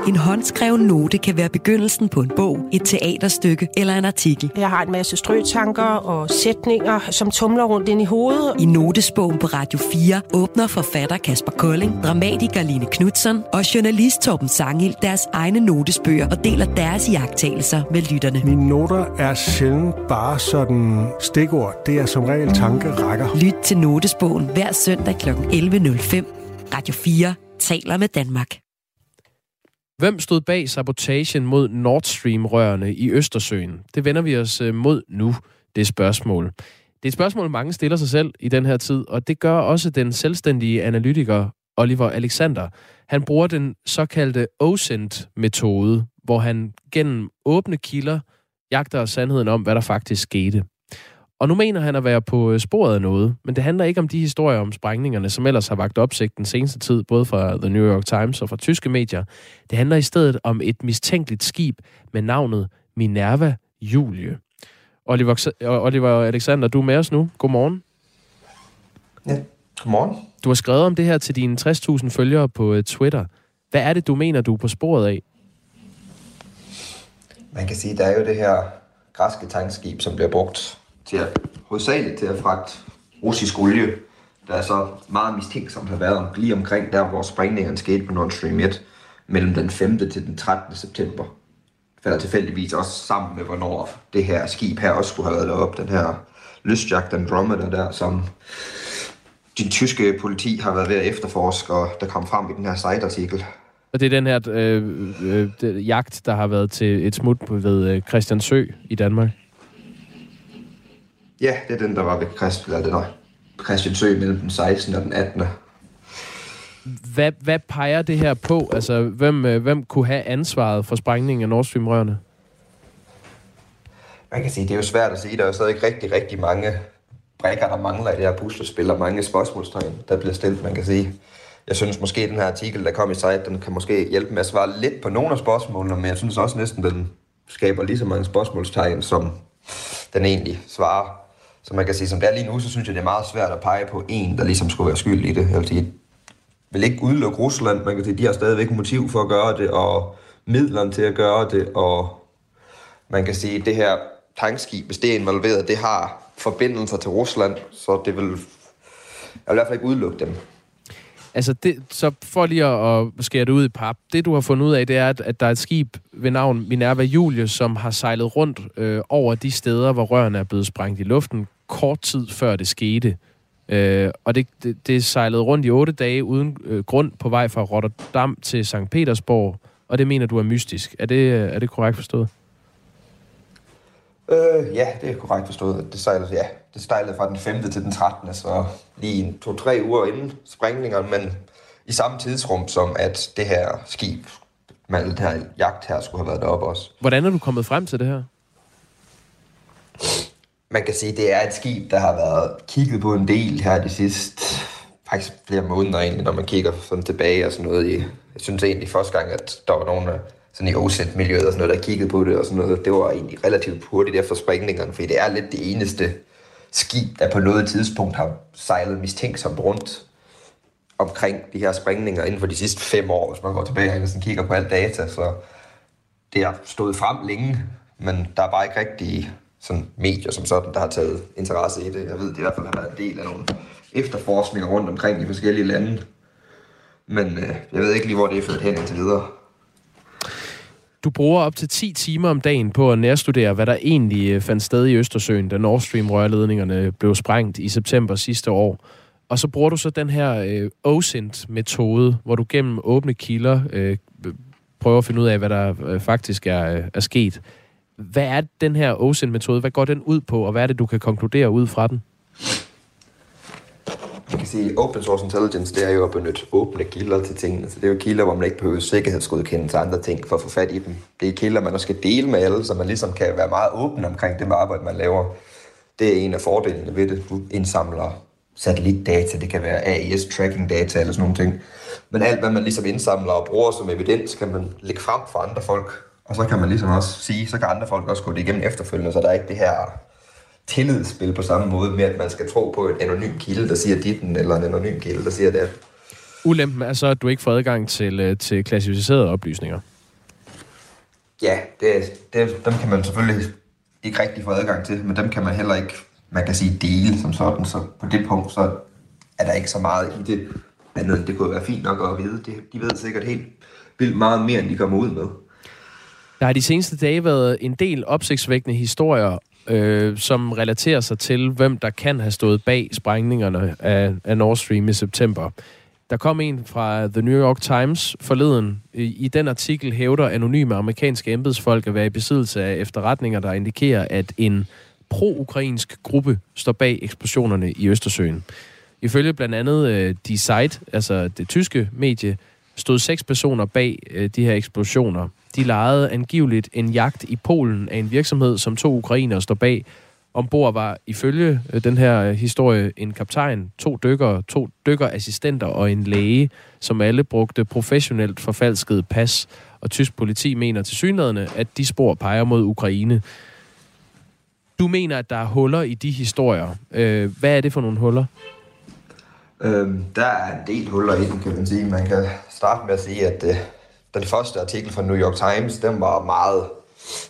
[0.09, 4.51] En håndskreven note kan være begyndelsen på en bog, et teaterstykke eller en artikel.
[4.57, 8.55] Jeg har en masse strøtanker og sætninger, som tumler rundt ind i hovedet.
[8.59, 14.49] I notesbogen på Radio 4 åbner forfatter Kasper Kolding, dramatiker Line Knudsen og journalist Torben
[14.49, 18.43] Sangel deres egne notesbøger og deler deres jagttagelser med lytterne.
[18.45, 21.75] Mine noter er sjældent bare sådan stikord.
[21.87, 23.27] Det er som regel tankerækker.
[23.43, 25.29] Lyt til notesbogen hver søndag kl.
[25.29, 26.25] 11.05.
[26.75, 28.68] Radio 4 taler med Danmark.
[29.99, 33.81] Hvem stod bag sabotagen mod Nord Stream-rørene i Østersøen?
[33.95, 35.35] Det vender vi os øh, mod nu,
[35.77, 36.45] det spørgsmål.
[36.45, 39.59] Det er et spørgsmål, mange stiller sig selv i den her tid, og det gør
[39.59, 42.69] også den selvstændige analytiker Oliver Alexander.
[43.09, 48.21] Han bruger den såkaldte OSINT-metode, hvor han gennem åbne kilder
[48.71, 50.65] jagter sandheden om, hvad der faktisk skete.
[51.41, 54.01] Og nu mener han at være på øh, sporet af noget, men det handler ikke
[54.01, 57.57] om de historier om sprængningerne, som ellers har vagt opsigt den seneste tid, både fra
[57.57, 59.24] The New York Times og fra tyske medier.
[59.70, 61.78] Det handler i stedet om et mistænkeligt skib
[62.12, 64.39] med navnet Minerva Julie.
[65.07, 67.30] Oliver, Oliver Alexander, du er med os nu.
[67.39, 67.82] Godmorgen.
[69.26, 69.39] Ja,
[69.82, 70.16] godmorgen.
[70.45, 73.24] Du har skrevet om det her til dine 60.000 følgere på øh, Twitter.
[73.70, 75.22] Hvad er det, du mener, du er på sporet af?
[77.53, 78.62] Man kan sige, der er jo det her
[79.12, 80.78] græske tankskib, som bliver brugt
[81.09, 82.73] til at, hovedsageligt til at fragte
[83.23, 83.95] russisk olie,
[84.49, 88.31] der er så meget mistænksomt har været lige omkring der, hvor sprængningerne skete på Nord
[88.31, 88.83] Stream 1,
[89.27, 89.99] mellem den 5.
[89.99, 90.77] til den 13.
[90.77, 91.25] september.
[92.03, 95.83] Falder tilfældigvis også sammen med, hvornår det her skib her også skulle have været deroppe,
[95.83, 96.15] den her
[96.65, 98.23] lystjagt Andromeda der, som
[99.59, 102.75] de tyske politi har været ved at efterforske, og der kom frem i den her
[102.75, 103.45] site-artikel.
[103.93, 107.89] Og det er den her øh, øh, jagt, der har været til et smut ved
[107.89, 109.29] øh, Christiansø i Danmark?
[111.41, 112.95] Ja, det er den, der var ved Christ, eller den
[113.64, 114.95] Christiansø mellem den 16.
[114.95, 115.43] og den 18.
[117.14, 118.70] Hvad, hvad peger det her på?
[118.72, 122.18] Altså, hvem, øh, hvem kunne have ansvaret for sprængningen af Nord Stream-rørene?
[124.30, 125.36] Man kan sige, det er jo svært at sige.
[125.36, 126.72] Der er jo stadig rigtig, rigtig mange
[127.39, 130.84] brækker, der mangler i det her puslespil, og mange spørgsmålstegn, der bliver stillet, man kan
[130.84, 131.14] sige.
[131.68, 134.30] Jeg synes måske, at den her artikel, der kom i site, den kan måske hjælpe
[134.30, 137.11] med at svare lidt på nogle af spørgsmålene, men jeg synes også næsten, den
[137.49, 139.30] skaber lige så mange spørgsmålstegn, som
[140.12, 141.28] den egentlig svarer.
[141.69, 143.27] Så man kan sige, som det er lige nu, så synes jeg, det er meget
[143.27, 145.51] svært at pege på en, der ligesom skulle være skyld i det.
[145.51, 145.93] Jeg vil, sige,
[146.71, 147.85] vil ikke udelukke Rusland.
[147.85, 150.16] Man kan sige, de har stadigvæk motiv for at gøre det, og
[150.47, 152.27] midlerne til at gøre det, og
[153.09, 153.97] man kan sige, det her
[154.41, 158.37] tankskib, hvis det er involveret, det har forbindelser til Rusland, så det vil, jeg
[159.47, 160.35] vil i hvert fald ikke udelukke dem.
[161.35, 164.41] Altså, det, så for lige at, at skære det ud i pap, det du har
[164.41, 167.49] fundet ud af, det er, at, at der er et skib ved navn Minerva Julie,
[167.49, 171.47] som har sejlet rundt øh, over de steder, hvor rørene er blevet sprængt i luften,
[171.69, 173.16] kort tid før det skete.
[173.69, 177.49] Øh, og det, det, det sejlede rundt i otte dage uden øh, grund på vej
[177.49, 178.91] fra Rotterdam til St.
[178.91, 179.57] Petersborg,
[179.89, 180.97] og det mener du er mystisk.
[180.99, 182.29] Er det, er det korrekt forstået?
[184.29, 185.93] Øh, ja, det er korrekt forstået.
[185.93, 186.43] Det sejlede, ja,
[186.75, 187.62] det sejlede fra den 5.
[187.71, 188.35] til den 13.
[188.35, 188.64] Så
[188.97, 191.33] lige to-tre uger inden sprængningerne, men
[191.87, 194.25] i samme tidsrum som at det her skib
[194.89, 196.91] med den her jagt her skulle have været deroppe også.
[197.01, 198.23] Hvordan er du kommet frem til det her?
[200.71, 203.83] Man kan sige, det er et skib, der har været kigget på en del her
[203.83, 204.43] de sidste
[205.11, 207.93] faktisk flere måneder egentlig, når man kigger sådan tilbage og sådan noget.
[207.99, 208.07] Jeg
[208.37, 210.09] synes egentlig første gang, at der var nogen,
[210.53, 212.85] sådan i OSET-miljøet og sådan noget, der kiggede på det og sådan noget.
[212.85, 216.14] Det var egentlig relativt hurtigt efter sprængningerne, fordi det er lidt det eneste
[216.73, 220.03] skib, der på noget tidspunkt har sejlet mistænksomt rundt
[220.99, 224.09] omkring de her sprængninger inden for de sidste fem år, hvis man går tilbage og
[224.09, 225.09] sådan kigger på alt data.
[225.09, 225.35] Så
[226.33, 227.59] det har stået frem længe,
[227.99, 229.31] men der er bare ikke rigtig
[229.61, 232.05] sådan medier som sådan, der har taget interesse i det.
[232.09, 233.45] Jeg ved, det i hvert fald har været en del af nogle
[233.93, 236.03] efterforskninger rundt omkring i forskellige lande.
[237.07, 239.27] Men øh, jeg ved ikke lige, hvor det er ført hen indtil videre.
[241.05, 244.41] Du bruger op til 10 timer om dagen på at nærstudere, hvad der egentlig øh,
[244.41, 248.85] fandt sted i Østersøen, da Nord Stream-rørledningerne blev sprængt i september sidste år.
[249.29, 253.97] Og så bruger du så den her øh, OSINT-metode, hvor du gennem åbne kilder øh,
[254.81, 257.41] prøver at finde ud af, hvad der øh, faktisk er, øh, er sket.
[257.99, 259.61] Hvad er den her OSINT-metode?
[259.61, 262.03] Hvad går den ud på, og hvad er det, du kan konkludere ud fra den?
[264.31, 267.71] Man kan sige, open source intelligence, det er jo at benytte åbne kilder til tingene.
[267.71, 270.43] Så det er jo kilder, hvor man ikke behøver sikkerhedsgodkende til andre ting for at
[270.43, 270.95] få fat i dem.
[271.21, 273.71] Det er kilder, man også skal dele med alle, så man ligesom kan være meget
[273.75, 275.25] åben omkring det arbejde, man laver.
[275.99, 277.25] Det er en af fordelene ved det.
[277.31, 278.23] Du indsamler
[278.55, 281.63] satellitdata, det kan være AIS tracking data eller sådan nogle ting.
[282.11, 285.39] Men alt, hvad man ligesom indsamler og bruger som evidens, kan man lægge frem for
[285.39, 286.08] andre folk.
[286.29, 288.62] Og så kan man ligesom også sige, så kan andre folk også gå det igennem
[288.62, 289.74] efterfølgende, så der er ikke det her
[290.66, 294.03] tillidsspil på samme måde med, at man skal tro på en anonym kilde, der siger
[294.03, 295.70] ditten, eller en anonym kilde, der siger det.
[296.45, 299.81] Ulempen er så, at du ikke får adgang til, øh, til klassificerede oplysninger.
[301.43, 303.47] Ja, det, det, dem kan man selvfølgelig
[304.03, 305.95] ikke rigtig få adgang til, men dem kan man heller ikke,
[306.31, 307.64] man kan sige, dele som sådan.
[307.64, 308.70] Så på det punkt, så
[309.39, 310.49] er der ikke så meget i det.
[310.95, 312.43] Men det kunne være fint nok at vide.
[312.47, 313.47] De, de ved sikkert helt
[313.99, 315.26] vildt meget mere, end de kommer ud med.
[316.41, 321.51] Der har de seneste dage været en del opsigtsvækkende historier øh, som relaterer sig til,
[321.51, 325.51] hvem der kan have stået bag sprængningerne af, af Nord Stream i september.
[326.11, 328.82] Der kom en fra The New York Times forleden.
[328.95, 333.53] I, I den artikel hævder anonyme amerikanske embedsfolk at være i besiddelse af efterretninger, der
[333.53, 334.66] indikerer, at en
[335.09, 338.45] pro-ukrainsk gruppe står bag eksplosionerne i Østersøen.
[339.03, 342.39] Ifølge blandt andet øh, Die Zeit, altså det tyske medie,
[342.76, 345.28] stod seks personer bag øh, de her eksplosioner.
[345.59, 349.85] De lejede angiveligt en jagt i Polen af en virksomhed, som to ukrainere står bag.
[350.35, 355.93] Ombord var ifølge øh, den her øh, historie en kaptajn, to dykkere, to dykkerassistenter og
[355.93, 356.51] en læge,
[356.81, 359.49] som alle brugte professionelt forfalskede pas.
[359.81, 363.23] Og tysk politi mener til synlædende, at de spor peger mod Ukraine.
[364.79, 366.69] Du mener, at der er huller i de historier.
[366.91, 368.25] Øh, hvad er det for nogle huller?
[369.61, 371.85] Øhm, der er en del huller i den, kan man sige.
[371.85, 373.57] Man kan starte med at sige, at øh,
[374.15, 376.71] den første artikel fra New York Times, den var meget...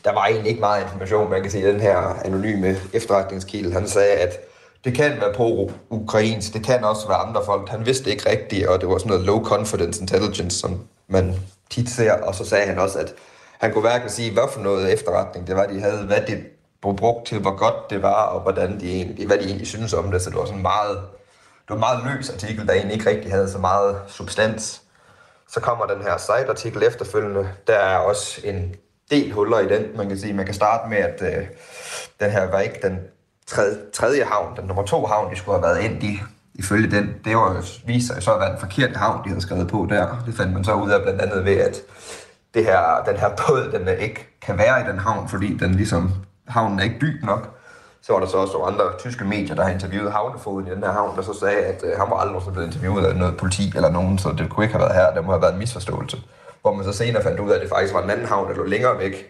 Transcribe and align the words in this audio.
Der 0.04 0.12
var 0.12 0.26
egentlig 0.26 0.48
ikke 0.48 0.60
meget 0.60 0.82
information, 0.82 1.30
man 1.30 1.42
kan 1.42 1.50
sige. 1.50 1.68
Den 1.68 1.80
her 1.80 1.98
anonyme 2.24 2.76
efterretningskilde, 2.92 3.72
han 3.72 3.88
sagde, 3.88 4.12
at 4.12 4.38
det 4.84 4.94
kan 4.94 5.20
være 5.20 5.34
på 5.34 5.70
ukrainsk, 5.90 6.54
det 6.54 6.64
kan 6.64 6.84
også 6.84 7.08
være 7.08 7.16
andre 7.16 7.44
folk. 7.44 7.68
Han 7.68 7.86
vidste 7.86 8.10
ikke 8.10 8.30
rigtigt, 8.30 8.66
og 8.66 8.80
det 8.80 8.88
var 8.88 8.98
sådan 8.98 9.08
noget 9.08 9.26
low 9.26 9.44
confidence 9.44 10.00
intelligence, 10.00 10.58
som 10.58 10.80
man 11.08 11.34
tit 11.70 11.90
ser. 11.90 12.12
Og 12.12 12.34
så 12.34 12.44
sagde 12.44 12.66
han 12.66 12.78
også, 12.78 12.98
at 12.98 13.14
han 13.58 13.72
kunne 13.72 13.88
hverken 13.88 14.10
sige, 14.10 14.32
hvad 14.32 14.42
for 14.52 14.60
noget 14.60 14.92
efterretning 14.92 15.46
det 15.46 15.56
var, 15.56 15.66
de 15.66 15.80
havde, 15.80 16.02
hvad 16.02 16.20
det 16.26 16.38
blev 16.82 16.96
brugt 16.96 17.26
til, 17.26 17.38
hvor 17.38 17.56
godt 17.56 17.90
det 17.90 18.02
var, 18.02 18.22
og 18.22 18.40
hvordan 18.40 18.80
de 18.80 18.92
egentlig, 18.92 19.26
hvad 19.26 19.38
de 19.38 19.44
egentlig 19.44 19.66
synes 19.66 19.92
om 19.92 20.10
det. 20.10 20.22
Så 20.22 20.30
det 20.30 20.38
var 20.38 20.44
sådan 20.44 20.62
meget 20.62 20.98
det 21.68 21.80
var 21.80 21.88
en 21.90 22.04
meget 22.04 22.16
løs 22.16 22.30
artikel, 22.30 22.66
der 22.66 22.72
egentlig 22.72 22.94
ikke 22.94 23.10
rigtig 23.10 23.30
havde 23.30 23.50
så 23.50 23.58
meget 23.58 23.96
substans. 24.06 24.82
Så 25.48 25.60
kommer 25.60 25.86
den 25.86 26.02
her 26.02 26.16
site-artikel 26.16 26.82
efterfølgende. 26.82 27.48
Der 27.66 27.74
er 27.74 27.96
også 27.96 28.40
en 28.44 28.74
del 29.10 29.32
huller 29.32 29.58
i 29.58 29.68
den. 29.68 29.96
Man 29.96 30.08
kan 30.08 30.18
sige, 30.18 30.32
man 30.32 30.44
kan 30.44 30.54
starte 30.54 30.88
med, 30.88 30.98
at 30.98 31.22
øh, 31.22 31.46
den 32.20 32.30
her 32.30 32.50
var 32.50 32.60
ikke 32.60 32.78
den 32.82 32.98
tredje, 33.46 33.78
tredje 33.92 34.24
havn, 34.24 34.56
den 34.56 34.64
nummer 34.64 34.82
to 34.82 35.06
havn, 35.06 35.32
de 35.32 35.38
skulle 35.38 35.58
have 35.60 35.74
været 35.74 35.84
ind 35.84 36.02
i, 36.02 36.20
ifølge 36.54 36.90
den. 36.90 37.14
Det 37.24 37.36
var 37.36 37.64
viser 37.86 38.14
sig 38.14 38.22
så 38.22 38.34
at 38.34 38.40
være 38.40 38.50
den 38.50 38.60
forkerte 38.60 38.94
havn, 38.94 39.24
de 39.24 39.28
havde 39.28 39.40
skrevet 39.40 39.68
på 39.68 39.86
der. 39.90 40.22
Det 40.26 40.34
fandt 40.34 40.52
man 40.52 40.64
så 40.64 40.74
ud 40.74 40.90
af 40.90 41.02
blandt 41.02 41.20
andet 41.20 41.44
ved, 41.44 41.56
at 41.56 41.82
det 42.54 42.64
her, 42.64 43.02
den 43.06 43.16
her 43.16 43.28
båd, 43.28 43.70
den 43.72 43.88
ikke 44.00 44.38
kan 44.42 44.58
være 44.58 44.80
i 44.80 44.92
den 44.92 44.98
havn, 44.98 45.28
fordi 45.28 45.56
den 45.56 45.74
ligesom, 45.74 46.12
havnen 46.48 46.78
er 46.78 46.84
ikke 46.84 46.98
dyb 47.00 47.24
nok. 47.24 47.57
Så 48.02 48.12
var 48.12 48.20
der 48.20 48.26
så 48.26 48.36
også 48.36 48.52
nogle 48.52 48.72
andre 48.72 48.84
tyske 48.98 49.24
medier, 49.24 49.54
der 49.54 49.62
har 49.62 49.70
interviewet 49.70 50.12
havnefoden 50.12 50.66
i 50.66 50.70
den 50.70 50.82
her 50.82 50.92
havn, 50.92 51.16
der 51.16 51.22
så 51.22 51.34
sagde, 51.40 51.58
at 51.58 51.82
øh, 51.84 51.98
han 51.98 52.10
var 52.10 52.16
aldrig 52.16 52.52
blevet 52.52 52.66
interviewet 52.66 53.06
af 53.06 53.16
noget 53.16 53.36
politi 53.36 53.72
eller 53.76 53.90
nogen, 53.90 54.18
så 54.18 54.34
det 54.38 54.50
kunne 54.50 54.64
ikke 54.64 54.76
have 54.76 54.82
været 54.82 54.94
her. 54.94 55.14
Det 55.14 55.24
må 55.24 55.32
have 55.32 55.42
været 55.42 55.52
en 55.52 55.58
misforståelse. 55.58 56.16
Hvor 56.62 56.72
man 56.74 56.84
så 56.84 56.92
senere 56.92 57.22
fandt 57.22 57.40
ud 57.40 57.50
af, 57.50 57.54
at 57.54 57.60
det 57.60 57.68
faktisk 57.68 57.94
var 57.94 58.02
en 58.02 58.10
anden 58.10 58.26
havn, 58.26 58.48
der 58.48 58.56
lå 58.56 58.64
længere 58.64 58.98
væk 58.98 59.26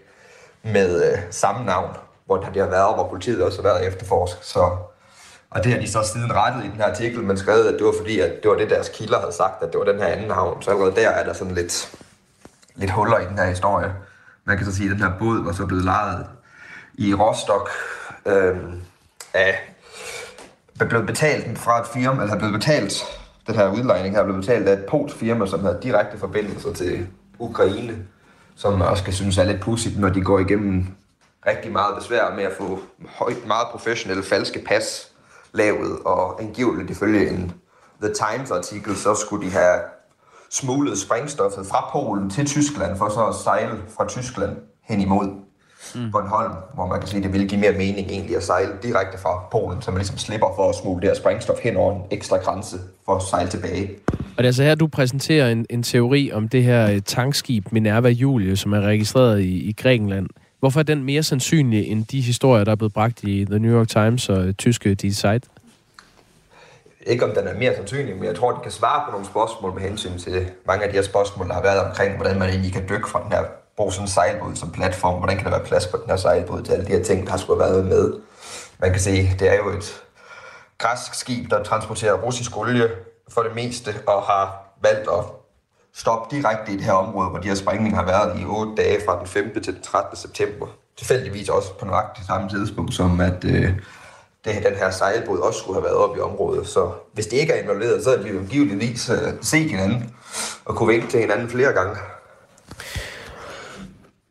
med 0.63 1.13
øh, 1.13 1.19
samme 1.31 1.67
navn, 1.67 1.97
hvor 2.27 2.37
det 2.37 2.63
har 2.63 2.71
været, 2.71 2.95
hvor 2.95 3.09
politiet 3.09 3.43
også 3.43 3.63
har 3.63 3.69
været 3.69 3.87
efterforsk. 3.87 4.37
Så, 4.43 4.71
og 5.51 5.65
det 5.65 5.73
har 5.73 5.81
de 5.81 5.91
så 5.91 6.03
siden 6.13 6.35
rettet 6.35 6.65
i 6.65 6.69
den 6.69 6.77
her 6.77 6.91
artikel, 6.91 7.23
men 7.23 7.39
skrev, 7.39 7.67
at 7.67 7.75
det 7.79 7.87
var 7.87 7.95
fordi, 7.99 8.21
at 8.21 8.33
det 8.43 8.51
var 8.51 8.57
det, 8.57 8.71
deres 8.71 8.89
kilder 8.89 9.21
havde 9.21 9.33
sagt, 9.33 9.63
at 9.63 9.73
det 9.73 9.79
var 9.79 9.85
den 9.85 9.99
her 9.99 10.07
anden 10.07 10.31
havn. 10.31 10.63
Så 10.63 10.71
allerede 10.71 10.95
der 10.95 11.09
er 11.09 11.25
der 11.25 11.33
sådan 11.33 11.55
lidt, 11.55 11.99
lidt 12.75 12.91
huller 12.91 13.19
i 13.19 13.25
den 13.25 13.39
her 13.39 13.47
historie. 13.47 13.95
Man 14.45 14.57
kan 14.57 14.67
så 14.67 14.77
sige, 14.77 14.91
at 14.91 14.97
den 14.97 15.05
her 15.05 15.19
båd 15.19 15.45
var 15.45 15.53
så 15.53 15.67
blevet 15.67 15.85
lejet 15.85 16.27
i 16.95 17.15
Rostock 17.15 17.71
øh, 18.27 18.57
af 19.35 19.75
blevet 20.89 21.07
betalt 21.07 21.59
fra 21.59 21.81
et 21.81 21.87
firma, 21.87 22.23
eller 22.23 22.39
blevet 22.39 22.55
betalt, 22.55 23.05
den 23.47 23.55
her 23.55 23.73
udlejning 23.73 24.15
her, 24.15 24.25
blevet 24.25 24.41
betalt 24.41 24.69
af 24.69 24.73
et 24.73 24.87
polsk 24.87 25.17
firma, 25.17 25.47
som 25.47 25.61
havde 25.61 25.79
direkte 25.83 26.19
forbindelser 26.19 26.73
til 26.73 27.07
Ukraine, 27.39 28.07
som 28.57 28.79
man 28.79 28.89
også 28.89 29.05
kan 29.05 29.13
synes 29.13 29.39
er 29.39 29.45
lidt 29.45 29.61
pudsigt, 29.61 29.99
når 29.99 30.09
de 30.09 30.23
går 30.23 30.39
igennem 30.39 30.87
rigtig 31.47 31.73
meget 31.73 31.97
besvær 31.99 32.35
med 32.35 32.45
at 32.45 32.53
få 32.59 32.81
højt, 33.07 33.47
meget 33.47 33.67
professionelle 33.71 34.23
falske 34.23 34.65
pas 34.67 35.13
lavet, 35.53 35.99
og 36.05 36.43
angiveligt 36.43 36.91
ifølge 36.91 37.31
en 37.31 37.53
The 38.03 38.15
Times-artikel, 38.15 38.97
så 38.97 39.15
skulle 39.15 39.47
de 39.47 39.53
have 39.53 39.81
smuglet 40.51 40.99
sprængstoffet 40.99 41.67
fra 41.67 41.89
Polen 41.93 42.31
til 42.31 42.47
Tyskland, 42.47 42.99
for 42.99 43.09
så 43.09 43.27
at 43.27 43.35
sejle 43.35 43.83
fra 43.97 44.09
Tyskland 44.09 44.57
hen 44.83 45.01
imod 45.01 45.48
mm. 45.95 46.11
Bornholm, 46.13 46.53
hvor 46.75 46.87
man 46.87 47.01
kan 47.01 47.09
sige, 47.09 47.19
at 47.19 47.25
det 47.25 47.33
ville 47.33 47.49
give 47.49 47.61
mere 47.61 47.73
mening 47.73 48.11
egentlig 48.11 48.37
at 48.37 48.43
sejle 48.43 48.73
direkte 48.83 49.19
fra 49.19 49.49
Polen, 49.53 49.83
så 49.83 49.91
man 49.91 49.99
ligesom 49.99 50.19
slipper 50.19 50.47
for 50.57 50.69
at 50.69 50.75
smugle 50.75 51.01
det 51.01 51.11
her 51.11 51.17
sprængstof 51.17 51.59
hen 51.63 51.77
over 51.77 51.95
en 51.95 52.03
ekstra 52.11 52.37
grænse 52.37 52.77
for 53.05 53.17
at 53.17 53.23
sejle 53.23 53.51
tilbage. 53.51 53.91
Og 54.09 54.39
det 54.39 54.45
er 54.45 54.49
altså 54.49 54.63
her, 54.63 54.75
du 54.75 54.87
præsenterer 54.87 55.51
en, 55.51 55.67
en 55.71 55.83
teori 55.83 56.33
om 56.33 56.49
det 56.49 56.65
her 56.65 56.91
øh, 56.91 57.03
tankskib 57.03 57.73
Minerva 57.73 58.09
Julie, 58.09 58.57
som 58.57 58.73
er 58.73 58.81
registreret 58.81 59.41
i, 59.41 59.69
i 59.69 59.73
Grækenland. 59.73 60.29
Hvorfor 60.61 60.81
er 60.81 60.85
den 60.85 61.05
mere 61.05 61.23
sandsynlig 61.23 61.87
end 61.87 62.05
de 62.05 62.21
historier, 62.21 62.65
der 62.65 62.73
er 62.73 62.77
blevet 62.77 62.93
bragt 62.93 63.23
i 63.23 63.45
The 63.45 63.59
New 63.59 63.79
York 63.79 63.89
Times 63.89 64.29
og 64.29 64.57
tyske 64.57 64.95
Die 64.95 65.15
Zeit? 65.15 65.45
Ikke 67.07 67.25
om 67.25 67.31
den 67.31 67.47
er 67.47 67.59
mere 67.59 67.75
sandsynlig, 67.77 68.17
men 68.17 68.25
jeg 68.25 68.37
tror, 68.37 68.53
den 68.53 68.63
kan 68.63 68.73
svare 68.73 69.03
på 69.07 69.11
nogle 69.11 69.27
spørgsmål 69.27 69.75
med 69.75 69.83
hensyn 69.83 70.19
til 70.19 70.47
mange 70.67 70.85
af 70.85 70.91
de 70.91 70.97
her 70.97 71.03
spørgsmål, 71.03 71.49
der 71.49 71.55
har 71.55 71.63
været 71.63 71.81
omkring, 71.81 72.17
hvordan 72.17 72.39
man 72.39 72.49
egentlig 72.49 72.73
kan 72.73 72.83
dykke 72.89 73.09
fra 73.09 73.23
den 73.25 73.33
her 73.33 73.45
bruge 73.79 73.93
sådan 73.93 74.05
en 74.05 74.11
sejlbåd 74.11 74.55
som 74.55 74.71
platform. 74.71 75.19
Hvordan 75.19 75.37
kan 75.37 75.45
der 75.45 75.51
være 75.51 75.67
plads 75.67 75.87
på 75.87 75.97
den 75.97 76.11
her 76.11 76.17
sejlbåd 76.17 76.63
til 76.63 76.73
alle 76.73 76.87
de 76.87 76.93
her 76.93 77.03
ting, 77.03 77.25
der 77.25 77.31
har 77.31 77.39
skulle 77.39 77.63
have 77.63 77.73
været 77.73 77.87
med? 77.87 78.13
Man 78.79 78.91
kan 78.91 79.01
se, 79.01 79.31
det 79.39 79.49
er 79.49 79.57
jo 79.57 79.69
et 79.69 80.03
græsk 80.79 81.15
skib, 81.15 81.51
der 81.51 81.63
transporterer 81.63 82.15
russisk 82.15 82.57
olie 82.57 82.89
for 83.29 83.43
det 83.43 83.55
meste, 83.55 83.95
og 84.07 84.23
har 84.23 84.75
valgt 84.83 85.09
at 85.11 85.25
stoppe 85.95 86.37
direkte 86.37 86.73
i 86.73 86.77
det 86.77 86.85
her 86.85 86.93
område, 86.93 87.29
hvor 87.31 87.39
de 87.39 87.49
her 87.49 87.55
sprængninger 87.55 87.99
har 87.99 88.07
været 88.07 88.41
i 88.41 88.45
8 88.45 88.73
dage 88.77 89.01
fra 89.07 89.19
den 89.19 89.27
5. 89.27 89.63
til 89.63 89.75
den 89.75 89.83
13. 89.83 90.17
september. 90.17 90.67
Tilfældigvis 90.97 91.49
også 91.49 91.75
på 91.79 91.85
nøjagtigt 91.85 92.27
samme 92.27 92.49
tidspunkt, 92.49 92.95
som 92.95 93.21
at 93.21 93.45
øh, 93.45 93.73
det, 94.45 94.65
den 94.65 94.75
her 94.77 94.91
sejlbåd 94.91 95.39
også 95.39 95.59
skulle 95.59 95.77
have 95.77 95.85
været 95.85 95.97
oppe 95.97 96.19
i 96.19 96.21
området. 96.21 96.67
Så 96.67 96.91
hvis 97.13 97.27
det 97.27 97.37
ikke 97.37 97.53
er 97.53 97.63
involveret, 97.63 98.05
så 98.05 98.11
er 98.15 98.23
vi 98.23 98.31
jo 98.31 98.41
givetvis 98.51 99.11
øh, 99.11 99.33
set 99.43 99.71
hinanden 99.71 100.15
og 100.65 100.77
kunne 100.77 100.93
vinke 100.93 101.09
til 101.09 101.21
hinanden 101.21 101.49
flere 101.49 101.73
gange. 101.73 101.97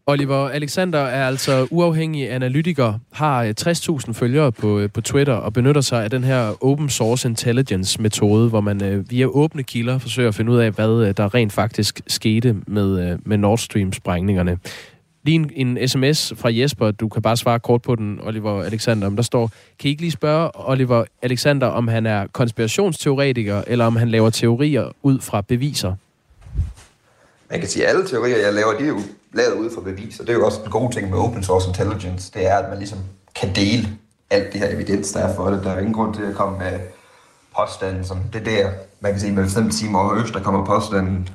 Oliver 0.10 0.50
Alexander 0.50 1.00
er 1.00 1.28
altså 1.28 1.68
uafhængig 1.72 2.32
analytiker, 2.32 2.94
har 3.14 3.44
øh, 3.44 3.54
60.000 3.62 4.14
følgere 4.14 4.52
på, 4.52 4.80
øh, 4.80 4.90
på 4.92 5.02
Twitter 5.02 5.34
og 5.34 5.54
benytter 5.54 5.82
sig 5.82 6.04
af 6.04 6.10
den 6.10 6.24
her 6.24 6.64
open 6.64 6.90
source 6.90 7.28
intelligence 7.28 8.02
metode, 8.02 8.50
hvor 8.50 8.62
man 8.62 8.84
øh, 8.84 9.12
via 9.12 9.26
åbne 9.26 9.64
kilder 9.64 9.98
forsøger 9.98 10.30
at 10.30 10.36
finde 10.36 10.52
ud 10.52 10.58
af, 10.58 10.72
hvad 10.72 11.08
øh, 11.08 11.14
der 11.18 11.34
rent 11.34 11.54
faktisk 11.54 12.02
skete 12.08 12.56
med, 12.68 13.18
med 13.26 13.38
Nord 13.38 13.58
Stream 13.58 13.94
sprængningerne. 13.94 14.58
Lige 15.24 15.36
en, 15.36 15.78
en 15.78 15.88
sms 15.88 16.34
fra 16.36 16.50
Jesper, 16.58 16.92
du 16.92 17.08
kan 17.10 17.22
bare 17.22 17.38
svare 17.38 17.60
kort 17.60 17.82
på 17.82 17.96
den, 17.96 18.20
Oliver 18.24 18.64
Alexander. 18.64 19.08
om 19.08 19.16
Der 19.16 19.24
står, 19.24 19.52
kan 19.80 19.88
I 19.88 19.92
ikke 19.92 20.02
lige 20.02 20.12
spørge 20.12 20.52
Oliver 20.54 21.04
Alexander, 21.22 21.68
om 21.68 21.88
han 21.88 22.06
er 22.06 22.28
konspirationsteoretiker, 22.28 23.64
eller 23.68 23.86
om 23.86 23.96
han 23.96 24.10
laver 24.10 24.30
teorier 24.30 24.92
ud 25.04 25.20
fra 25.20 25.42
beviser? 25.42 25.94
Man 27.50 27.60
kan 27.60 27.70
sige, 27.70 27.88
at 27.88 27.96
alle 27.96 28.08
teorier, 28.08 28.38
jeg 28.38 28.54
laver, 28.54 28.78
de 28.78 28.84
er 28.84 28.88
jo 28.88 29.02
lavet 29.34 29.54
ud 29.54 29.70
for 29.74 29.82
bevis, 29.82 30.20
og 30.20 30.28
det 30.28 30.34
er 30.34 30.38
jo 30.38 30.46
også 30.46 30.62
en 30.62 30.72
god 30.72 30.92
ting 30.92 31.10
med 31.10 31.18
open 31.20 31.44
source 31.44 31.68
intelligence, 31.68 32.32
det 32.34 32.48
er, 32.48 32.58
at 32.58 32.70
man 32.70 32.78
ligesom 32.78 33.00
kan 33.36 33.56
dele 33.56 33.98
alt 34.30 34.54
det 34.54 34.62
her 34.62 34.70
evidens, 34.70 35.12
der 35.12 35.20
er 35.20 35.36
for 35.36 35.50
det. 35.50 35.64
Der 35.64 35.72
er 35.72 35.80
ingen 35.80 35.94
grund 35.94 36.16
til 36.16 36.22
at 36.22 36.36
komme 36.36 36.58
med 36.58 36.80
påstanden, 37.58 38.06
som 38.06 38.20
det 38.34 38.46
der, 38.46 38.70
man 39.00 39.12
kan 39.12 39.22
sige 39.22 39.32
med 39.32 39.44
eksempel 39.44 39.74
Simon 39.74 40.18
Øst, 40.18 40.34
der 40.34 40.44
kommer 40.44 40.66
påstanden 40.66 41.30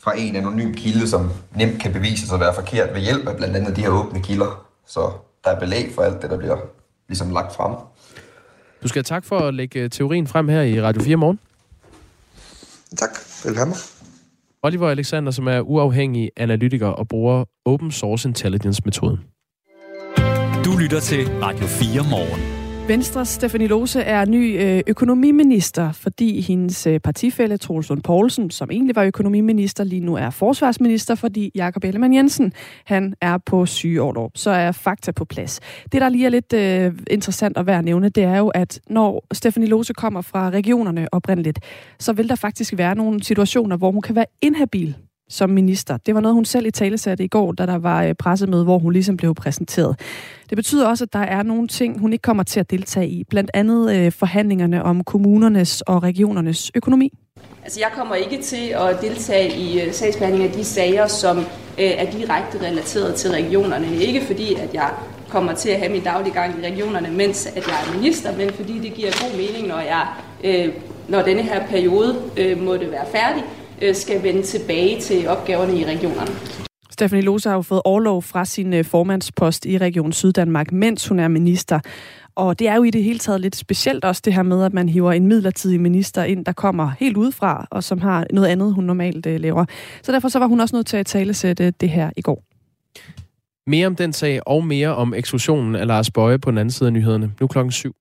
fra 0.00 0.18
en 0.18 0.36
anonym 0.36 0.74
kilde, 0.74 1.08
som 1.08 1.30
nemt 1.56 1.80
kan 1.82 1.92
bevise 1.92 2.26
sig 2.26 2.34
at 2.34 2.40
være 2.40 2.54
forkert 2.54 2.94
ved 2.94 3.00
hjælp 3.00 3.28
af 3.28 3.36
blandt 3.36 3.56
andet 3.56 3.76
de 3.76 3.80
her 3.80 3.88
åbne 3.88 4.22
kilder. 4.22 4.66
Så 4.86 5.10
der 5.44 5.50
er 5.50 5.60
belæg 5.60 5.92
for 5.94 6.02
alt 6.02 6.22
det, 6.22 6.30
der 6.30 6.38
bliver 6.38 6.56
ligesom 7.08 7.30
lagt 7.30 7.54
frem. 7.54 7.76
Du 8.82 8.88
skal 8.88 8.98
have 8.98 9.16
tak 9.16 9.24
for 9.24 9.38
at 9.38 9.54
lægge 9.54 9.88
teorien 9.88 10.26
frem 10.26 10.48
her 10.48 10.62
i 10.62 10.82
Radio 10.82 11.02
4 11.02 11.16
morgen. 11.16 11.38
Tak. 12.96 13.10
Velkommen. 13.44 13.76
Oliver 14.64 14.88
Alexander, 14.88 15.32
som 15.32 15.46
er 15.46 15.60
uafhængig 15.60 16.30
analytiker 16.36 16.86
og 16.86 17.08
bruger 17.08 17.44
open 17.64 17.90
source 17.90 18.28
intelligence-metoden. 18.28 19.18
Du 20.64 20.78
lytter 20.82 21.00
til 21.00 21.26
Radio 21.42 21.66
4 21.66 22.02
morgen. 22.10 22.63
Venstres 22.88 23.28
Stefanie 23.28 23.66
Lose 23.66 24.00
er 24.00 24.24
ny 24.24 24.62
øh, 24.62 24.82
økonomiminister, 24.86 25.92
fordi 25.92 26.40
hendes 26.40 26.86
øh, 26.86 27.00
partifælle 27.00 27.56
Troels 27.56 27.88
Lund 27.88 28.02
Poulsen, 28.02 28.50
som 28.50 28.70
egentlig 28.70 28.96
var 28.96 29.04
økonomiminister, 29.04 29.84
lige 29.84 30.00
nu 30.00 30.14
er 30.14 30.30
forsvarsminister, 30.30 31.14
fordi 31.14 31.50
Jakob 31.54 31.84
Ellemann 31.84 32.14
Jensen, 32.14 32.52
han 32.84 33.14
er 33.20 33.38
på 33.38 33.66
sygeårlov. 33.66 34.30
Så 34.34 34.50
er 34.50 34.72
fakta 34.72 35.12
på 35.12 35.24
plads. 35.24 35.60
Det, 35.92 36.00
der 36.00 36.08
lige 36.08 36.26
er 36.26 36.30
lidt 36.30 36.52
øh, 36.52 36.92
interessant 37.10 37.56
at 37.58 37.66
være 37.66 37.78
at 37.78 37.84
nævne, 37.84 38.08
det 38.08 38.24
er 38.24 38.38
jo, 38.38 38.48
at 38.48 38.80
når 38.90 39.26
Stefanie 39.32 39.68
Lose 39.68 39.94
kommer 39.94 40.20
fra 40.20 40.50
regionerne 40.50 41.08
oprindeligt, 41.12 41.58
så 41.98 42.12
vil 42.12 42.28
der 42.28 42.34
faktisk 42.36 42.74
være 42.76 42.94
nogle 42.94 43.22
situationer, 43.22 43.76
hvor 43.76 43.90
hun 43.90 44.02
kan 44.02 44.14
være 44.14 44.26
inhabil 44.42 44.96
som 45.34 45.50
minister. 45.50 45.96
Det 45.96 46.14
var 46.14 46.20
noget, 46.20 46.34
hun 46.34 46.44
selv 46.44 46.66
i 46.66 46.70
tale 46.70 46.98
satte 46.98 47.24
i 47.24 47.28
går, 47.28 47.52
da 47.52 47.66
der 47.66 47.78
var 47.78 48.02
øh, 48.02 48.14
pressemøde, 48.14 48.64
hvor 48.64 48.78
hun 48.78 48.92
ligesom 48.92 49.16
blev 49.16 49.34
præsenteret. 49.34 50.00
Det 50.50 50.56
betyder 50.56 50.88
også, 50.88 51.04
at 51.04 51.12
der 51.12 51.18
er 51.18 51.42
nogle 51.42 51.68
ting, 51.68 52.00
hun 52.00 52.12
ikke 52.12 52.22
kommer 52.22 52.42
til 52.42 52.60
at 52.60 52.70
deltage 52.70 53.08
i. 53.08 53.24
Blandt 53.24 53.50
andet 53.54 53.96
øh, 53.96 54.12
forhandlingerne 54.12 54.82
om 54.82 55.04
kommunernes 55.04 55.80
og 55.80 56.02
regionernes 56.02 56.70
økonomi. 56.74 57.12
Altså, 57.64 57.80
jeg 57.80 57.88
kommer 57.94 58.14
ikke 58.14 58.42
til 58.42 58.74
at 58.76 59.00
deltage 59.00 59.56
i 59.56 59.86
uh, 59.86 59.92
sagsbehandling 59.92 60.44
af 60.44 60.52
de 60.52 60.64
sager, 60.64 61.06
som 61.06 61.38
øh, 61.38 61.44
er 61.78 62.10
direkte 62.10 62.62
relateret 62.62 63.14
til 63.14 63.30
regionerne. 63.30 63.96
Ikke 63.96 64.20
fordi, 64.20 64.54
at 64.54 64.74
jeg 64.74 64.90
kommer 65.28 65.54
til 65.54 65.68
at 65.68 65.78
have 65.78 65.92
min 65.92 66.02
daglige 66.02 66.34
gang 66.34 66.58
i 66.58 66.66
regionerne, 66.66 67.10
mens 67.10 67.46
at 67.46 67.66
jeg 67.66 67.74
er 67.86 67.96
minister, 67.96 68.36
men 68.36 68.50
fordi 68.50 68.78
det 68.78 68.94
giver 68.94 69.10
god 69.22 69.36
mening, 69.36 69.68
når 69.68 69.80
jeg, 69.80 70.06
når 71.08 71.22
denne 71.22 71.42
her 71.42 71.66
periode 71.66 72.16
øh, 72.36 72.62
måtte 72.62 72.90
være 72.90 73.06
færdig, 73.12 73.42
skal 73.92 74.22
vende 74.22 74.42
tilbage 74.42 75.00
til 75.00 75.28
opgaverne 75.28 75.78
i 75.78 75.84
regionerne. 75.84 76.30
Stephanie 76.90 77.24
Lose 77.24 77.48
har 77.48 77.56
jo 77.56 77.62
fået 77.62 77.82
overlov 77.84 78.22
fra 78.22 78.44
sin 78.44 78.84
formandspost 78.84 79.66
i 79.66 79.78
Region 79.78 80.12
Syddanmark, 80.12 80.72
mens 80.72 81.08
hun 81.08 81.18
er 81.18 81.28
minister. 81.28 81.80
Og 82.34 82.58
det 82.58 82.68
er 82.68 82.74
jo 82.74 82.82
i 82.82 82.90
det 82.90 83.04
hele 83.04 83.18
taget 83.18 83.40
lidt 83.40 83.56
specielt 83.56 84.04
også 84.04 84.22
det 84.24 84.34
her 84.34 84.42
med, 84.42 84.64
at 84.64 84.72
man 84.72 84.88
hiver 84.88 85.12
en 85.12 85.26
midlertidig 85.26 85.80
minister 85.80 86.24
ind, 86.24 86.44
der 86.44 86.52
kommer 86.52 86.92
helt 87.00 87.16
udefra, 87.16 87.66
og 87.70 87.84
som 87.84 88.00
har 88.00 88.26
noget 88.32 88.48
andet, 88.48 88.74
hun 88.74 88.84
normalt 88.84 89.26
uh, 89.26 89.34
laver. 89.34 89.64
Så 90.02 90.12
derfor 90.12 90.28
så 90.28 90.38
var 90.38 90.46
hun 90.46 90.60
også 90.60 90.76
nødt 90.76 90.86
til 90.86 90.96
at 90.96 91.06
talesætte 91.06 91.70
det 91.70 91.90
her 91.90 92.10
i 92.16 92.22
går. 92.22 92.44
Mere 93.66 93.86
om 93.86 93.96
den 93.96 94.12
sag 94.12 94.40
og 94.48 94.66
mere 94.66 94.94
om 94.94 95.14
eksklusionen 95.14 95.76
af 95.76 95.86
Lars 95.86 96.10
Bøje 96.10 96.38
på 96.38 96.50
den 96.50 96.58
anden 96.58 96.72
side 96.72 96.86
af 96.86 96.92
nyhederne. 96.92 97.32
Nu 97.40 97.46
klokken 97.46 97.72
syv. 97.72 97.94